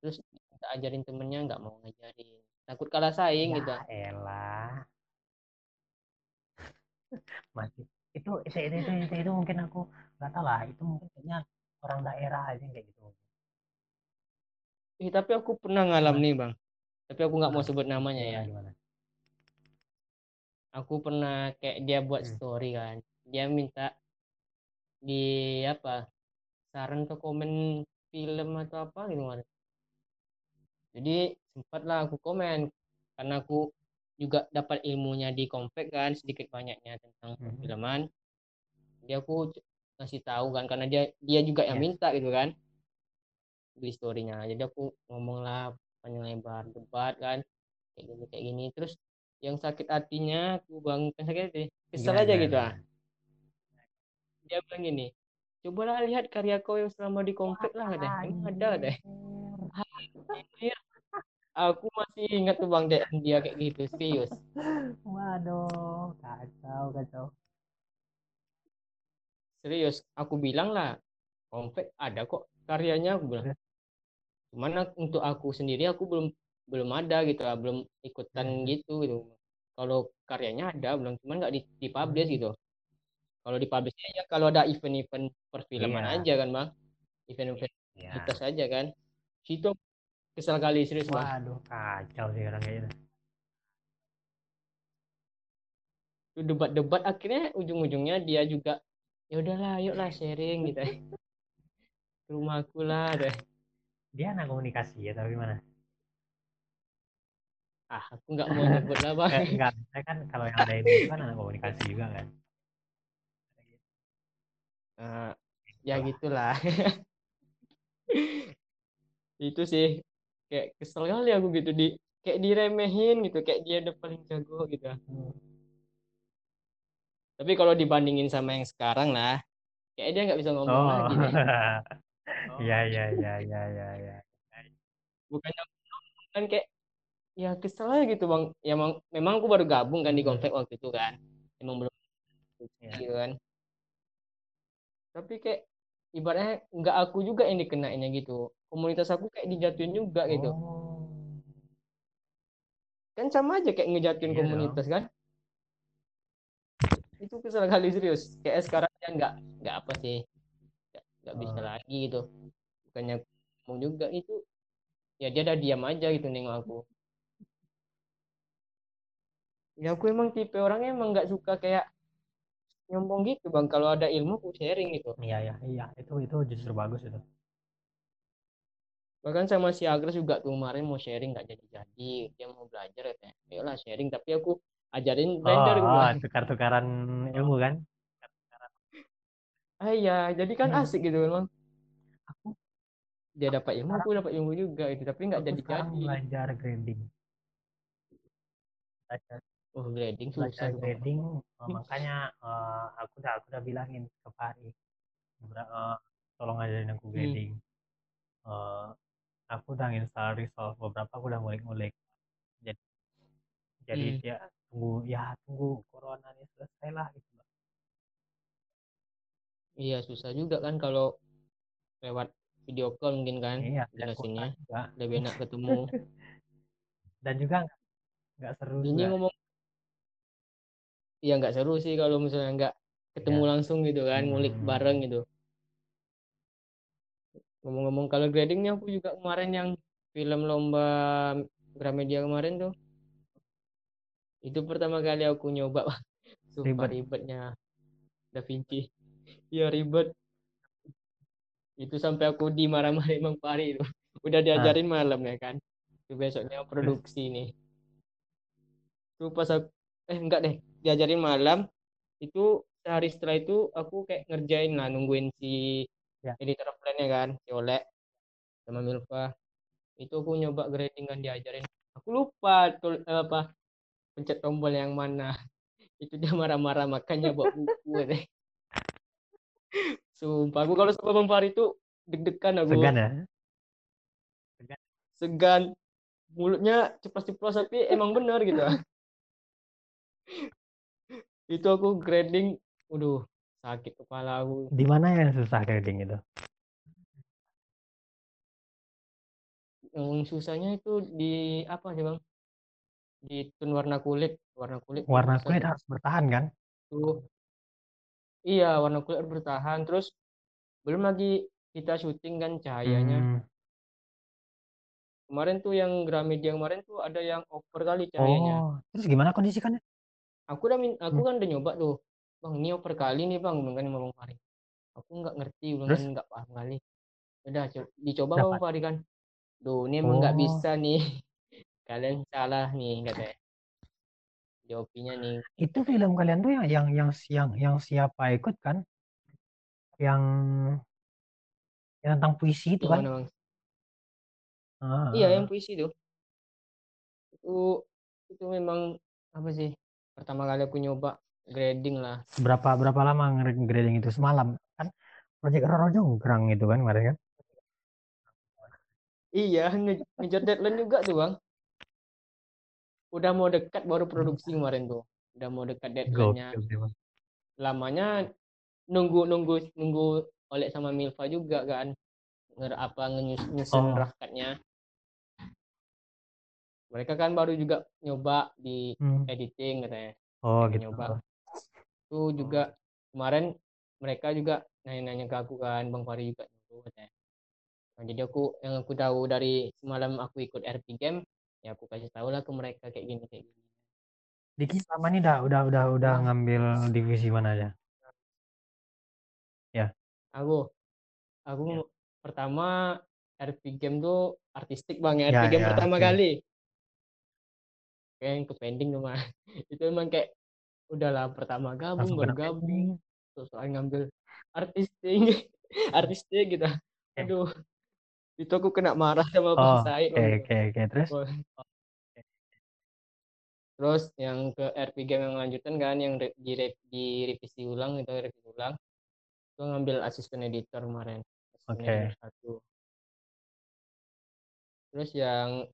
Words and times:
terus 0.00 0.20
kita 0.52 0.66
ajarin 0.76 1.02
temennya 1.04 1.44
nggak 1.48 1.60
mau 1.60 1.80
ngajarin. 1.82 2.40
Takut 2.66 2.88
kalah 2.90 3.14
saing 3.14 3.54
ya, 3.54 3.56
gitu. 3.60 3.72
elah. 3.88 4.84
Masih 7.56 7.84
itu 8.16 8.32
itu 8.48 8.56
itu, 8.56 8.76
itu, 8.80 8.92
itu, 9.04 9.14
itu 9.20 9.30
mungkin 9.32 9.56
aku 9.68 9.88
nggak 10.20 10.30
tahu 10.32 10.44
lah. 10.44 10.60
Itu 10.68 10.82
mungkin 10.84 11.08
kayaknya 11.12 11.44
orang 11.84 12.00
daerah 12.04 12.42
aja 12.52 12.64
kayak 12.64 12.84
gitu. 12.88 13.00
Eh, 14.96 15.12
tapi 15.12 15.36
aku 15.36 15.60
pernah 15.60 15.84
ngalam 15.84 16.16
nih 16.16 16.34
bang. 16.36 16.52
Tapi 17.06 17.20
aku 17.20 17.34
nggak 17.36 17.52
mau 17.52 17.64
sebut 17.64 17.84
namanya 17.84 18.24
ya. 18.24 18.42
Gimana? 18.48 18.72
aku 20.76 21.00
pernah 21.00 21.56
kayak 21.56 21.88
dia 21.88 21.98
buat 22.04 22.28
hmm. 22.28 22.32
story 22.36 22.70
kan. 22.76 22.96
Dia 23.24 23.48
minta 23.48 23.96
di 25.00 25.64
apa 25.64 26.08
saran 26.76 27.08
ke 27.08 27.16
komen 27.16 27.80
film 28.12 28.50
atau 28.60 28.84
apa 28.84 29.08
gitu 29.08 29.24
kan 29.24 29.40
jadi 30.96 31.36
sempatlah 31.52 32.08
aku 32.08 32.16
komen 32.20 32.72
karena 33.20 33.44
aku 33.44 33.68
juga 34.16 34.48
dapat 34.48 34.80
ilmunya 34.80 35.28
di 35.28 35.44
Kompak 35.44 35.92
kan 35.92 36.16
sedikit 36.16 36.48
banyaknya 36.48 36.96
tentang 36.96 37.36
hmm. 37.36 37.40
perfilman. 37.44 38.00
Dia 39.04 39.20
aku 39.20 39.52
ngasih 40.00 40.24
tahu 40.24 40.56
kan 40.56 40.64
karena 40.64 40.88
dia 40.88 41.12
dia 41.20 41.44
juga 41.44 41.68
yang 41.68 41.76
yeah. 41.76 41.84
minta 41.84 42.08
gitu 42.16 42.32
kan. 42.32 42.56
Di 43.76 43.92
storynya. 43.92 44.48
Jadi 44.48 44.64
aku 44.64 44.88
ngomong 45.12 45.44
lah 45.44 45.76
panjang 46.00 46.24
lebar 46.32 46.64
debat 46.72 47.12
kan 47.20 47.44
kayak 47.92 48.04
gini 48.08 48.24
kayak 48.32 48.44
gini. 48.48 48.64
Terus 48.72 48.92
yang 49.44 49.60
sakit 49.60 49.92
hatinya 49.92 50.64
aku 50.64 50.80
bang 50.80 51.12
sakit 51.12 51.42
hati? 51.52 51.64
Kesel 51.92 52.16
aja 52.16 52.34
gitu 52.40 52.56
ah. 52.56 52.72
Dia 54.48 54.64
bilang 54.64 54.80
gini 54.80 55.12
cobalah 55.66 55.98
lihat 56.06 56.30
karya 56.30 56.62
kau 56.62 56.78
yang 56.78 56.94
selama 56.94 57.26
di 57.26 57.34
Kompak 57.34 57.74
lah 57.74 57.90
deh. 57.98 58.12
Emang 58.30 58.54
ada 58.54 58.78
deh. 58.78 58.96
aku 61.56 61.90
masih 61.90 62.28
ingat 62.46 62.60
tuh 62.62 62.68
bang 62.70 62.84
DM 62.86 63.14
dia 63.24 63.40
kayak 63.40 63.56
gitu 63.56 63.82
serius 63.96 64.28
waduh 65.02 66.12
kacau 66.20 66.92
kacau. 66.92 67.24
Serius 69.64 70.04
aku 70.14 70.38
bilang 70.38 70.70
lah 70.70 71.00
komplek 71.50 71.90
ada 71.98 72.28
kok 72.28 72.46
karyanya 72.68 73.18
aku 73.18 73.24
bilang. 73.26 73.46
Cuman 74.52 74.86
untuk 74.94 75.24
aku 75.24 75.50
sendiri 75.50 75.88
aku 75.90 76.06
belum 76.06 76.26
belum 76.70 76.90
ada 76.92 77.24
gitu 77.26 77.42
lah 77.42 77.56
belum 77.58 77.82
ikutan 78.06 78.46
hmm. 78.46 78.64
gitu 78.70 78.92
gitu. 79.02 79.16
Kalau 79.74 80.12
karyanya 80.28 80.76
ada 80.76 80.94
belum 80.94 81.18
cuman 81.24 81.36
nggak 81.42 81.52
di, 81.56 81.88
publish 81.88 82.30
gitu 82.30 82.52
kalau 83.46 83.62
di 83.62 83.70
publish 83.70 83.94
aja 84.10 84.26
kalau 84.26 84.50
ada 84.50 84.66
event-event 84.66 85.30
perfilman 85.54 86.02
yeah. 86.02 86.14
aja 86.18 86.32
kan 86.42 86.48
bang 86.50 86.68
event-event 87.30 87.74
yeah. 87.94 88.14
kita 88.18 88.32
saja 88.34 88.64
kan 88.66 88.90
situ 89.46 89.70
Kesal 90.36 90.60
kali 90.60 90.84
serius 90.84 91.08
bang. 91.08 91.24
Waduh 91.24 91.58
kacau 91.64 92.28
sih 92.36 92.44
orang 92.44 92.60
kayak 92.60 92.76
gitu. 92.84 92.88
Debat-debat 96.44 97.02
akhirnya 97.08 97.56
ujung-ujungnya 97.56 98.20
dia 98.20 98.44
juga 98.44 98.84
ya 99.32 99.40
udahlah 99.40 99.80
yuklah 99.80 100.12
sharing 100.12 100.68
gitu. 100.68 100.84
Ke 102.28 102.30
rumahku 102.36 102.84
lah 102.84 103.16
deh. 103.16 103.32
Dia 104.12 104.36
anak 104.36 104.52
komunikasi 104.52 105.08
ya 105.08 105.16
tapi 105.16 105.32
gimana? 105.32 105.56
ah 107.86 108.02
aku 108.10 108.34
nggak 108.34 108.50
mau 108.50 108.66
nyebut 108.66 108.98
lah 108.98 109.12
bang 109.14 109.30
enggak 109.54 109.70
saya 109.94 110.02
kan 110.02 110.18
kalau 110.26 110.50
yang 110.50 110.58
ada 110.58 110.74
itu 110.74 111.06
kan 111.06 111.22
anak 111.22 111.38
komunikasi 111.38 111.82
juga 111.86 112.10
kan 112.10 112.26
uh, 115.00 115.30
ya 115.86 115.96
Itulah. 116.02 116.06
gitulah 116.08 116.54
itu 119.46 119.62
sih 119.68 119.86
kayak 120.48 120.72
kesel 120.80 121.04
kali 121.10 121.30
aku 121.36 121.52
gitu 121.52 121.70
di 121.76 121.86
kayak 122.24 122.40
diremehin 122.42 123.20
gitu 123.26 123.38
kayak 123.44 123.60
dia 123.66 123.76
udah 123.84 123.94
paling 124.00 124.20
jago 124.26 124.64
gitu 124.72 124.88
tapi 127.36 127.52
kalau 127.52 127.76
dibandingin 127.76 128.32
sama 128.32 128.56
yang 128.56 128.64
sekarang 128.64 129.12
lah 129.12 129.44
kayak 129.94 130.10
dia 130.16 130.22
nggak 130.26 130.40
bisa 130.40 130.50
ngomong 130.56 130.72
oh 130.72 130.88
lagi 130.88 131.14
deh 131.20 131.32
iya 132.64 132.78
iya 132.88 133.04
iya 133.12 133.32
iya 133.44 133.60
iya 133.70 133.88
ya. 134.00 134.16
bukannya 135.28 135.62
kan 136.32 136.44
kayak 136.48 136.66
ya 137.36 137.52
kesel 137.60 137.92
aja 137.92 138.04
gitu 138.08 138.24
bang 138.24 138.42
ya 138.64 138.72
memang, 138.76 138.92
memang 139.12 139.32
aku 139.40 139.46
baru 139.52 139.64
gabung 139.68 140.00
kan 140.00 140.16
di 140.16 140.24
Hmm. 140.24 140.32
Gonfek 140.32 140.52
waktu 140.56 140.80
itu 140.80 140.88
kan 140.88 141.20
emang 141.60 141.84
belum 141.84 141.92
Iya. 142.80 142.92
gitu 142.96 143.12
kan 143.12 143.30
tapi 145.16 145.40
kayak 145.40 145.60
ibaratnya 146.12 146.60
nggak 146.76 146.96
aku 147.08 147.24
juga 147.24 147.48
yang 147.48 147.56
dikenainnya 147.64 148.12
gitu. 148.12 148.52
Komunitas 148.68 149.08
aku 149.08 149.32
kayak 149.32 149.48
dijatuhin 149.48 149.96
juga 149.96 150.28
gitu. 150.28 150.52
Oh 150.52 150.86
kan 153.16 153.32
sama 153.32 153.58
aja 153.58 153.72
kayak 153.72 153.88
ngejatuhin 153.96 154.36
dong. 154.36 154.40
komunitas 154.44 154.86
kan? 154.92 155.02
Itu 157.16 157.40
kesel 157.40 157.64
kali 157.64 157.88
serius. 157.88 158.36
Kayak 158.44 158.68
sekarang 158.68 158.92
kan 159.00 159.12
nggak 159.16 159.32
nggak 159.64 159.76
apa 159.80 159.92
sih. 160.04 160.18
Nggak 160.92 161.04
nggak 161.24 161.36
bisa 161.40 161.58
Oh. 161.58 161.64
lagi 161.64 161.96
gitu. 162.06 162.20
Bukannya 162.86 163.14
ngomong 163.64 163.78
juga 163.80 164.06
itu 164.12 164.44
ya 165.16 165.32
dia 165.32 165.42
udah 165.48 165.56
diam 165.56 165.82
aja 165.88 166.06
gitu 166.12 166.28
nengok 166.28 166.54
aku. 166.60 166.76
Ya 169.80 169.96
aku 169.96 170.04
emang 170.12 170.28
tipe 170.36 170.60
orangnya 170.60 170.92
emang 170.92 171.16
nggak 171.16 171.28
suka 171.32 171.56
kayak 171.56 171.88
nyombong 172.90 173.22
gitu 173.30 173.46
bang. 173.54 173.66
Kalau 173.72 173.88
ada 173.94 174.06
ilmu 174.16 174.32
aku 174.38 174.48
sharing 174.58 174.88
gitu. 174.96 175.10
Iya 175.26 175.36
iya 175.44 175.54
iya. 175.72 175.84
Itu 176.00 176.12
itu 176.24 176.36
justru 176.50 176.70
bagus 176.80 177.02
itu. 177.08 177.18
Bahkan 179.24 179.46
sama 179.50 179.68
si 179.74 179.84
Agres 179.90 180.14
juga 180.14 180.38
tuh 180.38 180.54
kemarin 180.54 180.86
mau 180.86 180.98
sharing 181.02 181.30
nggak 181.34 181.46
jadi 181.50 181.64
jadi 181.76 182.10
dia 182.36 182.46
mau 182.46 182.64
belajar 182.70 183.02
katanya 183.10 183.34
ayolah 183.50 183.76
sharing. 183.82 184.08
Tapi 184.14 184.28
aku 184.38 184.50
ajarin 184.96 185.30
oh, 185.34 185.42
blender 185.42 185.76
gue 185.82 185.90
oh 185.90 186.10
tukar-tukaran 186.22 186.86
ilmu 187.34 187.54
kan? 187.58 187.74
Ah 189.82 189.92
iya. 189.92 190.30
Jadi 190.38 190.52
kan 190.60 190.68
Hmm. 190.70 190.80
asik 190.82 191.00
gitu 191.06 191.18
memang 191.26 191.44
aku 192.30 192.48
dia 193.36 193.50
dapat 193.52 193.72
ilmu 193.82 193.92
aku 193.98 194.10
dapat 194.16 194.32
ilmu 194.38 194.52
juga 194.56 194.84
itu 194.88 195.02
tapi 195.04 195.20
nggak 195.28 195.40
aku 195.42 195.48
jadi 195.52 195.60
sekarang 195.60 195.88
jadi 195.92 196.04
belajar 196.06 196.46
grading. 196.60 197.00
Belajar 199.06 199.38
oh 199.76 199.86
grading 199.96 200.30
susah 200.36 200.68
grading 200.80 201.20
eh, 201.62 201.68
makanya 201.76 202.16
eh, 202.46 202.86
aku 203.00 203.12
udah 203.20 203.32
aku 203.38 203.46
udah 203.52 203.62
bilangin 203.68 204.02
ke 204.22 204.30
Fahri 204.38 204.68
Bra- 205.50 205.70
eh, 205.80 205.96
tolong 206.38 206.58
ajarin 206.64 206.92
aku 206.94 207.06
hmm. 207.12 207.14
grading. 207.14 207.50
Eh, 208.50 208.86
aku 209.54 209.66
udah 209.76 209.88
install 209.98 210.30
Resolve 210.40 210.76
beberapa 210.82 211.12
aku 211.16 211.26
udah 211.30 211.40
ngulik-ngulik. 211.42 211.92
Jadi 212.66 212.82
jadi 213.88 214.06
Hmm. 214.10 214.20
dia 214.22 214.36
tunggu 214.68 214.92
ya 215.14 215.22
tunggu 215.46 215.68
corona 215.90 216.28
ini 216.34 216.44
selesai 216.54 216.90
lah 216.96 217.06
gitu 217.14 217.30
iya 219.84 219.98
susah 220.08 220.30
juga 220.40 220.56
kan 220.64 220.74
kalau 220.84 221.06
lewat 222.04 222.28
video 222.66 222.88
call 222.98 223.12
mungkin 223.18 223.38
kan 223.46 223.58
iya 223.70 223.84
jelasinnya 223.98 224.46
juga 224.58 224.80
lebih 225.00 225.16
enak 225.22 225.34
ketemu. 225.40 225.76
Dan 227.24 227.34
juga 227.42 227.58
nggak 228.38 228.52
seru 228.58 228.78
ini 228.88 229.02
juga. 229.02 229.06
ngomong 229.10 229.34
ya 231.26 231.32
nggak 231.38 231.54
seru 231.56 231.74
sih 231.84 231.94
kalau 232.00 232.16
misalnya 232.24 232.50
nggak 232.58 232.72
ketemu 233.16 233.42
ya. 233.42 233.48
langsung 233.50 233.78
gitu 233.88 234.02
kan 234.10 234.22
ngulik 234.28 234.54
Hmm. 234.54 234.66
bareng 234.68 234.96
gitu. 235.04 235.18
Ngomong-ngomong 237.62 238.06
kalau 238.12 238.26
gradingnya 238.32 238.70
aku 238.76 238.86
juga 238.96 239.10
kemarin 239.18 239.50
yang 239.58 239.68
film 240.14 240.40
lomba 240.48 240.86
Gramedia 241.78 242.20
kemarin 242.26 242.54
tuh. 242.62 242.72
Itu 244.48 244.60
pertama 244.68 244.98
kali 245.06 245.22
aku 245.32 245.46
nyoba 245.56 245.80
sumpah 246.54 246.86
ribet. 246.86 246.90
ribetnya. 246.92 247.40
Da 248.34 248.40
Vinci. 248.48 248.80
Iya 249.54 249.66
ribet. 249.74 250.08
Itu 251.84 251.96
sampai 252.04 252.24
aku 252.32 252.44
dimarah-marahin 252.58 253.22
Bang 253.26 253.38
Pari 253.44 253.64
itu. 253.76 253.84
Udah 254.26 254.40
nah 254.54 254.72
diajarin 254.72 254.88
malam 254.96 255.20
ya 255.30 255.36
kan. 255.44 255.54
Itu 256.06 256.12
besoknya 256.20 256.58
terus? 256.80 256.96
produksi 256.96 257.22
nih. 257.34 257.46
Itu 259.16 259.24
pas 259.36 259.48
aku 259.54 259.68
eh 260.12 260.18
enggak 260.22 260.40
deh 260.44 260.54
diajarin 260.86 261.18
malam 261.18 261.66
itu 262.22 262.62
sehari 262.86 263.10
setelah 263.10 263.34
itu 263.34 263.66
aku 263.74 264.06
kayak 264.06 264.30
ngerjain 264.30 264.78
lah 264.78 264.86
nungguin 264.86 265.34
si 265.42 265.82
ya. 266.22 266.38
editor 266.38 266.70
plan-nya 266.78 267.06
kan 267.10 267.28
si 267.42 267.50
Olek 267.50 267.82
sama 268.62 268.86
Milva. 268.86 269.34
Itu 269.98 270.22
aku 270.22 270.38
nyoba 270.38 270.70
grading 270.70 271.10
kan 271.10 271.18
diajarin. 271.18 271.66
Aku 271.98 272.14
lupa 272.14 272.70
tul, 272.78 273.02
apa 273.02 273.50
pencet 274.14 274.38
tombol 274.38 274.70
yang 274.70 274.94
mana. 274.94 275.34
Itu 276.02 276.14
dia 276.20 276.30
marah-marah 276.30 276.86
makanya 276.86 277.32
bawa 277.32 277.56
buku 277.56 278.04
deh 278.04 278.22
sumpah 280.20 280.64
aku 280.64 280.72
kalau 280.76 280.92
sama 280.92 281.12
Bang 281.16 281.28
Fahri 281.28 281.52
itu 281.52 281.72
deg-degan 282.08 282.60
aku. 282.60 282.76
Segan 282.76 282.96
ya? 282.96 283.08
Segan. 284.56 284.80
Segan. 285.16 285.62
Mulutnya 286.36 286.92
ceplos-ceplos 287.00 287.56
tapi 287.56 287.88
emang 287.88 288.12
bener 288.12 288.44
gitu 288.44 288.60
itu 291.46 291.66
aku 291.70 292.02
grading 292.02 292.58
waduh 292.90 293.22
sakit 293.62 293.98
kepala 294.02 294.42
aku. 294.42 294.70
Di 294.70 294.84
mana 294.86 295.14
yang 295.14 295.30
susah 295.34 295.62
grading 295.62 296.02
itu? 296.02 296.18
Yang 299.94 300.30
susahnya 300.30 300.76
itu 300.76 301.02
di 301.14 301.62
apa 301.66 301.94
sih 301.94 302.02
bang? 302.02 302.18
Di 303.26 303.38
tone 303.58 303.72
warna 303.74 303.98
kulit 304.02 304.38
warna 304.54 304.78
kulit 304.82 305.04
warna 305.06 305.38
kulit 305.42 305.62
harus 305.62 305.82
bertahan 305.86 306.24
kan? 306.30 306.44
Tuh. 306.90 307.22
Iya 308.46 308.78
warna 308.82 309.02
kulit 309.02 309.22
harus 309.22 309.32
bertahan 309.38 309.86
terus 309.86 310.06
belum 310.82 311.06
lagi 311.06 311.46
kita 311.74 311.98
syuting 311.98 312.42
kan 312.42 312.52
cahayanya. 312.62 313.18
Hmm. 313.22 313.40
kemarin 315.26 315.58
tuh 315.58 315.74
yang 315.74 316.06
Gramedia 316.06 316.54
kemarin 316.54 316.86
tuh 316.86 317.02
ada 317.02 317.18
yang 317.18 317.42
over 317.50 317.82
kali 317.82 318.06
cahayanya. 318.14 318.62
Oh 318.62 318.78
terus 318.94 319.10
gimana 319.10 319.34
kondisikannya 319.34 319.82
aku 320.50 320.62
udah 320.68 320.78
min- 320.82 321.00
aku 321.06 321.18
Hmm. 321.18 321.26
kan 321.26 321.34
udah 321.38 321.48
nyoba 321.52 321.70
tuh 321.82 321.92
bang 322.42 322.54
ini 322.60 322.68
over 322.76 322.92
kali 323.02 323.20
nih 323.30 323.38
bang 323.44 323.56
bilang 323.62 323.76
kan 323.78 323.86
bang 323.94 324.06
Fahri. 324.18 324.34
Aku 324.98 325.10
nggak 325.20 325.34
ngerti 325.38 325.66
bilang 325.76 325.90
kan 325.94 326.02
nggak 326.14 326.26
paham 326.32 326.50
kali. 326.58 326.76
Udah 327.48 327.64
co- 327.72 327.92
dicoba 328.06 328.34
dapat 328.36 328.42
bang 328.42 328.62
Fahri 328.62 328.80
kan. 328.86 328.96
Duh 329.64 329.80
ini 329.88 329.96
emang 330.02 330.16
nggak 330.22 330.36
oh. 330.38 330.40
bisa 330.42 330.70
nih 330.84 330.98
kalian 331.88 332.16
salah 332.32 332.66
nih 332.78 332.94
katanya 333.08 333.36
DOP-nya 334.66 335.14
nih. 335.22 335.38
Itu 335.64 335.78
film 335.88 336.10
kalian 336.18 336.40
tuh 336.44 336.50
yang 336.56 336.66
yang 336.74 336.86
yang 336.98 337.10
yang 337.36 337.48
yang 337.64 337.76
siapa 337.86 338.22
ikut 338.36 338.54
kan? 338.64 338.76
Yang 339.98 340.22
yang 342.04 342.12
tentang 342.20 342.34
puisi 342.40 342.76
itu 342.76 342.84
yang 342.84 342.92
kan? 342.92 343.00
mana 343.04 343.08
bang? 343.14 343.26
Ah, 344.80 345.10
iya 345.16 345.26
yang 345.34 345.44
puisi 345.48 345.72
tuh. 345.80 345.90
Itu 347.34 347.50
itu 348.32 348.44
memang 348.56 348.80
apa 349.36 349.48
sih 349.58 349.70
pertama 350.16 350.48
kali 350.48 350.64
aku 350.64 350.80
nyoba 350.80 351.20
grading 351.44 352.00
lah. 352.00 352.24
Berapa 352.40 352.74
berapa 352.74 353.00
lama 353.04 353.44
grading 353.44 354.00
itu? 354.00 354.08
Semalam 354.08 354.56
kan? 354.80 354.88
Project 355.38 355.68
Roro 355.68 355.86
Jonggrang 355.92 356.48
itu 356.50 356.64
kan 356.64 356.80
kemarin 356.80 357.02
kan? 357.12 357.16
Iya 359.36 359.68
nge- 359.76 360.08
ngejar 360.16 360.42
deadline 360.42 360.80
juga 360.80 361.04
tuh 361.04 361.14
bang. 361.20 361.32
Udah 363.12 363.30
mau 363.36 363.52
dekat 363.52 363.84
baru 363.84 364.08
produksi 364.08 364.56
kemarin 364.56 364.88
tuh. 364.88 365.04
Udah 365.36 365.48
mau 365.52 365.68
dekat 365.68 365.92
deadline-nya. 365.92 366.56
Lamanya 367.60 368.32
nunggu 368.88 369.28
nunggu 369.28 369.76
nunggu 369.76 370.24
oleh 370.48 370.72
sama 370.72 370.88
Milva 370.90 371.28
juga 371.28 371.62
kan. 371.68 371.92
Nger 372.56 372.72
apa 372.72 373.02
ngenyus- 373.12 373.52
nyusun 373.52 373.84
oh. 373.84 373.92
draft 373.92 374.16
cut-nya 374.16 374.56
mereka 376.96 377.12
kan 377.20 377.36
baru 377.36 377.52
juga 377.52 377.84
nyoba 378.00 378.56
di 378.56 378.96
hmm. 378.96 379.28
editing 379.28 379.84
katanya 379.84 380.12
oh 380.40 380.64
mereka 380.64 380.72
gitu. 380.72 380.82
nyoba. 380.88 381.06
Itu 382.08 382.20
juga 382.32 382.62
kemarin 383.12 383.44
mereka 384.00 384.32
juga 384.32 384.64
nanya-nanya 384.88 385.28
ke 385.28 385.36
aku 385.36 385.54
kan 385.60 385.84
Bang 385.92 386.08
Fari 386.08 386.32
juga 386.32 386.48
nyuruh 386.48 386.82
katanya. 386.88 387.12
Nah, 387.96 388.04
jadi 388.04 388.20
aku 388.24 388.42
yang 388.64 388.74
aku 388.80 388.92
tahu 388.96 389.18
dari 389.28 389.68
semalam 389.76 390.16
aku 390.20 390.44
ikut 390.44 390.64
RP 390.64 390.96
game 390.96 391.20
ya 391.60 391.76
aku 391.76 391.84
kasih 391.88 392.08
tahu 392.12 392.32
lah 392.32 392.40
ke 392.40 392.52
mereka 392.52 392.88
kayak 392.88 393.04
gini 393.04 393.24
kayak 393.28 393.44
gini. 393.44 393.62
Diki 394.56 394.80
selama 394.80 395.12
ini 395.12 395.20
udah 395.20 395.36
udah 395.44 395.60
udah 395.68 395.84
udah 396.00 396.14
ngambil 396.24 396.62
divisi 396.88 397.28
mana 397.28 397.52
aja? 397.52 397.68
Ya. 399.76 399.92
Aku 400.32 400.72
aku 401.44 401.64
Ya. 401.68 401.84
pertama 402.24 402.96
RP 403.36 403.76
game 403.76 404.00
tuh 404.00 404.40
artistik 404.56 404.96
bang. 405.04 405.20
Ya 405.20 405.28
Ya, 405.28 405.30
RP 405.44 405.44
game 405.52 405.64
ya, 405.64 405.68
pertama 405.76 405.96
oke. 406.00 406.04
kali 406.04 406.30
kayak 408.16 408.48
ke 408.48 408.54
pending 408.56 408.96
cuma 408.96 409.16
itu 409.72 409.82
emang 409.84 410.08
kayak 410.08 410.32
udahlah 410.86 411.28
pertama 411.34 411.74
gabung 411.74 412.06
langsung 412.06 412.18
baru 412.18 412.34
gabung. 412.34 412.62
pending 412.62 412.88
terus 413.34 413.48
soal 413.52 413.66
ngambil 413.68 414.02
artisting 414.56 415.44
artistik 415.98 416.46
gitu. 416.56 416.66
Eh. 417.18 417.24
aduh 417.26 417.50
itu 418.36 418.52
aku 418.52 418.68
kena 418.72 418.92
marah 418.92 419.26
sama 419.32 419.56
oh 419.56 419.80
Said 419.84 420.12
oke 420.12 420.24
oke 420.44 420.56
oke. 420.72 420.82
Terus? 420.92 421.10
Oh. 421.12 421.26
terus 423.76 424.08
yang 424.16 424.56
ke 424.56 424.72
RPG 424.72 425.20
yang 425.20 425.36
lanjutan 425.36 425.76
kan 425.76 426.00
yang 426.00 426.16
di, 426.16 426.32
di 426.88 427.28
revisi 427.28 427.68
ulang 427.68 428.00
itu 428.00 428.08
revisi 428.08 428.48
ulang. 428.56 428.72
Itu 429.52 429.68
ngambil 429.68 430.00
asisten 430.04 430.44
editor 430.44 430.84
kemarin 430.84 431.20
Oke. 431.66 432.14
satu. 432.22 432.62
Terus 434.92 435.10
yang 435.12 435.66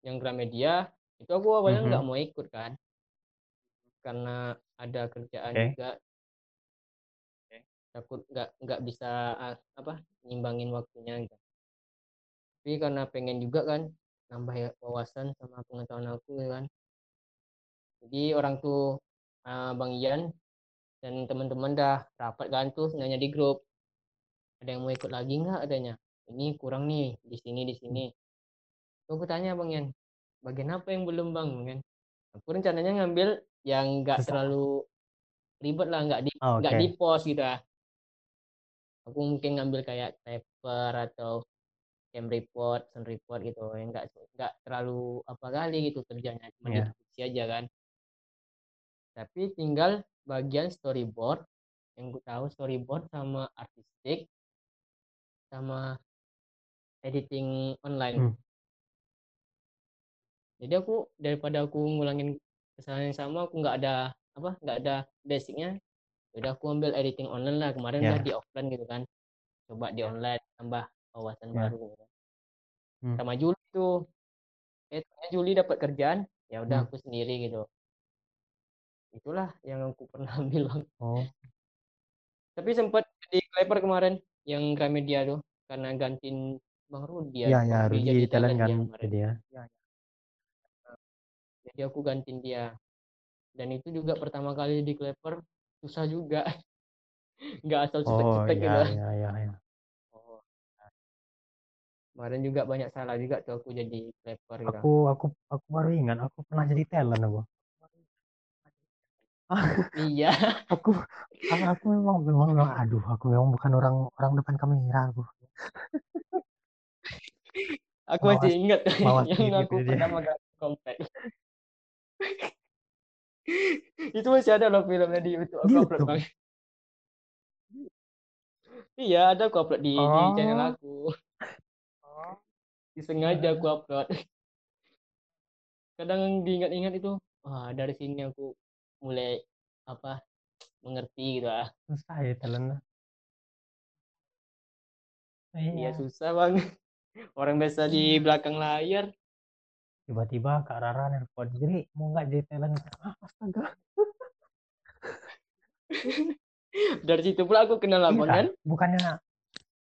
yang 0.00 0.16
Gramedia 0.16 0.90
itu 1.22 1.30
aku 1.38 1.48
awalnya 1.58 1.80
Mhm. 1.82 1.88
nggak 1.88 2.04
mau 2.06 2.16
ikut 2.26 2.46
kan. 2.52 2.72
Karena 4.04 4.54
ada 4.78 5.02
kerjaan 5.12 5.54
Oke. 5.56 5.64
juga. 5.72 5.88
Takut 7.96 8.20
nggak 8.28 8.48
nggak 8.60 8.80
bisa 8.84 9.08
ah, 9.40 9.54
apa 9.80 9.92
nyimbangin 10.28 10.68
waktunya 10.68 11.16
gitu. 11.24 11.36
Tapi 12.60 12.72
karena 12.82 13.02
pengen 13.08 13.38
juga 13.44 13.60
kan 13.64 13.80
nambah 14.28 14.76
wawasan 14.82 15.32
sama 15.38 15.62
pengetahuan 15.70 16.06
aku 16.12 16.30
ya 16.36 16.46
kan. 16.54 16.64
Jadi 18.04 18.36
orang 18.36 18.54
tuh 18.60 19.00
ah, 19.48 19.72
Bang 19.78 19.96
Ian 19.96 20.28
dan 21.00 21.24
teman-teman 21.30 21.72
dah 21.72 22.04
rapat 22.20 22.46
kan 22.52 22.66
tuh 22.76 22.92
nanya 23.00 23.16
di 23.16 23.32
grup. 23.32 23.64
Ada 24.60 24.76
yang 24.76 24.82
mau 24.84 24.92
ikut 24.92 25.08
lagi 25.08 25.34
nggak 25.40 25.60
adanya 25.64 25.94
ini 26.28 26.52
kurang 26.60 26.84
nih 26.90 27.16
di 27.22 27.36
sini 27.40 27.62
di 27.64 27.74
sini. 27.80 28.04
Aku 29.08 29.24
tanya 29.24 29.56
Bang 29.56 29.72
Ian 29.72 29.86
bagian 30.44 30.70
apa 30.76 30.88
yang 30.94 31.04
belum 31.08 31.28
Bang 31.36 31.50
kan 31.68 31.78
aku 32.36 32.48
rencananya 32.56 32.92
ngambil 33.02 33.28
yang 33.66 33.86
nggak 34.04 34.20
terlalu 34.28 34.84
ribet 35.64 35.88
lah 35.92 36.00
nggak 36.06 36.22
di 36.26 36.30
Oh, 36.42 36.60
nggak 36.60 36.74
oke. 36.74 36.80
di 36.80 36.86
post 36.98 37.24
gitu 37.28 37.42
lah 37.42 37.58
aku 39.06 39.18
mungkin 39.22 39.50
ngambil 39.56 39.80
kayak 39.86 40.18
paper 40.26 40.92
atau 41.10 41.32
cam 42.10 42.26
report, 42.32 42.88
sound 42.90 43.06
report 43.06 43.40
gitu 43.44 43.60
yang 43.76 43.92
nggak 43.94 44.08
nggak 44.34 44.52
terlalu 44.64 45.20
apa 45.28 45.46
kali 45.52 45.76
gitu 45.92 46.00
kerjanya 46.08 46.48
cuma 46.58 46.68
Iya. 46.72 46.84
diskusi 46.90 47.20
aja 47.22 47.44
kan 47.46 47.64
tapi 49.16 49.48
tinggal 49.56 50.04
bagian 50.28 50.68
storyboard 50.68 51.46
yang 51.96 52.12
gue 52.12 52.20
tahu 52.24 52.44
storyboard 52.52 53.08
sama 53.08 53.48
artistik 53.56 54.28
sama 55.52 55.96
editing 57.06 57.78
online 57.86 58.18
Hmm. 58.18 58.34
Jadi 60.56 60.80
aku 60.80 61.08
daripada 61.16 61.64
aku 61.64 61.78
ngulangin 61.78 62.40
kesalahan 62.76 63.12
yang 63.12 63.16
sama 63.16 63.44
aku 63.48 63.60
nggak 63.60 63.76
ada 63.82 63.94
apa 64.36 64.50
nggak 64.60 64.76
ada 64.84 64.94
basicnya 65.24 65.76
udah 66.36 66.52
aku 66.52 66.64
ambil 66.68 66.92
editing 66.92 67.28
online 67.28 67.56
lah 67.56 67.70
kemarin 67.72 68.04
Ya. 68.04 68.12
udah 68.12 68.20
di 68.20 68.32
offline 68.36 68.68
gitu 68.68 68.84
kan 68.84 69.02
coba 69.66 69.86
di 69.92 70.04
online 70.04 70.42
tambah 70.60 70.84
wawasan 71.16 71.48
Ya. 71.50 71.60
baru 71.64 71.76
gitu 71.80 71.94
kan. 71.96 72.08
Hmm. 72.96 73.16
sama 73.16 73.32
Juli 73.36 73.60
tuh 73.72 73.92
eh 74.92 75.00
Juli 75.32 75.52
dapat 75.52 75.76
kerjaan 75.76 76.18
ya 76.48 76.60
udah 76.60 76.84
Hmm. 76.84 76.86
aku 76.88 76.96
sendiri 77.00 77.48
gitu 77.48 77.64
itulah 79.12 79.48
yang 79.64 79.80
aku 79.92 80.04
pernah 80.12 80.32
ambil 80.36 80.62
bang 80.68 80.82
Oh. 81.00 81.24
tapi 82.52 82.70
sempat 82.72 83.04
di 83.28 83.40
Kleper 83.52 83.80
kemarin 83.80 84.14
yang 84.44 84.76
Gramedia 84.76 85.24
tuh 85.24 85.40
karena 85.66 85.92
gantiin 85.96 86.56
Bang 86.86 87.02
Rudi 87.02 87.42
ya 87.42 87.48
Iya, 87.50 87.60
ya, 87.66 87.78
Rudi 87.90 88.00
jadi 88.06 88.20
di 88.22 88.28
talent 88.30 88.54
kan 88.54 88.68
dia 88.70 88.76
jadi 89.02 89.18
ya. 89.18 89.32
Jadi 91.76 91.92
aku 91.92 92.00
gantiin 92.00 92.40
dia 92.40 92.72
dan 93.52 93.68
itu 93.68 93.92
juga 93.92 94.16
pertama 94.16 94.56
kali 94.56 94.80
di 94.80 94.96
Kleper 94.96 95.44
susah 95.84 96.08
juga 96.08 96.40
nggak 97.68 97.80
asal 97.84 98.00
Oh, 98.00 98.16
cetek-cetek 98.16 98.56
iya, 98.64 98.64
gitu 98.64 98.80
iya, 98.96 99.08
iya, 99.12 99.30
iya. 99.44 99.54
oh. 100.16 100.40
kemarin 102.16 102.40
juga 102.40 102.64
banyak 102.64 102.88
salah 102.96 103.20
juga 103.20 103.44
tuh 103.44 103.60
aku 103.60 103.76
jadi 103.76 104.08
Kleper 104.24 104.58
gitu 104.64 104.72
Aku 104.72 104.90
aku 105.12 105.24
aku 105.52 105.66
baru 105.68 105.90
ingat 105.92 106.16
aku 106.24 106.38
pernah 106.48 106.64
jadi 106.64 106.82
talent 106.88 107.22
aku. 107.28 107.40
iya 110.00 110.32
Aku 110.72 110.96
aku, 111.52 111.84
memang 111.92 112.24
memang 112.24 112.50
aduh, 112.72 113.04
aku 113.04 113.30
memang 113.30 113.52
bukan 113.52 113.70
orang 113.78 113.94
orang 114.16 114.32
depan 114.32 114.54
kamera 114.56 115.12
aku. 115.12 115.22
aku 118.06 118.24
masih 118.32 118.52
ingat 118.64 118.80
yang 119.30 119.60
aku 119.60 119.76
pertama 119.84 120.18
kali 120.24 120.40
komplek 120.56 120.96
itu 124.18 124.28
masih 124.28 124.52
ada 124.58 124.66
loh 124.72 124.82
filmnya 124.84 125.20
di 125.22 125.30
YouTube 125.38 125.60
aku 125.62 125.68
Di 125.70 125.76
upload 125.78 126.02
bang 126.06 126.20
iya 128.96 129.36
ada 129.36 129.48
aku 129.48 129.56
upload 129.60 129.80
di, 129.84 129.94
di 129.94 130.22
channel 130.36 130.60
Oh. 130.60 130.68
aku 130.72 130.94
disengaja 132.96 133.48
aku 133.54 133.66
upload 133.68 134.06
kadang 136.00 136.42
diingat-ingat 136.44 136.92
itu 136.96 137.16
wah 137.44 137.70
dari 137.72 137.92
sini 137.96 138.26
aku 138.28 138.52
mulai 139.04 139.40
apa 139.86 140.20
mengerti 140.82 141.42
gitu 141.42 141.48
ah. 141.50 141.66
Susah 141.90 142.22
ya 142.22 142.34
talent. 142.38 142.78
iya 145.56 145.90
Iya. 145.90 145.90
susah 145.98 146.30
bang. 146.30 146.54
Orang 147.38 147.56
biasa 147.56 147.88
di 147.88 148.20
belakang 148.20 148.54
layar 148.60 149.08
Tiba-tiba 150.06 150.62
Kak 150.62 150.78
Rara 150.78 151.10
nelfon, 151.10 151.50
jadi 151.50 151.82
mau 151.98 152.14
nggak 152.14 152.26
jadi 152.30 152.42
talent? 152.46 152.78
Ah, 153.02 153.14
astaga. 153.18 153.74
dari 157.08 157.22
situ 157.24 157.42
pula 157.42 157.64
aku 157.64 157.80
kenal 157.80 158.04
abang 158.04 158.28
kan? 158.28 158.46
kan 158.46 158.46
Bukannya 158.62 159.00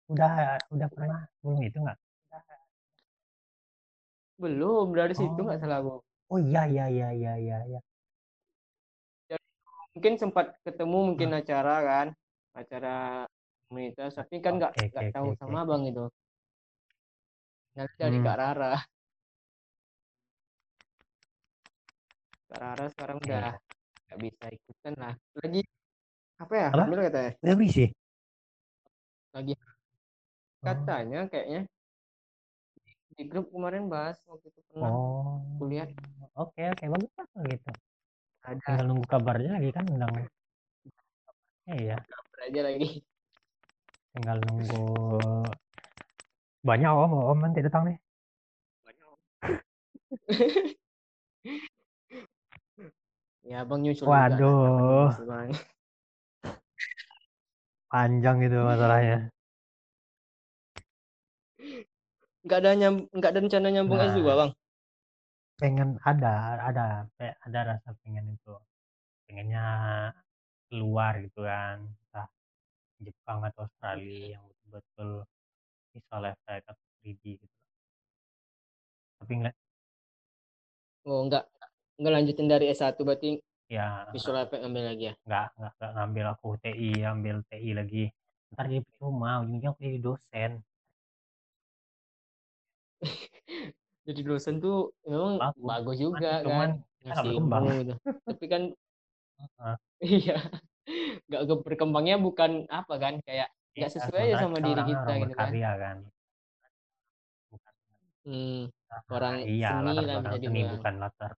udah 0.07 0.55
udah 0.71 0.87
pernah 0.87 1.19
belum 1.41 1.59
itu 1.61 1.77
nggak? 1.77 1.97
belum 4.37 4.93
dari 4.93 5.17
situ 5.17 5.33
Oh. 5.33 5.49
nggak 5.49 5.57
salah 5.59 5.81
aku 5.81 5.97
Oh 6.29 6.37
iya 6.37 6.69
iya 6.69 6.85
iya 6.87 7.09
iya 7.11 7.33
iya. 7.35 7.57
iya. 7.65 7.79
mungkin 9.91 10.13
sempat 10.15 10.53
ketemu 10.61 10.97
mungkin 11.11 11.33
Ah. 11.33 11.41
acara 11.41 11.75
kan 11.81 12.07
acara 12.53 12.95
komunitas 13.65 14.13
tapi 14.13 14.37
kan 14.37 14.61
nggak 14.61 14.77
Oke, 14.77 14.85
nggak 14.93 15.05
oke, 15.09 15.15
tahu 15.17 15.27
oke, 15.33 15.37
sama 15.41 15.57
oke. 15.57 15.63
abang 15.65 15.83
itu 15.83 16.05
nanti 17.73 17.93
dari 17.97 18.17
Hmm. 18.17 18.25
Kak 18.29 18.37
Rara 18.37 18.73
Rara 22.47 22.85
sekarang 22.89 23.17
Oke. 23.19 23.27
udah 23.27 23.53
nggak 24.07 24.19
bisa 24.19 24.45
ikutan 24.49 24.93
lah 24.95 25.13
lagi 25.35 25.61
apa 26.37 26.53
ya 26.53 26.67
Apa? 26.71 26.83
hamil 26.85 26.99
katanya 27.03 27.31
Udah 27.37 27.55
berisi? 27.55 27.85
lagi 29.31 29.53
Oh. 30.57 30.65
katanya 30.65 31.19
kayaknya 31.27 31.61
di 33.13 33.23
grup 33.25 33.49
kemarin 33.49 33.85
bahas 33.87 34.17
waktu 34.25 34.47
itu 34.47 34.61
pernah 34.65 34.89
Oh. 34.89 35.37
kuliah 35.57 35.85
Oke 36.33 36.65
oke 36.65 36.83
bagus 36.87 37.11
lah 37.13 37.25
kalau 37.29 37.45
gitu. 37.45 37.69
ada 38.41 38.57
Tinggal 38.57 38.85
nunggu 38.85 39.05
kabarnya 39.05 39.51
lagi 39.53 39.69
kan 39.71 39.85
undang. 39.85 40.13
Iya. 41.67 41.97
kabar 41.99 42.37
aja 42.45 42.61
lagi 42.63 42.89
Tinggal 44.13 44.37
nunggu. 44.39 44.85
Banyak 46.61 46.89
om 46.89 47.13
om 47.27 47.37
nanti 47.37 47.59
datang 47.61 47.83
nih. 47.91 47.97
ya 53.47 53.63
abang 53.63 53.79
nyusul 53.83 54.05
Waduh. 54.11 55.15
juga 55.15 55.23
bang. 55.23 55.49
Panjang 57.91 58.35
gitu 58.43 58.57
masalahnya. 58.67 59.31
nggak 62.47 62.59
ada 62.63 62.71
nyam 62.79 62.95
nggak 63.11 63.31
ada 63.35 63.39
rencana 63.43 63.67
nyambung 63.75 63.99
Nah. 63.99 64.07
S2 64.07 64.23
bang 64.39 64.51
Pengen 65.57 65.89
ada 66.05 66.61
ada 66.69 66.85
ada 67.17 67.59
rasa 67.65 67.89
pengen 68.05 68.29
itu. 68.29 68.53
Pengennya 69.25 69.65
keluar 70.69 71.17
gitu 71.17 71.41
kan. 71.43 71.81
Entah 71.81 72.29
Jepang 73.01 73.41
atau 73.41 73.65
Australia 73.65 74.37
yang 74.37 74.43
betul-betul 74.45 75.25
visual 75.97 76.23
effect 76.29 76.63
atau 76.69 76.85
3D 77.01 77.23
gitu. 77.41 77.57
Tapi 79.17 79.33
nggak 79.41 79.55
oh 81.09 81.25
nggak 81.25 81.45
nggak 81.97 82.13
lanjutin 82.13 82.47
dari 82.47 82.65
S1 82.69 83.01
berarti 83.01 83.41
ya 83.67 84.07
visual 84.13 84.37
effect 84.45 84.63
ambil 84.63 84.83
lagi 84.87 85.11
ya? 85.11 85.13
Nggak 85.27 85.45
nggak 85.57 85.71
nggak 85.77 85.91
ngambil 85.97 86.25
aku 86.33 86.47
TI 86.61 86.91
ambil 87.03 87.35
TI 87.49 87.71
lagi. 87.75 88.03
Ntar 88.53 88.65
jadi 88.71 88.81
percuma 88.85 89.43
ujungnya 89.43 89.69
aku 89.73 89.79
jadi 89.83 89.99
dosen. 89.99 90.51
Jadi 94.07 94.23
dosen 94.23 94.63
tuh 94.63 94.95
memang 95.03 95.35
Bagus. 95.35 95.59
bagus 95.67 95.97
juga 95.99 96.39
cuman 96.39 96.79
kan 96.79 97.11
ngasih 97.11 97.27
berkembang. 97.27 97.63
gitu. 97.83 97.93
Tapi 98.23 98.45
kan 98.47 98.61
iya 99.99 100.37
nggak 101.27 101.41
ke- 101.43 101.61
berkembangnya 101.67 102.15
bukan 102.15 102.63
apa 102.71 102.95
kan 102.95 103.19
kayak 103.19 103.51
nggak 103.75 103.91
sesuai 103.91 104.31
sementara 104.31 104.41
sama 104.47 104.57
diri 104.63 104.81
kita 104.87 104.95
orang 105.03 105.19
gitu 105.19 105.33
kan. 105.35 105.49
berkarya 105.51 105.71
kan 105.75 105.97
Hmm, 108.27 108.57
Nah, 108.89 109.01
orang 109.15 109.35
iya 109.51 109.67
seni 109.67 109.87
latar 109.87 110.05
lah 110.07 110.15
belakang 110.15 110.35
bisa 110.35 110.37
seni 110.43 110.59
dibilang 110.59 110.69
bukan 110.71 110.93
latar 111.03 111.31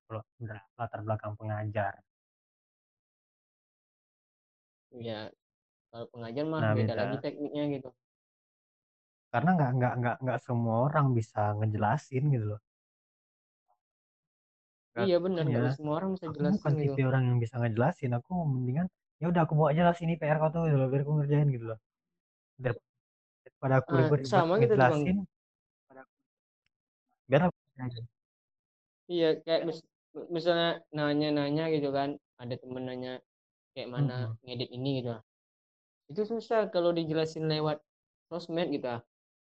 latar 0.79 0.99
belakang 1.05 1.33
pengajar. 1.39 1.93
ya 5.07 5.19
kalau 5.91 6.07
pengajar 6.13 6.45
mah 6.53 6.63
Nah, 6.63 6.75
beda 6.75 6.93
beda. 6.95 7.01
lagi 7.01 7.15
tekniknya 7.23 7.63
gitu 7.75 7.89
Karena 9.33 9.49
nggak 9.57 9.71
nggak 9.77 9.93
nggak 9.99 10.15
nggak 10.23 10.39
semua 10.45 10.75
orang 10.87 11.07
bisa 11.17 11.41
ngejelasin 11.57 12.23
gitu 12.33 12.45
loh. 12.51 12.59
Nggak 14.93 15.07
iya 15.07 15.15
benar 15.25 15.45
nggak 15.49 15.73
semua 15.75 15.93
orang 15.97 16.11
bisa 16.15 16.27
aku 16.29 16.37
jelasin 16.37 16.53
bukan 16.53 16.73
gitu 16.81 16.81
tipe 16.81 16.99
orang 17.09 17.23
yang 17.29 17.37
bisa 17.43 17.55
ngejelasin. 17.61 18.11
Aku 18.19 18.31
mendingan 18.53 18.87
ya 19.21 19.25
udah 19.31 19.41
aku 19.45 19.53
bawa 19.59 19.69
aja 19.73 19.83
lah 19.87 19.95
sini 19.99 20.13
PR 20.19 20.37
kau 20.41 20.49
tuh 20.55 20.61
gitu 20.67 20.77
loh, 20.81 20.87
biar 20.91 21.01
aku 21.05 21.13
ngerjain 21.19 21.47
gitu 21.55 21.65
loh. 21.71 21.79
Daripada 23.35 23.75
aku 23.81 23.91
ah, 23.95 24.01
ribet-ribet 24.01 24.31
sama 24.31 24.53
gitu 24.63 24.75
bang 24.89 25.03
ngejelasin, 25.03 25.17
biar 27.29 27.41
aku 27.47 27.57
iya 29.13 29.27
kayak 29.45 29.61
mis 29.67 29.79
misalnya 30.35 30.69
nanya-nanya 30.95 31.63
gitu 31.75 31.89
kan 31.97 32.09
ada 32.41 32.55
temen 32.61 32.83
nanya 32.87 33.11
kayak 33.73 33.89
mana 33.95 34.13
Mm-mm. 34.15 34.37
ngedit 34.45 34.69
ini 34.77 34.89
gitu 35.01 35.11
itu 36.11 36.21
susah 36.31 36.61
kalau 36.73 36.91
dijelasin 36.97 37.45
lewat 37.53 37.77
sosmed 38.29 38.67
gitu 38.75 38.87
ah. 38.97 39.01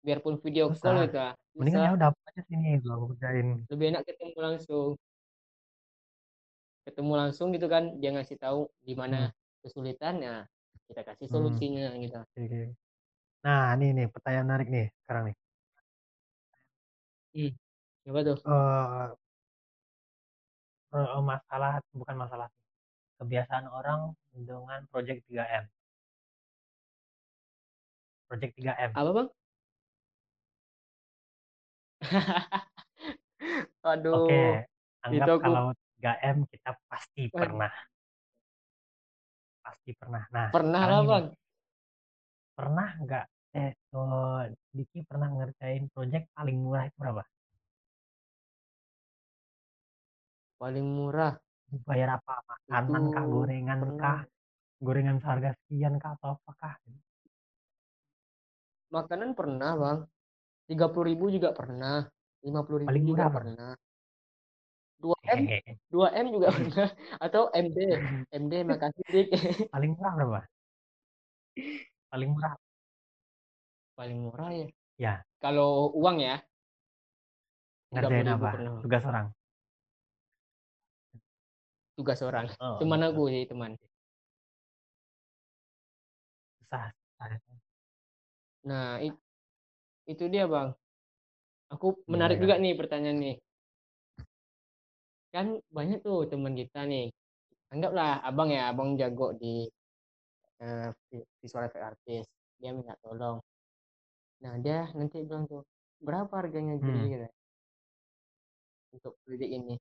biarpun 0.06 0.36
video 0.44 0.64
call 0.80 0.96
Susah. 0.96 1.04
gitu 1.08 1.18
ah, 1.20 1.32
Mendingan 1.58 1.80
susah 1.80 1.86
ya 1.86 1.92
udah 1.98 2.08
aja 2.28 2.42
sini 2.48 2.66
gitu 2.78 2.86
loh, 2.88 2.96
aku 2.96 3.06
kerjain. 3.16 3.48
lebih 3.70 3.86
enak 3.92 4.02
ketemu 4.08 4.36
langsung 4.46 4.86
ketemu 6.84 7.12
langsung 7.20 7.48
gitu 7.54 7.66
kan 7.74 7.84
dia 8.00 8.10
ngasih 8.14 8.36
tahu 8.40 8.60
di 8.84 8.92
mana 9.00 9.28
Hmm. 9.28 9.32
kesulitannya 9.64 10.34
kita 10.88 11.02
kasih 11.08 11.26
Hmm. 11.28 11.32
solusinya 11.32 11.86
gitu 12.00 12.18
Oke, 12.20 12.40
oke. 12.46 12.60
Nah, 13.44 13.62
ini 13.76 13.86
nih 13.98 14.06
pertanyaan 14.14 14.46
menarik 14.48 14.68
nih 14.74 14.86
sekarang 15.04 15.24
nih. 15.30 15.36
hmm. 17.34 17.54
Coba 18.04 18.20
tuh 18.24 18.38
Eh 20.90 20.98
eh, 20.98 21.22
masalah 21.22 21.72
bukan 21.94 22.16
masalah 22.18 22.48
kebiasaan 23.22 23.66
orang 23.70 24.10
dengan 24.34 24.80
project 24.90 25.22
3M. 25.28 25.64
Project 28.26 28.52
3M. 28.58 28.90
apa 28.94 29.10
bang 29.12 29.28
Oke, 33.84 33.86
aduh 33.90 34.48
itu 35.08 35.20
anggap 35.22 35.26
aku 35.30 35.42
kalau 35.44 35.64
3M 36.00 36.36
kita 36.48 36.70
pasti 36.88 37.22
waduh, 37.30 37.40
pernah, 37.44 37.72
pasti 39.64 39.90
pernah. 39.94 40.22
Nah, 40.32 40.48
pernah 40.50 40.80
sekarang 40.80 40.96
lah 40.96 41.06
bang 41.06 41.26
pernah 42.60 42.88
nggak 43.00 43.24
eh 43.56 43.72
oh, 43.96 44.44
Diki 44.76 45.00
pernah 45.08 45.28
ngerjain 45.32 45.88
project 45.90 46.28
paling 46.36 46.56
murah 46.60 46.84
itu 46.86 46.96
berapa? 47.00 47.22
Paling 50.60 50.84
murah 50.84 51.32
Dibayar 51.70 52.18
apa? 52.18 52.34
Makanan 52.66 53.02
kah, 53.14 53.24
gorengan 53.30 53.78
pernah 53.78 53.98
kah, 54.02 54.20
gorengan 54.82 55.16
seharga 55.22 55.50
sekian 55.54 55.94
kah 56.02 56.12
atau 56.18 56.34
apakah? 56.36 56.74
makanan 58.90 59.38
pernah 59.38 59.70
bang 59.78 59.98
tiga 60.66 60.90
puluh 60.90 61.14
ribu 61.14 61.30
juga 61.30 61.54
pernah 61.54 62.02
lima 62.42 62.60
puluh 62.66 62.82
ribu 62.82 62.90
Paling 62.90 63.04
juga 63.06 63.22
murah 63.22 63.30
pernah 63.30 63.70
dua 64.98 65.16
m 65.30 65.38
Hehehe. 65.46 65.72
dua 65.94 66.08
m 66.10 66.26
juga 66.34 66.48
pernah 66.58 66.88
atau 67.22 67.42
MD 67.54 67.78
MD 68.42 68.52
makasih 68.66 69.04
dik 69.14 69.28
Paling 69.74 69.90
murah 69.94 70.12
berapa? 70.18 70.40
Paling 72.10 72.30
murah. 72.34 72.54
paling 73.94 74.18
murah 74.26 74.50
ya 74.50 74.66
Ya, 75.00 75.14
kalau 75.38 75.94
uang 75.96 76.18
ya 76.18 76.42
tiga 77.94 78.10
puluh 78.10 78.20
ngerjain 78.20 78.26
ribu 78.26 78.42
apa? 78.42 78.50
pernah. 78.52 78.72
Tugas 78.82 79.02
orang. 79.06 79.26
Tugas 82.00 82.20
orang. 82.24 82.46
Oh, 82.56 82.80
teman 82.80 83.00
gitu. 83.04 83.08
aku 83.12 83.22
sih 83.28 83.44
teman 83.44 83.70
Susah. 86.64 86.88
nah 88.64 88.96
it- 89.04 89.20
itu 90.08 90.24
dia 90.32 90.44
bang. 90.48 90.72
Aku 91.70 91.86
Gimana, 91.94 92.08
menarik 92.12 92.36
gimana? 92.40 92.44
juga 92.44 92.54
nih 92.64 92.74
pertanyaan 92.80 93.18
nih. 93.20 93.36
Kan 95.34 95.46
banyak 95.70 95.98
tuh 96.02 96.26
teman 96.26 96.54
kita 96.58 96.80
nih. 96.88 97.06
Anggaplah 97.70 98.18
abang 98.26 98.50
ya 98.50 98.62
abang 98.72 98.98
jago 98.98 99.30
di 99.36 99.70
eh, 100.60 100.88
vi- 101.08 101.28
visual 101.40 101.64
effect 101.68 101.84
artist. 101.84 102.28
Dia 102.58 102.70
minta 102.74 102.96
tolong. 103.04 103.38
Nah 104.42 104.54
dia 104.64 104.88
nanti 104.98 105.20
bilang 105.22 105.44
tuh 105.46 105.62
berapa 106.00 106.32
harganya 106.32 106.80
jadi 106.80 107.02
Hmm, 107.04 107.12
gitu, 107.12 107.28
untuk 108.96 109.12
proyek 109.22 109.50
ini 109.52 109.74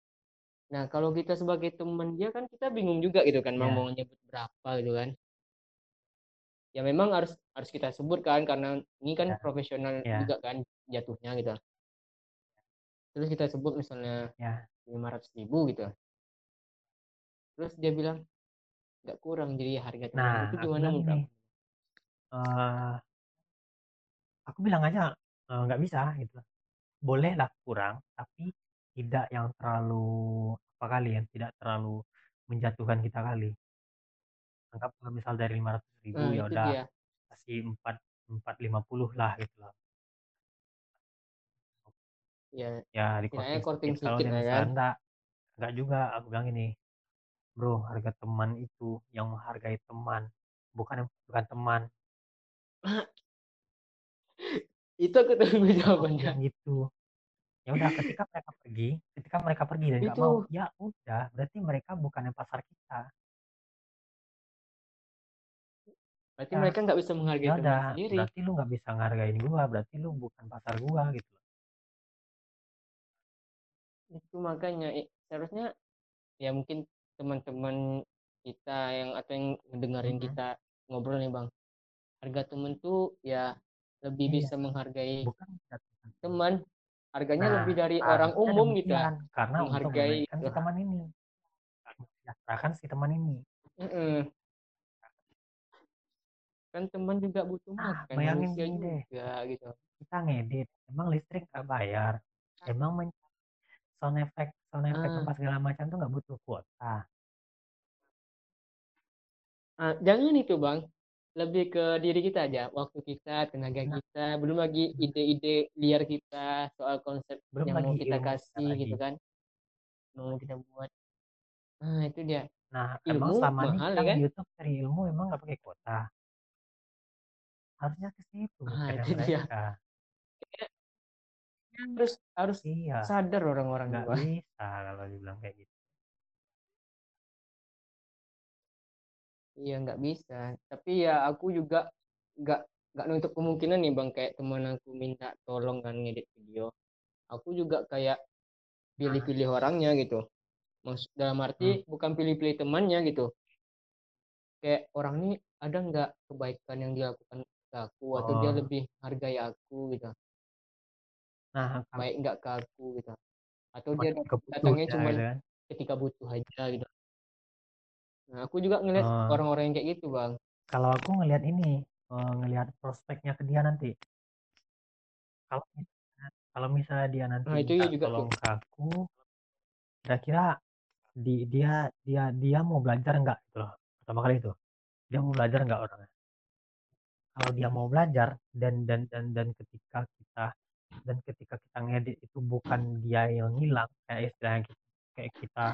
nah 0.74 0.84
kalau 0.94 1.10
kita 1.18 1.34
sebagai 1.42 1.70
teman 1.80 2.10
dia 2.18 2.30
kan 2.36 2.44
kita 2.54 2.66
bingung 2.76 3.00
juga 3.06 3.20
gitu 3.28 3.40
kan 3.46 3.56
ya, 3.58 3.66
mau 3.74 3.90
nyebut 3.96 4.20
berapa 4.30 4.70
gitu 4.80 4.92
kan 5.00 5.10
ya 6.76 6.82
memang 6.90 7.10
harus 7.16 7.32
harus 7.58 7.70
kita 7.76 7.90
sebut 7.98 8.20
kan 8.22 8.42
karena 8.50 8.68
ini 9.02 9.14
kan 9.20 9.28
ya, 9.34 9.38
profesional 9.42 9.94
ya, 10.06 10.20
juga 10.22 10.36
kan 10.46 10.56
jatuhnya 10.94 11.32
gitu 11.40 11.54
terus 13.14 13.28
kita 13.34 13.46
sebut 13.54 13.74
misalnya 13.82 14.16
ya. 14.38 14.66
lima 14.90 15.08
ratus 15.14 15.30
ribu 15.38 15.58
gitu 15.72 15.86
terus 17.56 17.74
dia 17.82 17.92
bilang 18.00 18.18
nggak 19.06 19.20
kurang 19.26 19.52
jadi 19.60 19.74
harga 19.86 20.08
teman 20.14 20.34
Nah, 20.34 20.44
itu 20.46 20.56
aku 20.64 20.64
gimana 20.64 20.80
bilang 20.80 20.94
menurut 20.94 21.08
ini, 21.08 21.18
abang? 21.18 21.22
eh 22.34 22.94
aku 24.50 24.60
bilang 24.66 24.84
aja 24.88 25.02
eh, 25.52 25.62
nggak 25.66 25.80
bisa 25.84 26.00
gitu. 26.22 26.38
Bolehlah 27.08 27.50
kurang, 27.66 27.96
tapi 28.18 28.52
tidak 29.00 29.26
yang 29.32 29.48
terlalu 29.56 30.12
apa 30.76 30.86
kali 30.92 31.10
ya, 31.16 31.22
tidak 31.32 31.52
terlalu 31.56 32.04
menjatuhkan 32.52 33.00
kita 33.00 33.20
kali. 33.24 33.50
Anggap 34.76 34.92
kalau 35.00 35.12
misal 35.16 35.34
dari 35.40 35.54
lima 35.56 35.80
ratus 35.80 35.92
ribu 36.04 36.20
nah 36.20 36.36
ya 36.36 36.44
itu 36.44 36.52
udah 36.52 36.68
dia 36.68 36.84
kasih 37.32 37.58
empat 37.72 37.96
empat 38.28 38.56
lima 38.60 38.80
puluh 38.84 39.10
lah 39.16 39.40
gitu 39.40 39.56
loh. 39.64 39.72
ya 42.52 42.70
Ya 42.92 43.22
di 43.24 43.30
setidaknya 43.32 43.62
korting 43.64 43.64
sedikit. 43.64 44.02
Kalau 44.04 44.20
sedikit 44.20 44.26
dia 44.26 44.34
lah 44.36 44.44
misal 44.44 44.62
kan 44.62 44.68
enggak, 44.74 44.94
enggak 45.58 45.72
juga. 45.80 46.00
Aku 46.18 46.26
bilang 46.34 46.48
ini, 46.52 46.66
bro, 47.58 47.74
harga 47.90 48.12
teman 48.22 48.52
itu 48.60 48.90
yang 49.16 49.28
menghargai 49.32 49.78
teman, 49.88 50.24
bukan 50.78 50.96
yang 51.06 51.10
bukan 51.30 51.46
teman. 51.52 51.82
itu 55.06 55.16
aku 55.22 55.34
tunggu 55.40 55.70
Aku 55.70 55.76
jawabannya 55.82 56.20
bilang 56.20 56.38
gitu. 56.44 56.90
Ya 57.70 57.78
udah, 57.78 57.90
ketika 58.02 58.26
mereka 58.34 58.52
pergi, 58.58 58.90
ketika 59.14 59.38
mereka 59.46 59.64
pergi 59.70 59.88
dan 59.94 60.02
nggak 60.02 60.18
mau, 60.18 60.36
itu. 60.42 60.50
ya 60.58 60.66
udah, 60.82 61.24
berarti 61.38 61.58
mereka 61.62 61.92
bukan 61.94 62.22
yang 62.26 62.34
pasar 62.34 62.60
kita. 62.66 63.00
berarti 66.34 66.54
Ya, 66.56 66.60
mereka 66.66 66.78
nggak 66.82 66.98
bisa 66.98 67.12
ya 67.14 67.18
menghargai 67.20 67.52
udah, 67.62 67.78
teman 67.78 67.86
sendiri. 67.94 68.16
berarti 68.18 68.38
lu 68.42 68.50
nggak 68.58 68.70
bisa 68.74 68.90
ngargain 68.98 69.38
gua, 69.38 69.62
berarti 69.70 69.96
lu 70.02 70.10
bukan 70.18 70.46
pasar 70.50 70.76
gua 70.82 71.04
gitu 71.14 71.30
loh. 71.30 71.46
itu 74.10 74.36
makanya 74.42 74.90
eh, 74.98 75.06
seharusnya 75.30 75.70
ya 76.42 76.50
mungkin 76.50 76.90
teman-teman 77.22 78.02
kita 78.42 78.80
yang 78.98 79.10
atau 79.14 79.32
yang 79.38 79.48
mendengarin 79.70 80.18
Mm-mm. 80.18 80.26
kita 80.26 80.48
ngobrol 80.90 81.22
nih 81.22 81.30
bang. 81.30 81.48
Harga 82.26 82.42
temen 82.50 82.74
tuh 82.82 83.14
ya 83.22 83.54
lebih 84.02 84.28
Iya, 84.32 84.36
bisa 84.42 84.56
menghargai 84.58 85.28
bukan 85.28 85.48
teman 86.24 86.54
harganya 87.10 87.48
Nah, 87.50 87.56
lebih 87.62 87.76
dari 87.76 87.98
orang 88.02 88.32
umum 88.38 88.68
gitu 88.78 88.94
ya. 88.94 89.10
karena 89.34 89.58
untuk 89.66 89.92
menghargai 89.92 89.98
menaikkan 89.98 90.38
gitu 90.40 90.48
si 90.50 90.56
teman 90.56 90.76
ini, 90.78 91.02
mensejahterakan 92.00 92.72
si 92.78 92.86
teman 92.86 93.12
ini. 93.12 93.36
Mm-mm. 93.80 94.16
kan 96.70 96.86
teman 96.94 97.18
juga 97.18 97.42
butuh 97.50 97.74
Nah, 97.74 98.06
makan 98.06 98.14
bayangin 98.14 98.52
gini 98.54 98.78
deh, 98.78 99.00
juga 99.10 99.30
gitu. 99.50 99.68
Kita 99.98 100.18
ngedit, 100.22 100.68
emang 100.94 101.08
listrik 101.10 101.44
nggak 101.50 101.66
bayar, 101.66 102.14
emang 102.70 102.92
men- 102.94 103.18
sound 103.98 104.22
effect, 104.22 104.54
sound 104.70 104.86
effect 104.86 105.12
ah, 105.18 105.22
apa 105.26 105.32
segala 105.34 105.58
macam 105.58 105.84
tuh 105.90 105.98
nggak 105.98 106.14
butuh 106.14 106.38
kuota. 106.46 106.94
ah, 109.82 109.94
jangan 110.06 110.36
itu 110.38 110.56
bang 110.62 110.80
lebih 111.38 111.64
ke 111.70 111.86
diri 112.02 112.20
kita 112.26 112.50
aja 112.50 112.64
waktu 112.74 113.00
kita 113.06 113.54
tenaga 113.54 113.82
Nah, 113.86 114.02
kita 114.02 114.26
belum 114.42 114.58
lagi 114.58 114.84
ide-ide 114.98 115.70
liar 115.78 116.04
kita 116.10 116.74
soal 116.74 117.00
konsep 117.06 117.38
belum 117.54 117.66
yang 117.70 117.78
mau 117.78 117.94
kita 117.94 117.94
ilmu 117.94 118.02
kita 118.02 118.18
kasih 118.26 118.66
lagi. 118.66 118.82
gitu 118.82 118.96
kan. 118.98 119.14
Mau 120.18 120.36
kita 120.42 120.56
buat. 120.58 120.90
Nah 121.80 122.02
itu 122.10 122.20
dia. 122.26 122.44
Nah, 122.70 122.98
emang 123.06 123.34
ilmu 123.34 123.34
selama 123.38 123.62
ini 123.66 123.78
kita 123.78 123.86
ya 123.90 123.94
kan? 123.94 124.16
nge-YouTube 124.18 124.48
cari 124.58 124.72
ilmu 124.84 125.02
emang 125.10 125.26
nggak 125.30 125.42
pakai 125.42 125.58
kuota. 125.62 126.00
Harusnya 127.80 128.10
ke 128.12 128.22
situ 128.34 128.64
ah 128.68 128.72
mikirnya 128.90 129.04
itu 129.06 129.14
dia. 129.24 129.42
harus 131.80 132.12
harus 132.36 132.60
Iya, 132.68 133.08
sadar 133.08 133.40
orang-orang 133.48 133.88
nggak 133.88 134.08
bisa 134.20 134.66
kalau 134.68 135.04
dibilang 135.08 135.38
kayak 135.40 135.56
gitu. 135.64 135.79
Iya 139.60 139.76
nggak 139.84 140.00
bisa. 140.00 140.56
Tapi 140.72 140.92
ya 141.06 141.28
aku 141.28 141.52
juga 141.52 141.92
nggak 142.40 142.62
nggak 142.96 143.08
nutup 143.08 143.32
kemungkinan 143.36 143.80
nih 143.84 143.94
bang 143.94 144.10
kayak 144.16 144.32
teman 144.40 144.64
aku 144.76 144.90
minta 144.96 145.36
tolong 145.44 145.84
kan 145.84 145.96
ngedit 146.00 146.26
video. 146.36 146.72
Aku 147.30 147.54
juga 147.54 147.86
kayak 147.86 148.18
pilih-pilih 148.98 149.48
orangnya 149.54 149.94
gitu. 150.00 150.26
Maksud 150.84 151.12
dalam 151.14 151.38
arti 151.44 151.84
hmm. 151.84 151.86
bukan 151.86 152.12
pilih-pilih 152.18 152.56
temannya 152.58 153.00
gitu. 153.12 153.32
Kayak 154.60 154.92
orang 154.96 155.16
ini 155.24 155.36
ada 155.60 155.78
nggak 155.80 156.10
kebaikan 156.28 156.78
yang 156.80 156.92
dilakukan 156.96 157.40
ke 157.70 157.78
aku 157.78 158.08
atau 158.18 158.34
dia 158.42 158.52
oh. 158.52 158.56
lebih 158.58 158.82
hargai 159.04 159.38
aku 159.38 159.78
gitu? 159.94 160.10
Nah 161.54 161.86
baik 161.94 162.16
nggak 162.24 162.38
ke 162.42 162.50
aku 162.64 162.84
gitu. 162.98 163.14
Atau 163.70 163.94
cuma 163.94 164.02
dia 164.02 164.12
datangnya 164.50 164.86
ya 164.90 164.92
cuman 164.98 165.14
gitu 165.14 165.22
kan. 165.22 165.38
ketika 165.70 165.94
butuh 165.94 166.28
aja 166.34 166.64
gitu 166.74 166.86
nah 168.30 168.46
aku 168.46 168.62
juga 168.62 168.78
ngeliat 168.86 169.06
oh. 169.06 169.34
orang-orang 169.34 169.64
yang 169.70 169.76
kayak 169.76 169.88
gitu 169.98 170.14
bang. 170.14 170.38
Kalau 170.70 170.90
aku 170.94 171.10
ngelihat 171.18 171.44
ini 171.50 171.82
eh, 171.86 172.34
ngelihat 172.46 172.68
prospeknya 172.78 173.34
ke 173.34 173.44
dia 173.46 173.66
nanti. 173.66 173.90
Kalau 175.50 175.66
misalnya, 175.74 176.28
kalau 176.54 176.68
misalnya 176.70 177.08
dia 177.10 177.26
nanti 177.26 177.48
nah 177.50 177.58
itu 177.58 177.74
minta 177.74 177.90
juga 177.90 178.06
tolong 178.06 178.30
ke 178.30 178.46
aku 178.46 178.90
kira-kira 180.00 180.46
di 181.10 181.36
dia 181.50 181.90
dia 182.06 182.24
dia 182.32 182.60
mau 182.62 182.80
belajar 182.80 183.18
nggak 183.18 183.38
gitu 183.50 183.58
loh 183.66 183.74
pertama 184.02 184.20
kali 184.26 184.36
itu. 184.38 184.52
Dia 185.10 185.20
mau 185.26 185.34
belajar 185.34 185.60
nggak 185.66 185.82
orangnya? 185.82 186.10
Kalau 187.34 187.52
dia 187.56 187.70
mau 187.74 187.86
belajar 187.90 188.30
dan 188.54 188.86
dan 188.86 189.02
dan 189.10 189.26
dan 189.34 189.48
ketika 189.58 190.06
kita 190.06 190.46
dan 191.06 191.18
ketika 191.26 191.56
kita 191.58 191.80
ngedit 191.82 192.18
itu 192.22 192.38
bukan 192.42 193.02
dia 193.02 193.26
yang 193.30 193.58
hilang 193.58 193.90
kayak 194.06 194.34
istilahnya 194.34 194.62
kayak 195.18 195.32
kita 195.38 195.66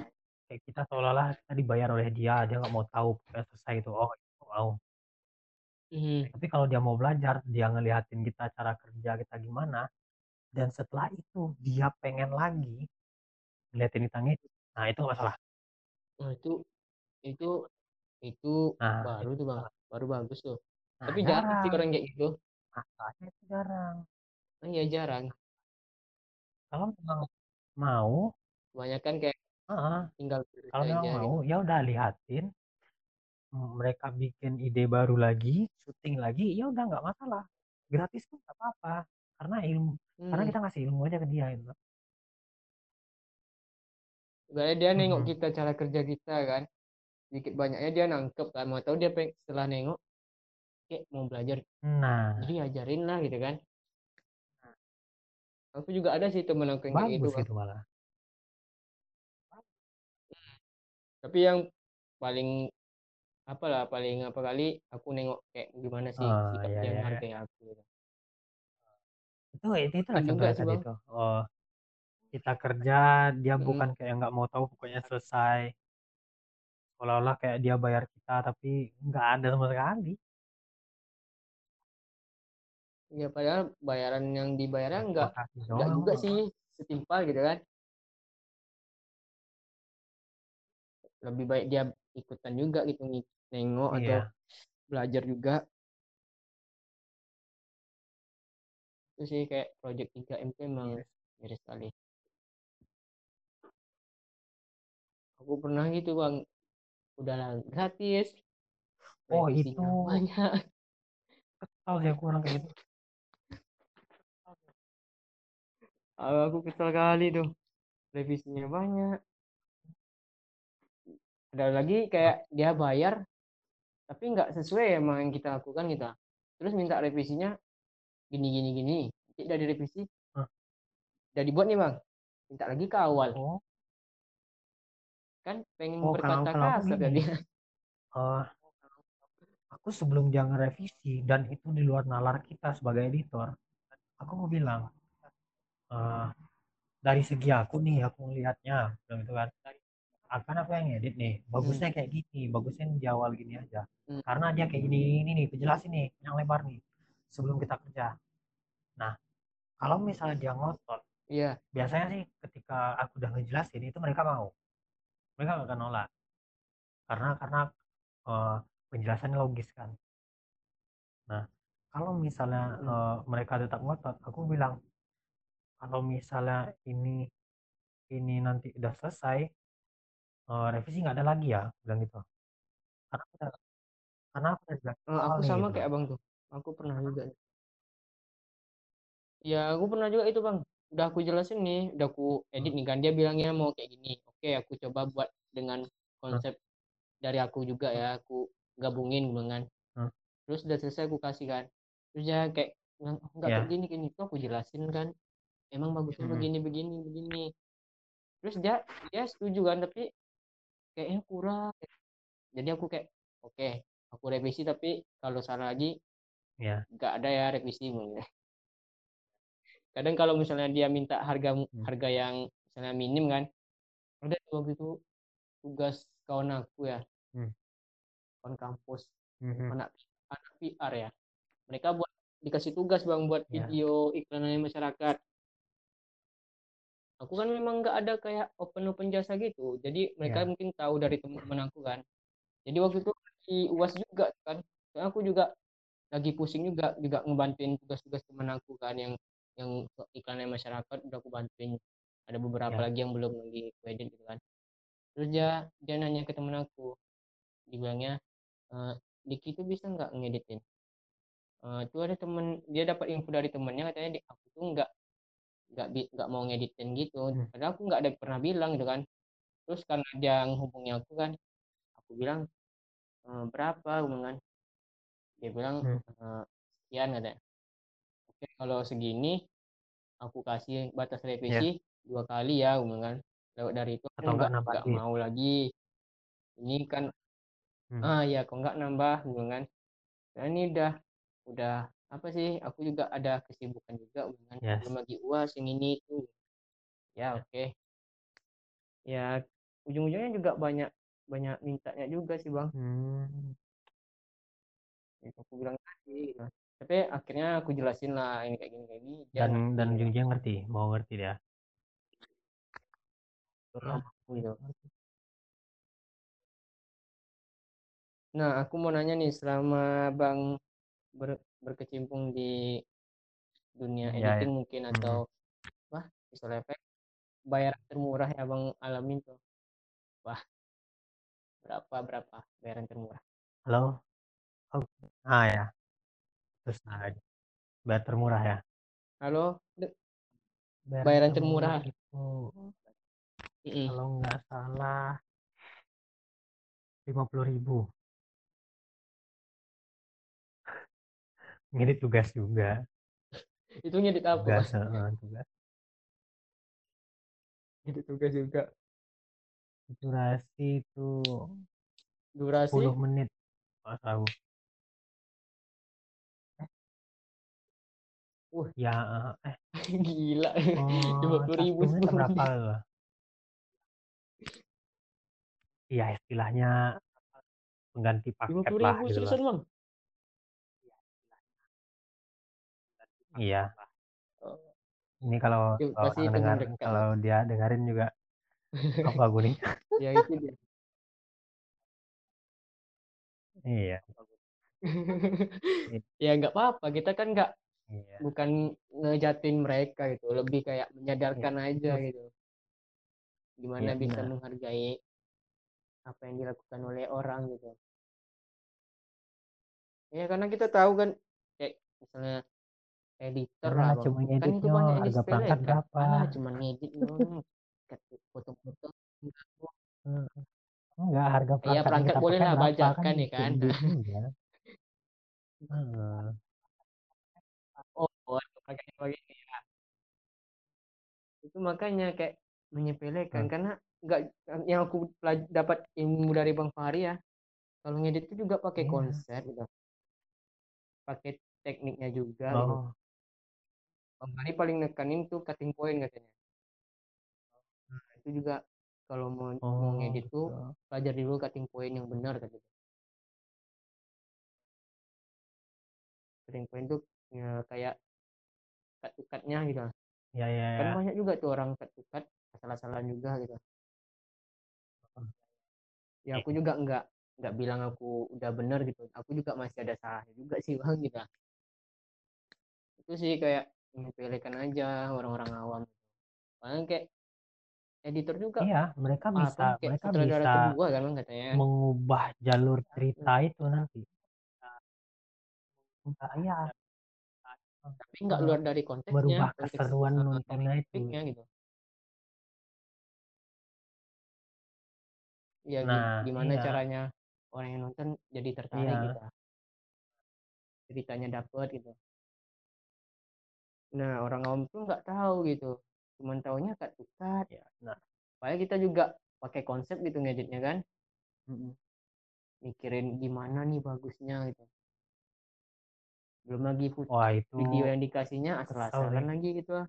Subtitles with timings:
[0.46, 4.12] kayak kita seolah-olah kita dibayar oleh dia dia nggak mau tahu pokoknya selesai itu oh
[4.14, 4.68] itu mau
[5.92, 6.22] hmm.
[6.38, 9.90] tapi kalau dia mau belajar dia ngeliatin kita cara kerja kita gimana
[10.56, 12.86] dan setelah itu dia pengen lagi
[13.74, 15.36] ngeliatin kita ngedit nah itu nggak masalah.
[16.20, 16.52] Nah itu
[17.24, 17.50] itu
[18.24, 19.58] itu nah baru itu tuh bang.
[19.60, 20.58] masalah baru bagus tuh.
[21.00, 21.76] Nah tapi jarang sih jarang.
[21.76, 22.28] orang kayak gitu.
[22.76, 23.96] Masalahnya itu jarang.
[24.60, 25.26] Nah, ya jarang.
[26.68, 27.20] Kalau memang
[27.80, 28.16] mau
[28.72, 31.50] kebanyakan kayak uh tinggal kalau memang aja mau gitu.
[31.50, 32.46] ya udah lihatin
[33.56, 37.44] mereka bikin ide baru lagi syuting lagi ya udah nggak masalah.
[37.88, 38.96] Gratis pun nggak apa-apa
[39.40, 40.50] karena ilmu karena hmm.
[40.52, 41.74] kita ngasih ilmu aja ke dia itu
[44.46, 45.30] Sebenarnya dia nengok Mhm.
[45.36, 46.64] kita cara kerja kita kan.
[47.28, 50.00] Sedikit banyaknya dia nangkep kan mau tahu dia pengen setelah nengok
[50.86, 51.58] kayak mau belajar.
[51.82, 52.38] Nah.
[52.46, 53.56] jadi ajarin lah gitu kan.
[55.76, 57.46] Aku juga ada sih temen aku yang kayak gitu bagus bang.
[57.48, 57.82] itu malah
[61.26, 61.66] tapi yang
[62.22, 62.70] paling
[63.50, 66.94] apalah paling apa kali aku nengok kayak gimana sih oh sikap ya dia ya ya.
[67.02, 67.84] menghargai aku gitu.
[69.58, 70.82] itu itu juga sih tadi bang?
[70.86, 71.42] itu oh
[72.30, 73.00] kita kerja
[73.34, 75.72] dia Mm, bukan kayak nggak mau tahu pokoknya selesai.
[77.00, 80.14] Seolah-olah kayak dia bayar kita tapi nggak ada sama sekali.
[83.16, 85.30] Ya padahal bayaran yang dibayarnya ya, enggak
[85.72, 87.58] doang juga sih setimpal gitu kan
[91.26, 91.84] lebih baik dia
[92.14, 94.22] ikutan juga gitu nih nengok atau iya
[94.86, 95.56] belajar juga.
[99.16, 101.08] Itu sih kayak project 3M tuh emang Yes.
[101.42, 101.88] miris sekali.
[105.42, 106.36] Aku pernah gitu bang.
[107.20, 108.32] Udahlah gratis.
[109.32, 109.74] Oh itu.
[109.76, 110.62] banyak
[111.60, 112.70] kesal sih aku orang kayak gitu.
[116.16, 117.48] Aku kesel kali tuh.
[118.16, 119.20] Revisinya banyak
[121.56, 123.24] ada lagi kayak dia bayar
[124.06, 126.10] tapi nggak sesuai emang yang kita lakukan kita
[126.60, 127.56] terus minta revisinya
[128.30, 129.00] gini gini gini.
[129.08, 130.02] Nanti udah direvisi
[130.36, 130.48] Hah?
[131.36, 131.96] udah dibuat nih bang.
[132.52, 133.30] Minta lagi ke awal.
[133.36, 133.58] Oh.
[135.46, 137.22] Kan pengen oh berkata kasar tadi
[138.16, 138.44] eh
[139.76, 143.52] aku sebelum dia ngerevisi dan itu di luar nalar kita sebagai editor
[144.18, 144.88] aku mau bilang
[145.92, 146.28] eh
[147.04, 149.50] dari segi aku nih aku ngelihatnya bilang gitu kan
[150.30, 151.52] akan aku yang edit nih hmm.
[151.54, 154.22] bagusnya kayak gini bagusnya di awal gini aja Hmm.
[154.22, 156.78] karena dia kayak gini ini nih penjelasin nih yang lebar nih
[157.34, 158.14] sebelum kita kerja
[159.02, 159.18] nah
[159.82, 164.54] kalau misalnya dia ngotot iya biasanya sih ketika aku udah ngejelasin itu mereka mau
[165.42, 166.08] mereka nggak akan nolak
[167.10, 167.62] karena karena
[168.30, 168.58] eh,
[168.94, 169.90] penjelasannya logis kan
[171.26, 171.44] nah
[171.90, 172.86] kalau misalnya Hmm.
[172.86, 174.78] eh, mereka tetap ngotot aku bilang
[175.82, 177.26] kalau misalnya ini
[178.14, 179.50] ini nanti udah selesai
[180.52, 181.62] eh, revisi nggak ada lagi ya?
[181.84, 182.18] Bilang gitu.
[183.12, 183.52] Karena aku udah,
[184.34, 186.20] karena aku udah Eh, awal aku nih sama gitu kayak abang tuh.
[186.56, 187.22] Aku pernah juga
[189.52, 190.58] ya aku pernah juga itu bang.
[190.94, 192.24] Udah aku jelasin nih udah aku
[192.56, 192.98] edit Hmm, nih kan.
[193.04, 194.10] Dia bilangnya mau kayak gini.
[194.30, 195.80] Oke aku coba buat dengan
[196.30, 196.54] hmm, konsep
[197.24, 198.06] dari aku juga ya.
[198.20, 198.34] Aku
[198.84, 199.62] gabungin dengan
[199.96, 200.08] hmm.
[200.46, 201.66] terus udah selesai aku kasih kan.
[202.14, 202.70] Terus dia kayak
[203.00, 203.72] bilang, "Oh, nggak kayak ya.
[203.72, 205.08] gini gini tuh aku jelasin kan.
[205.76, 207.44] Emang bagusnya hmm, begini begini begini.
[208.42, 208.76] Terus dia
[209.12, 210.02] dia setuju kan tapi
[210.96, 211.76] kayaknya kurang.
[212.56, 213.12] Jadi aku kayak
[213.44, 213.70] oke
[214.16, 216.00] aku revisi tapi kalau salah lagi
[216.56, 217.92] ya nggak ada ya revisi
[219.92, 222.36] kadang kalau misalnya dia minta harga hmm, harga yang
[222.72, 223.44] misalnya minim kan
[224.24, 225.00] ada waktu itu
[225.62, 227.00] tugas kawan aku ya.
[227.38, 227.52] Hmm,
[228.42, 229.06] kawan kampus.
[229.40, 229.70] Hmm, hmm.
[229.78, 229.90] anak
[230.34, 231.10] anak PR ya.
[231.70, 232.12] Mereka buat
[232.46, 235.16] dikasih tugas bang buat ya video iklanannya masyarakat
[237.26, 239.82] aku kan memang nggak ada kayak open open jasa gitu.
[239.82, 240.48] Jadi mereka ya.
[240.50, 242.00] mungkin tahu dari teman-teman aku kan.
[242.66, 243.12] Jadi waktu itu
[243.46, 244.62] di uas juga kan.
[244.94, 245.52] Soalnya aku juga
[246.14, 249.14] lagi pusing juga juga ngebantuin tugas-tugas teman aku kan yang
[249.60, 251.76] yang iklannya masyarakat udah aku bantuin.
[252.26, 252.84] Ada beberapa Ya.
[252.90, 254.38] lagi yang belum lagi aku edit gitu kan.
[255.14, 255.50] Terus dia
[255.82, 256.98] dia nanya ke temen aku.
[257.66, 258.22] Dibilangnya
[258.70, 258.78] e,
[259.26, 260.62] Diki itu bisa nggak ngeditin?
[261.66, 264.90] Uh, itu ada temen dia dapat info dari temennya katanya di aku tuh nggak
[265.76, 267.20] nggak nggak mau ngeditin gitu.
[267.36, 267.46] Hmm.
[267.52, 269.02] padahal aku nggak ada pernah bilang gitu kan.
[269.68, 271.32] Terus karena dia menghubungi aku kan
[272.00, 272.40] aku bilang
[273.28, 273.94] e, berapa?
[274.08, 274.36] Kan.
[275.44, 276.00] Dia bilang Hmm.
[276.00, 276.26] e,
[276.88, 277.38] sekian katanya.
[278.32, 279.44] Oke kalau segini
[280.24, 281.28] aku kasih batas Ya.
[281.36, 281.68] revisi
[282.08, 283.16] dua kali ya kan.
[283.56, 285.72] Lewat dari itu Atau nggak nggak mau lagi.
[286.62, 287.12] Ini kan
[287.86, 288.02] Hmm.
[288.02, 289.18] ah ya kok nggak nambah?
[289.30, 289.64] Bilang kan.
[290.36, 290.92] Nah ini udah
[291.46, 291.76] udah
[292.16, 294.20] apa sih aku juga ada kesibukan juga
[294.50, 294.80] kan Yes.
[294.82, 296.16] belum lagi uas yang ini itu
[297.20, 297.64] ya oke
[299.06, 299.26] ya
[299.88, 300.90] ujung-ujungnya juga banyak
[301.32, 303.54] banyak mintanya juga sih bang Hmm.
[305.26, 306.42] itu aku bilang tadi gitu.
[306.80, 309.94] tapi akhirnya aku jelasin lah ini kayak gini kayak gini Dan ngerti dan gitu.
[309.96, 311.34] ujung-ujungnya ngerti, mau ngerti dia.
[314.32, 314.52] Gitu.
[318.38, 320.40] Nah, aku mau nanya nih, selama Bang
[321.20, 321.30] ber,
[321.66, 322.78] berkecimpung di
[323.74, 324.56] dunia Ya, editing ya.
[324.62, 324.92] mungkin Hmm.
[324.94, 325.16] atau
[325.90, 326.80] wah visual effect,
[327.42, 329.42] bayaran termurah ya Bang alamin tuh.
[330.22, 330.38] Wah,
[331.66, 333.20] berapa berapa bayaran termurah?
[333.66, 334.00] Halo?
[334.78, 334.86] Oh.
[335.26, 335.66] Ah ya.
[336.62, 337.10] Terus nah,
[337.82, 338.58] bayar termurah ya.
[339.22, 339.94] Halo, De-
[340.86, 341.90] Bayaran, bayaran termurah termurah.
[341.90, 342.26] itu
[343.90, 345.18] kalau nggak salah
[347.10, 347.78] lima puluh ribu.
[351.76, 352.88] Ngedit tugas juga.
[353.84, 354.48] Itu ngedit apa?
[354.48, 355.48] Tugas, uh, tugas.
[357.84, 358.62] Ngedit tugas juga.
[360.00, 361.10] Durasi itu
[362.32, 363.28] Durasi 10 menit.
[363.84, 364.24] Nggak tahu.
[368.56, 368.70] Wah.
[368.80, 368.96] Ya,
[369.44, 369.56] eh.
[370.08, 370.52] gila.
[370.80, 372.80] Oh, 50 ribu satu menit 10 berapa loh?
[375.92, 376.98] Iya, istilahnya
[377.92, 379.60] pengganti paket 50 lah ribu gitu seriusan Bang?
[383.40, 383.76] Iya.
[384.44, 384.58] Oh,
[385.26, 388.06] Ini kalau, ya, kalau pasti dengar, kalau dia dengerin juga
[389.10, 389.56] apa nih?
[390.04, 390.54] ya itu dia.
[393.66, 393.98] Iya.
[396.26, 397.50] ya nggak apa-apa kita kan nggak
[397.90, 398.18] Iya.
[398.26, 398.50] bukan
[399.02, 402.06] ngejatin mereka gitu lebih kayak menyadarkan Iya, aja betul.
[402.06, 402.22] gitu
[403.62, 404.30] gimana Iya, bisa benar.
[404.32, 404.88] menghargai
[406.10, 407.68] apa yang dilakukan oleh orang gitu
[410.18, 411.10] ya karena kita tahu kan
[411.58, 412.36] kayak misalnya
[413.30, 415.98] editor Karena lah cuma kan itu ngeditnya banyak yang harga perangkat disepelekan berapa?
[416.06, 416.92] alah cuma ngedit
[418.32, 418.88] foto-foto.
[420.96, 423.52] Enggak, harga ya perangkat boleh pakai lah berapa kan bajakan ya itu kan.
[425.66, 426.36] Hmm.
[427.96, 429.58] oh, oh makanya begini ya
[431.46, 432.34] itu makanya kayak
[432.76, 433.52] menyepelekan Hmm.
[433.52, 433.72] karena
[434.06, 434.20] nggak
[434.70, 435.10] yang aku
[435.50, 437.16] dapat ilmu dari bang Fahri ya
[437.82, 438.92] kalau ngedit itu juga pakai Iya.
[438.92, 439.64] konsep gitu
[441.06, 441.32] pakai
[441.66, 442.86] tekniknya juga gitu Oh,
[444.34, 446.32] Fahri paling nekanin tuh cutting point katanya.
[447.90, 448.56] Nah, itu juga
[449.06, 450.74] kalau mau mau oh, ngedit tuh gitu.
[450.90, 452.70] belajar dulu cutting point yang benar katanya.
[456.50, 457.96] Cutting point tuh ya, kayak
[459.02, 459.86] cut to cutnya gitu.
[460.36, 460.94] Ya, ya, kan ya.
[460.98, 462.26] banyak juga tuh orang cut to cut
[462.58, 463.56] salah-salahan juga gitu.
[466.26, 467.04] Ya aku juga nggak
[467.38, 469.06] nggak bilang aku udah bener gitu.
[469.14, 471.22] Aku juga masih ada salahnya juga sih bang gitu.
[473.06, 475.82] Itu sih kayak menyepelekan aja orang-orang awam
[476.60, 477.08] Paling kayak
[478.06, 483.64] editor juga Iya, mereka bisa, kayak mereka bisa kedua kan katanya mengubah jalur cerita itu
[483.66, 484.02] nanti.
[486.06, 486.58] Enggak, iya.
[487.86, 490.98] tapi nggak luar dari konteksnya konteks keseruan uh, nontonnya itu.
[491.06, 491.44] gitu
[495.66, 497.02] ya Nah, gimana iya, caranya
[497.50, 499.02] orang yang nonton jadi tertarik iya.
[499.10, 499.20] gitu
[500.86, 501.92] ceritanya dapet gitu
[503.96, 505.80] nah orang awam tuh nggak tahu gitu
[506.20, 507.98] cuman taunya to cut Iya, nah.
[508.40, 509.04] Padahal kita juga
[509.44, 510.78] pakai konsep gitu ngeditnya kan
[511.52, 511.72] Mm-mm.
[512.66, 514.64] mikirin gimana nih bagusnya gitu
[516.46, 519.88] belum lagi fut- Wah, itu video yang dikasihnya asal-asalan lagi gitu ah.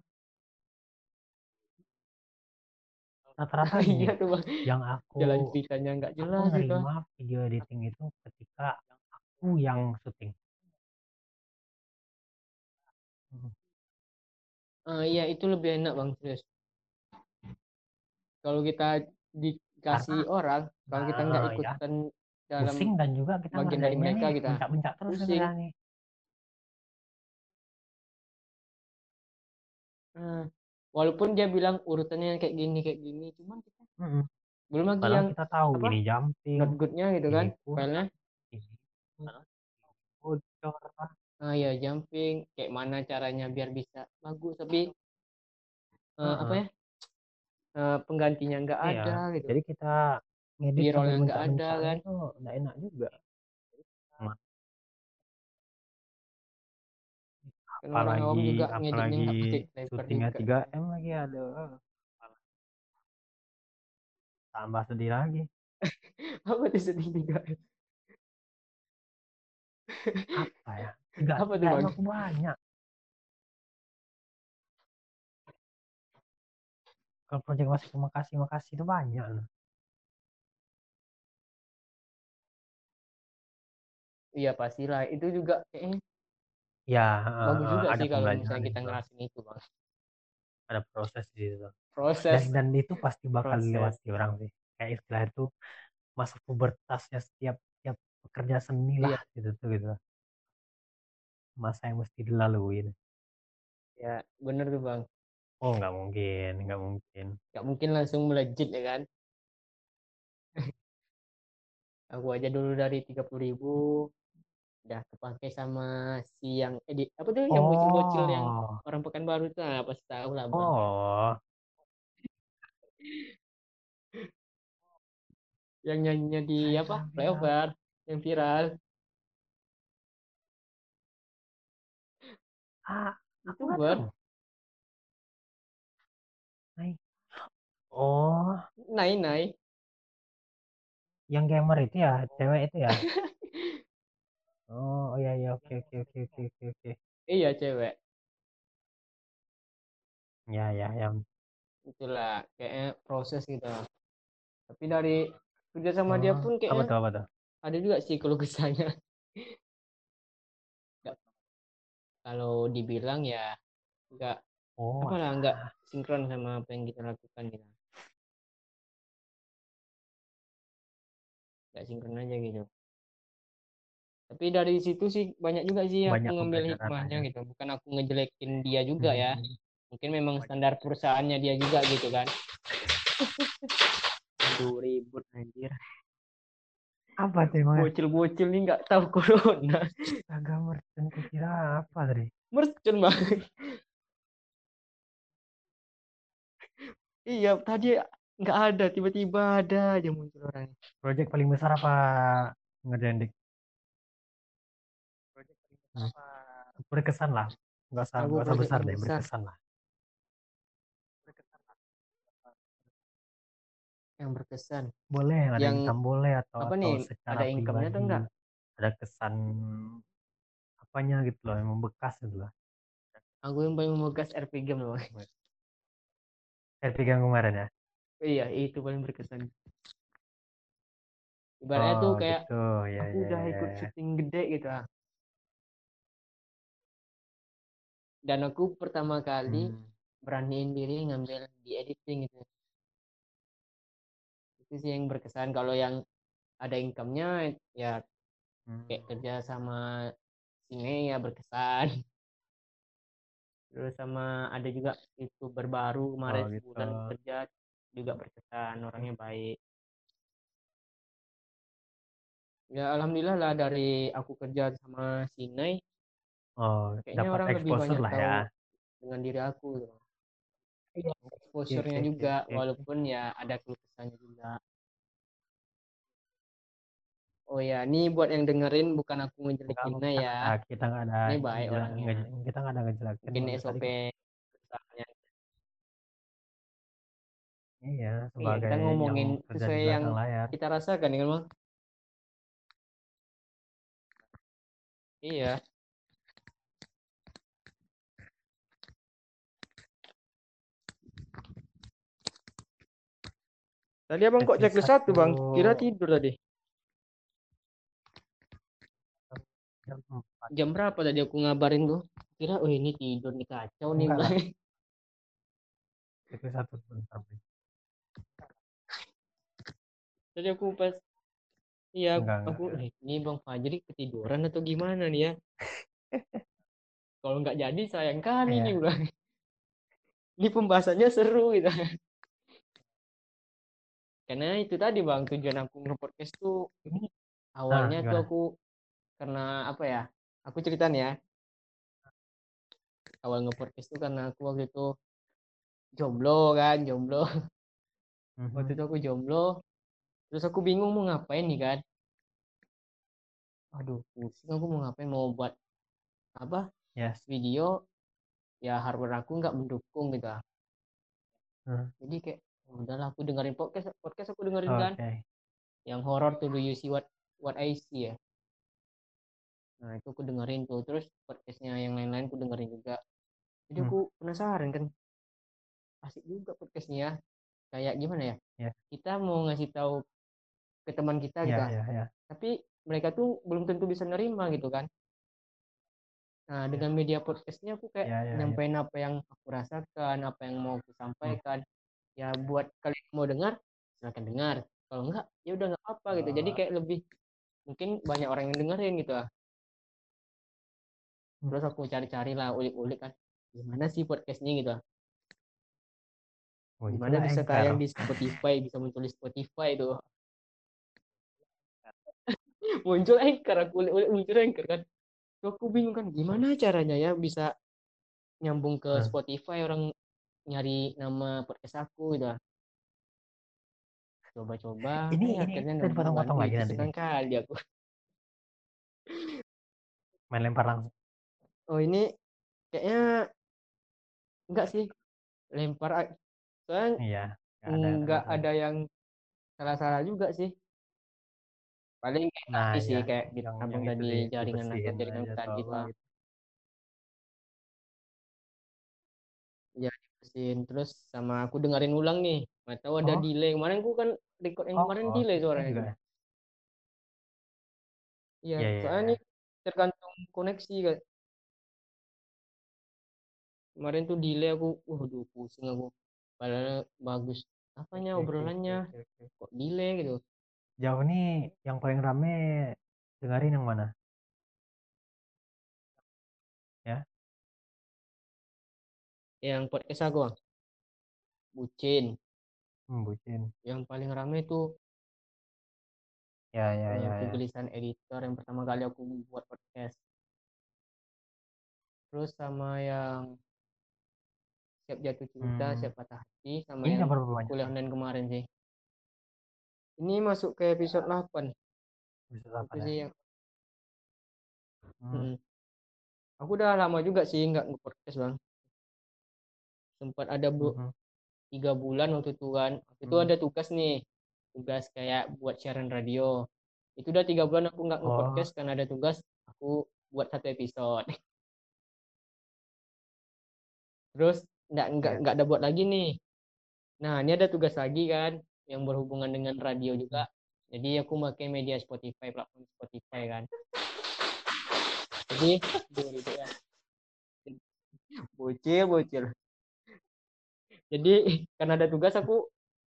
[3.36, 6.56] Rata-rata iya tuh bang yang aku jalan ceritanya nggak aku jelas gitu ah.
[6.56, 8.66] nerima video editing itu ketika
[9.12, 10.32] aku yang syuting.
[14.86, 14.90] Mm.
[14.94, 16.42] Ah, iya itu lebih enak bang serius
[18.46, 19.02] kalau kita
[19.34, 21.92] dikasih Karena orang kalau kita nggak nah, ya, ikutan
[22.46, 24.44] dalam pusing dan juga kita bagian dari mereka nih ah.
[24.54, 25.42] bencak-bencak terus Pusing.
[25.42, 25.70] nih.
[30.16, 30.48] Nah,
[30.94, 34.22] walaupun dia bilang urutannya kayak gini kayak gini, cuman kita Mm-mm.
[34.72, 38.02] belum lagi Padahal yang kita tahu apa ini jumping, not goodnya gitu kan filenya.
[40.22, 40.74] bocor
[41.40, 44.88] Nah ya jumping, kayak mana caranya biar bisa bagus tapi
[46.18, 46.40] eh, Heeh.
[46.42, 46.64] apa ya
[47.76, 49.02] eh, penggantinya nggak Iya.
[49.04, 49.46] ada gitu.
[49.52, 49.86] Jadi kita
[50.56, 51.96] ngedit yang nggak ada kan.
[52.40, 53.08] nggak enak juga.
[57.80, 60.38] Kan orang awam Apalagi juga ngeditnya apalagi nggak pakai Flavor syutingnya juga.
[60.40, 61.42] 3 m lagi ada.
[64.54, 65.42] Tambah sedih lagi.
[66.50, 67.36] Apa tuh sedih juga?
[70.42, 70.90] Apa ya?
[71.18, 71.84] Enggak, Apa tuh, Bang?
[72.10, 72.56] banyak.
[77.28, 79.46] Kalau proyek masih makasih makasih itu banyak loh.
[84.38, 85.98] Iya pastilah itu juga kayaknya
[86.94, 87.00] Ya,
[87.46, 88.86] bagus juga ada sih kalau misalnya kita juga.
[88.86, 89.58] ngerasain itu bang.
[90.70, 91.66] Ada proses di situ.
[92.30, 93.66] Dan, Proses dan itu pasti bakal Proses.
[93.66, 94.50] dilewati orang sih.
[94.76, 95.42] Kayak istilah itu
[96.18, 97.56] masuk pubertasnya setiap
[98.28, 99.20] pekerja seni lah Iya.
[99.34, 99.90] gitu tuh gitu.
[101.56, 102.92] Masa yang mesti dilaluin.
[103.96, 105.00] ya bener tuh bang.
[105.64, 107.26] Oh nggak mungkin, nggak mungkin.
[107.48, 109.00] Gak mungkin langsung melejit ya kan.
[112.12, 113.72] Aku aja dulu dari tiga puluh ribu
[114.86, 119.58] udah kepakai sama si yang edit apa tuh yang bocil-bocil yang Oh, orang Pekanbaru itu
[119.58, 120.62] nah, pasti tahu lah bang.
[120.62, 121.32] oh,
[125.86, 127.74] Yang nyanyinya di apa flyover
[128.06, 128.64] yang viral.
[132.86, 133.12] ah,
[133.48, 134.06] aku nggak tahu.
[136.78, 136.90] Hai.
[137.90, 138.54] Oh,
[138.96, 139.42] Nai nai.
[141.34, 142.90] yang gamer itu ya, cewek itu ya.
[144.66, 146.90] Oh, oh iya iya oke oke oke oke oke oke.
[147.30, 147.92] Iya cewek.
[150.50, 151.08] Ya ya ya.
[151.86, 153.66] Itulah kayaknya proses gitu.
[154.66, 155.16] Tapi dari
[155.70, 157.24] kerja sama dia Oh, pun apa kayaknya tuh apa tuh?
[157.66, 158.94] Ada juga sih kalau kesannya.
[162.26, 163.54] Kalau dibilang ya
[164.10, 164.38] nggak
[164.76, 165.32] Oh, apa lah alah.
[165.40, 165.56] nggak
[165.88, 167.64] sinkron sama apa yang kita lakukan gitu.
[171.72, 172.62] Nggak sinkron aja gitu.
[174.26, 177.40] Tapi dari situ sih banyak juga sih Banyak aku ngambil pembelajaran hikmahnya gitu.
[177.46, 179.32] Bukan aku ngejelekin dia juga ya.
[179.38, 179.54] Hmm.
[179.94, 182.26] Mungkin memang standar perusahaannya dia juga gitu kan.
[184.44, 185.72] Aduh ribut anjir.
[187.16, 187.80] Apa tuh emang?
[187.80, 189.88] Bocil-bocil nih nggak tahu corona.
[190.28, 192.28] Agak merchant kira apa tadi?
[192.52, 193.16] Mercon bang.
[197.26, 197.98] Iya tadi
[198.36, 200.68] nggak ada tiba-tiba ada aja muncul orang.
[201.00, 201.94] Project paling besar apa
[202.84, 203.32] ngerjain dik?
[205.96, 206.12] Hmm.
[206.92, 207.48] Berkesan lah.
[207.88, 209.08] Nggak usah, nggak usah project besar paling deh, besar.
[209.16, 209.56] berkesan lah.
[214.20, 214.84] Yang berkesan.
[215.14, 218.06] Boleh, ada Yang income boleh atau apa atau nih, secara ada income-nya atau pribadi.
[218.06, 218.22] enggak?
[218.78, 219.34] Ada kesan
[220.82, 222.50] apanya gitu loh, yang membekas gitu loh.
[223.46, 224.98] Aku yang paling membekas RP game loh.
[226.82, 227.66] RP yang kemarin ya?
[228.24, 229.42] Iya itu paling berkesan.
[231.64, 232.52] Ibaratnya Oh tuh kayak gitu,
[232.94, 233.78] ya aku ya udah ya, ikut ya.
[233.78, 234.84] syuting gede gitu lah.
[238.28, 239.86] Dan aku pertama kali Hmm.
[240.24, 242.38] beraniin diri ngambil di editing gitu.
[244.70, 245.48] Itu sih yang berkesan.
[245.56, 245.94] Kalau yang
[246.64, 247.26] ada income-nya
[247.82, 247.88] ya
[248.66, 248.90] Hmm.
[248.90, 249.74] kayak kerja sama
[250.68, 251.88] sini ya berkesan.
[253.72, 256.66] Terus sama ada juga youtuber baru kemarin Oh, gitu.
[256.74, 257.34] sebulan kerja
[257.96, 259.56] juga berkesan orangnya baik.
[262.74, 265.78] Ya alhamdulillah lah dari aku kerja sama Sinai
[266.56, 268.48] Oh, kayaknya dapat orang lebih banyak lah tahu ya.
[269.02, 269.96] dengan diri aku gitu.
[270.96, 271.12] Iya.
[271.28, 272.56] Exposure-nya oke, juga oke, oke.
[272.56, 274.50] walaupun ya ada keluh kesahnya juga.
[277.46, 280.34] Oh ya, ini buat yang dengerin bukan aku ngejelekin kita ya.
[280.50, 282.04] ada, kita nggak ada Ini baik orangnya.
[282.10, 283.82] nge- kita nggak ada ngejelakin Mungkin tadi SOP
[284.50, 285.06] perusahaannya.
[287.86, 290.46] Iya, Iya, sebagai kita ngomongin yang sesuai yang layar.
[290.50, 291.44] kita rasakan ya, Bang.
[295.22, 295.52] Iya.
[304.06, 306.30] Tadi abang kok Checklist satu bang, kira tidur tadi.
[310.54, 312.00] Jam berapa tadi aku ngabarin tuh?
[312.38, 314.06] Kira, oh ini tidur nih kacau nih.
[316.30, 317.18] Checklist satu sebentar.
[317.18, 317.38] Bang.
[320.36, 320.94] Tadi aku pas,
[321.96, 322.86] iya aku, enggak.
[322.86, 325.32] eh, ini bang Fajri ketiduran atau gimana nih ya?
[327.24, 328.64] Kalau nggak jadi sayang kali Iya.
[328.70, 329.00] nih bang.
[330.36, 331.72] ini pembahasannya seru gitu
[334.26, 337.06] karena itu tadi bang tujuan aku nge-podcast tuh ini
[337.54, 338.40] awalnya Nah, tuh aku
[339.16, 340.02] karena apa ya
[340.42, 341.10] aku cerita nih ya
[343.24, 344.86] awal nge-podcast tuh karena aku waktu itu
[345.94, 347.22] jomblo kan jomblo
[348.54, 348.74] waktu Mhm.
[348.76, 349.44] itu aku jomblo
[350.28, 351.78] terus aku bingung mau ngapain nih kan
[353.72, 355.52] aduh pusing aku mau ngapain mau buat
[356.36, 357.20] apa Yes.
[357.28, 357.84] video
[358.60, 360.32] ya hardware aku nggak mendukung gitu.
[361.68, 361.90] Hmm.
[362.00, 365.22] jadi kayak "Oh, udahlah aku dengerin podcast podcast aku dengerin kan Oke.
[365.86, 367.06] yang horror tuh do you see what
[367.38, 368.14] what I see ya
[369.76, 372.96] nah itu aku dengerin tuh terus podcastnya yang lain-lain aku dengerin juga
[373.68, 373.88] jadi Hmm.
[373.88, 374.84] aku penasaran kan
[376.02, 377.10] asik juga podcastnya ya
[377.70, 378.70] kayak gimana ya Ya.
[378.88, 380.00] kita mau ngasih tahu
[380.86, 381.70] ke teman kita gitu Ya, ah.
[381.70, 382.04] ya, ya.
[382.30, 384.86] tapi mereka tuh belum tentu bisa nerima gitu kan
[386.46, 388.34] nah dengan media podcastnya aku kayak Ya, ya, ya.
[388.38, 391.58] nyampein apa yang aku rasakan apa yang mau aku sampaikan
[392.16, 393.60] ya buat kalian mau dengar
[394.00, 394.56] silakan dengar
[394.88, 396.98] kalau enggak ya udah nggak apa gitu jadi kayak lebih
[397.68, 399.26] mungkin banyak orang yang dengerin gitu ah.
[401.44, 401.52] Hmm.
[401.52, 403.12] terus aku cari-cari lah ulik-ulik kan
[403.52, 404.82] gimana sih podcastnya gitu ah.
[406.76, 407.56] Oh, gimana bisa Anchor.
[407.56, 409.96] tayang di Spotify bisa muncul di Spotify itu
[412.88, 414.80] muncul anchor aku ulik-ulik muncul anchor kan
[415.36, 417.56] Terus aku bingung kan gimana caranya ya bisa
[418.40, 419.04] nyambung ke Hmm.
[419.04, 419.92] Spotify orang
[420.46, 422.38] nyari nama podcast aku gitu ah.
[424.36, 426.92] coba-coba Ini eh, ini akhirnya kita kan dipotong-potong Wih, lagi nanti nih.
[426.94, 427.54] kali aku
[430.30, 430.92] Main lempar langsung.
[431.70, 432.02] oh ini
[432.70, 432.98] kayaknya
[434.50, 434.84] enggak sih
[435.54, 435.90] lempar
[436.66, 437.24] soalnya Iya.
[437.66, 438.34] ada enggak aturan.
[438.38, 438.74] ada yang
[439.56, 440.50] salah-salah juga sih
[442.02, 445.24] paling kayak Nah, tadi sih ya, kayak di yang abang tadi di, jaringan aku jaringan
[445.34, 446.02] tadi tolong lah gitu.
[449.76, 449.92] ya
[450.68, 452.38] terus sama aku dengerin ulang nih.
[452.64, 453.50] Nggak tahu ada Oh, delay.
[453.56, 454.08] Kemarin aku kan
[454.44, 455.94] record yang oh, kemarin oh, delay suaranya juga ya.
[458.46, 459.18] iya Iya, iya, soalnya nih
[459.64, 460.96] tergantung koneksi kan
[463.74, 465.86] kemarin tuh delay aku waduh pusing aku.
[466.40, 466.76] Padahal
[467.08, 467.38] bagus.
[467.80, 468.76] Apanya oke, obrolannya?
[468.92, 469.22] oke, oke.
[469.38, 470.14] kok delay gitu?
[470.82, 471.24] Jauh nih
[471.66, 472.28] yang paling rame
[473.20, 473.84] dengerin yang mana?
[479.46, 480.34] Yang podcast aku Bang.
[481.54, 482.04] bucin
[482.90, 483.40] Hmm, bucin.
[483.62, 484.74] yang paling rame tuh
[486.50, 487.18] Ya, ya, eh, ya, ya.
[487.20, 489.94] kegelisahan editor yang pertama kali aku buat podcast
[492.08, 493.36] terus sama yang
[494.86, 495.78] siap jatuh cinta Hmm.
[495.78, 497.10] siap patah hati sama Ini yang
[497.44, 498.42] kuliah online kemarin sih
[500.00, 501.50] ini masuk ke episode 8
[502.30, 502.84] Bisa itu apa ya?
[502.86, 503.12] sih yang
[505.02, 505.12] Hmm.
[505.12, 505.34] Mm-mm.
[506.40, 508.34] aku udah lama juga sih nggak nge-podcast bang
[509.96, 510.90] sempat ada bu Mhm.
[511.48, 512.72] tiga bulan waktu itu kan.
[512.80, 513.24] Waktu itu Hmm.
[513.24, 513.94] ada tugas nih
[514.52, 516.44] tugas kayak buat siaran radio.
[516.96, 521.06] Itu udah tiga bulan aku nggak Oh, nge-podcast karena ada tugas aku buat satu episode.
[524.16, 524.38] Terus
[524.72, 525.18] nggak nggak ya.
[525.22, 526.10] nggak ada buat lagi nih.
[527.04, 530.26] Nah ini ada tugas lagi kan yang berhubungan dengan radio juga.
[530.72, 533.42] Jadi aku pakai media Spotify platform Spotify kan.
[535.30, 535.60] Jadi
[535.94, 536.48] gitu ya.
[538.34, 539.24] bocil bocil
[540.92, 541.12] jadi
[541.58, 542.46] karena ada tugas aku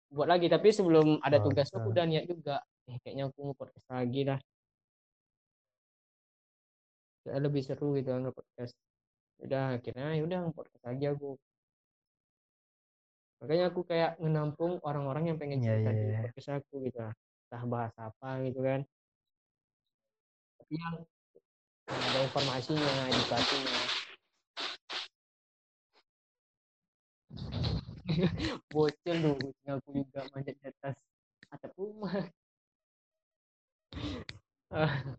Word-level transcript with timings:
buat 0.08 0.28
lagi 0.28 0.48
tapi 0.48 0.72
sebelum 0.72 1.20
ada 1.20 1.36
Oh, 1.40 1.52
tugas 1.52 1.68
aku 1.72 1.92
udah 1.92 2.04
niat 2.08 2.24
juga. 2.24 2.64
Eh, 2.88 2.96
kayaknya 3.04 3.28
aku 3.28 3.52
nge-podcast 3.52 3.86
lagi 3.92 4.20
dah. 4.24 4.40
Kayak 7.28 7.40
lebih 7.44 7.62
seru 7.64 7.92
gitu 8.00 8.08
kan 8.08 8.20
nge-podcast 8.24 8.72
udah 9.38 9.78
akhirnya 9.78 10.06
ya 10.16 10.22
udah 10.24 10.38
nge-podcast 10.48 10.82
lagi 10.88 11.04
aku. 11.12 11.30
Makanya 13.38 13.64
aku 13.70 13.80
kayak 13.86 14.18
menampung 14.18 14.80
orang-orang 14.82 15.30
yang 15.30 15.38
pengen 15.38 15.60
Iya, 15.62 15.66
cerita 15.70 15.90
iya, 15.92 15.98
di 16.00 16.04
iya. 16.08 16.20
podcast 16.24 16.48
aku 16.64 16.74
gitu. 16.88 16.98
Lah 17.04 17.14
entah 17.48 17.64
bahas 17.68 17.94
apa 18.00 18.28
gitu 18.48 18.60
kan. 18.64 18.80
Tapi 20.58 20.74
yang 20.74 20.94
yang 21.88 22.02
ada 22.12 22.18
informasinya 22.24 22.92
edukasinya 23.08 23.76
bocil 28.72 29.16
kucing 29.38 29.70
aku 29.70 29.88
juga 29.92 30.20
manjat 30.32 30.56
di 30.60 30.66
atas 30.72 30.94
atap 31.52 31.72
rumah 31.76 32.28
Ah, 34.68 34.92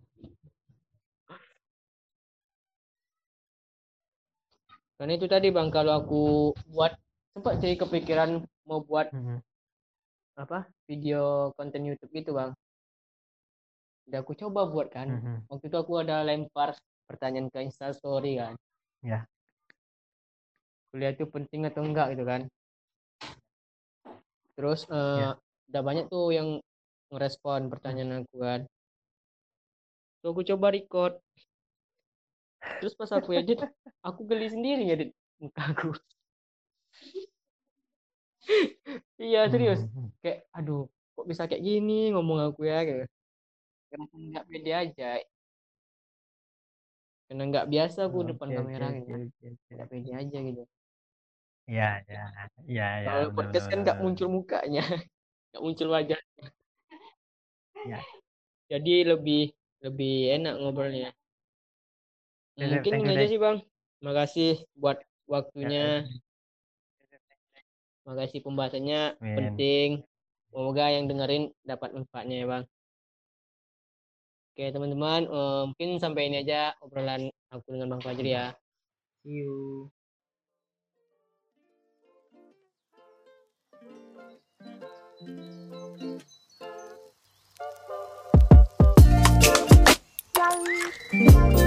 karena 4.99 5.13
itu 5.15 5.27
tadi 5.31 5.47
bang 5.49 5.69
kalau 5.71 5.93
aku 5.95 6.23
buat 6.75 6.91
sempat 7.31 7.53
sih 7.63 7.79
kepikiran 7.79 8.43
mau 8.67 8.83
buat 8.83 9.07
Mhm. 9.15 9.39
apa 10.39 10.67
video 10.87 11.51
konten 11.55 11.83
YouTube 11.87 12.11
gitu 12.15 12.31
bang 12.35 12.51
udah 14.09 14.19
aku 14.25 14.33
coba 14.35 14.65
buat 14.67 14.87
kan 14.91 15.07
Mhm. 15.07 15.47
waktu 15.47 15.65
itu 15.69 15.77
aku 15.77 15.93
ada 16.03 16.25
lempar 16.25 16.75
pertanyaan 17.07 17.47
ke 17.53 17.63
Instastory 17.63 18.41
kan 18.41 18.53
Ya. 19.05 19.23
kuliah 20.91 21.13
itu 21.15 21.25
penting 21.29 21.63
atau 21.69 21.85
enggak 21.85 22.17
gitu 22.17 22.25
kan 22.25 22.41
terus 24.59 24.83
eh, 24.91 25.23
Ya. 25.23 25.39
udah 25.71 25.81
banyak 25.87 26.05
tuh 26.11 26.35
yang 26.35 26.59
ngerespon 27.15 27.71
pertanyaan 27.71 28.27
aku 28.27 28.43
kan. 28.43 28.61
Terus 30.19 30.29
aku 30.35 30.43
coba 30.51 30.67
record. 30.75 31.13
Terus 32.83 32.91
pas 32.99 33.07
aku 33.15 33.39
edit 33.39 33.63
aku 34.03 34.27
geli 34.27 34.51
sendiri 34.51 34.83
ngedit 34.83 35.09
muka 35.39 35.63
aku. 35.63 35.89
Iya 39.19 39.51
serius. 39.51 39.83
Mhm. 39.87 40.11
kayak 40.19 40.43
aduh 40.51 40.91
kok 41.15 41.27
bisa 41.27 41.47
kayak 41.47 41.63
gini 41.63 42.11
ngomong 42.11 42.51
aku 42.51 42.67
ya? 42.67 42.83
Gitu. 42.83 43.07
Karena 43.87 44.05
nggak 44.11 44.45
pede 44.51 44.71
aja? 44.75 45.09
Karena 47.31 47.43
nggak 47.47 47.67
biasa 47.71 47.99
aku 48.11 48.27
depan 48.27 48.49
kamera 48.51 48.91
oke, 48.91 49.07
gitu. 49.07 49.55
nggak 49.71 49.87
pede 49.87 50.11
aja 50.19 50.37
gitu 50.43 50.63
Iya, 51.69 51.89
iya, 52.09 52.23
iya, 52.65 52.87
iya, 52.97 53.05
Kalau 53.05 53.29
bener 53.29 53.37
podcast 53.37 53.65
bener 53.69 53.69
kan 53.69 53.79
nggak 53.85 53.99
muncul 54.01 54.27
mukanya, 54.33 54.83
nggak 55.53 55.61
muncul 55.61 55.87
wajah. 55.93 56.19
Iya. 57.85 57.99
Jadi 58.73 58.93
lebih 59.05 59.43
lebih 59.85 60.15
enak 60.41 60.53
ngobrolnya. 60.57 61.09
Mungkin 62.57 62.91
Thank 62.91 63.05
ini 63.05 63.13
you, 63.13 63.15
aja 63.15 63.27
sih 63.29 63.39
Bang. 63.39 63.57
Makasih 64.01 64.51
buat 64.75 64.97
Ya, 64.99 65.07
waktunya. 65.29 65.85
Dep. 66.03 66.09
Makasih 68.09 68.39
pembahasannya 68.41 69.01
Amin. 69.21 69.35
penting. 69.37 69.89
Semoga 70.49 70.89
yang 70.89 71.05
dengerin 71.05 71.53
dapat 71.61 71.93
manfaatnya 71.93 72.35
ya 72.41 72.47
Bang. 72.49 72.63
Oke 74.49 74.65
teman-teman, 74.75 75.21
eh, 75.29 75.63
mungkin 75.69 75.89
sampai 76.01 76.27
ini 76.27 76.43
aja 76.43 76.73
obrolan 76.81 77.29
aku 77.53 77.77
dengan 77.77 77.95
Bang 77.95 78.01
Fajri 78.03 78.33
ya. 78.33 78.51
See 79.23 79.45
Thank 85.19 85.33
you. 91.11 91.58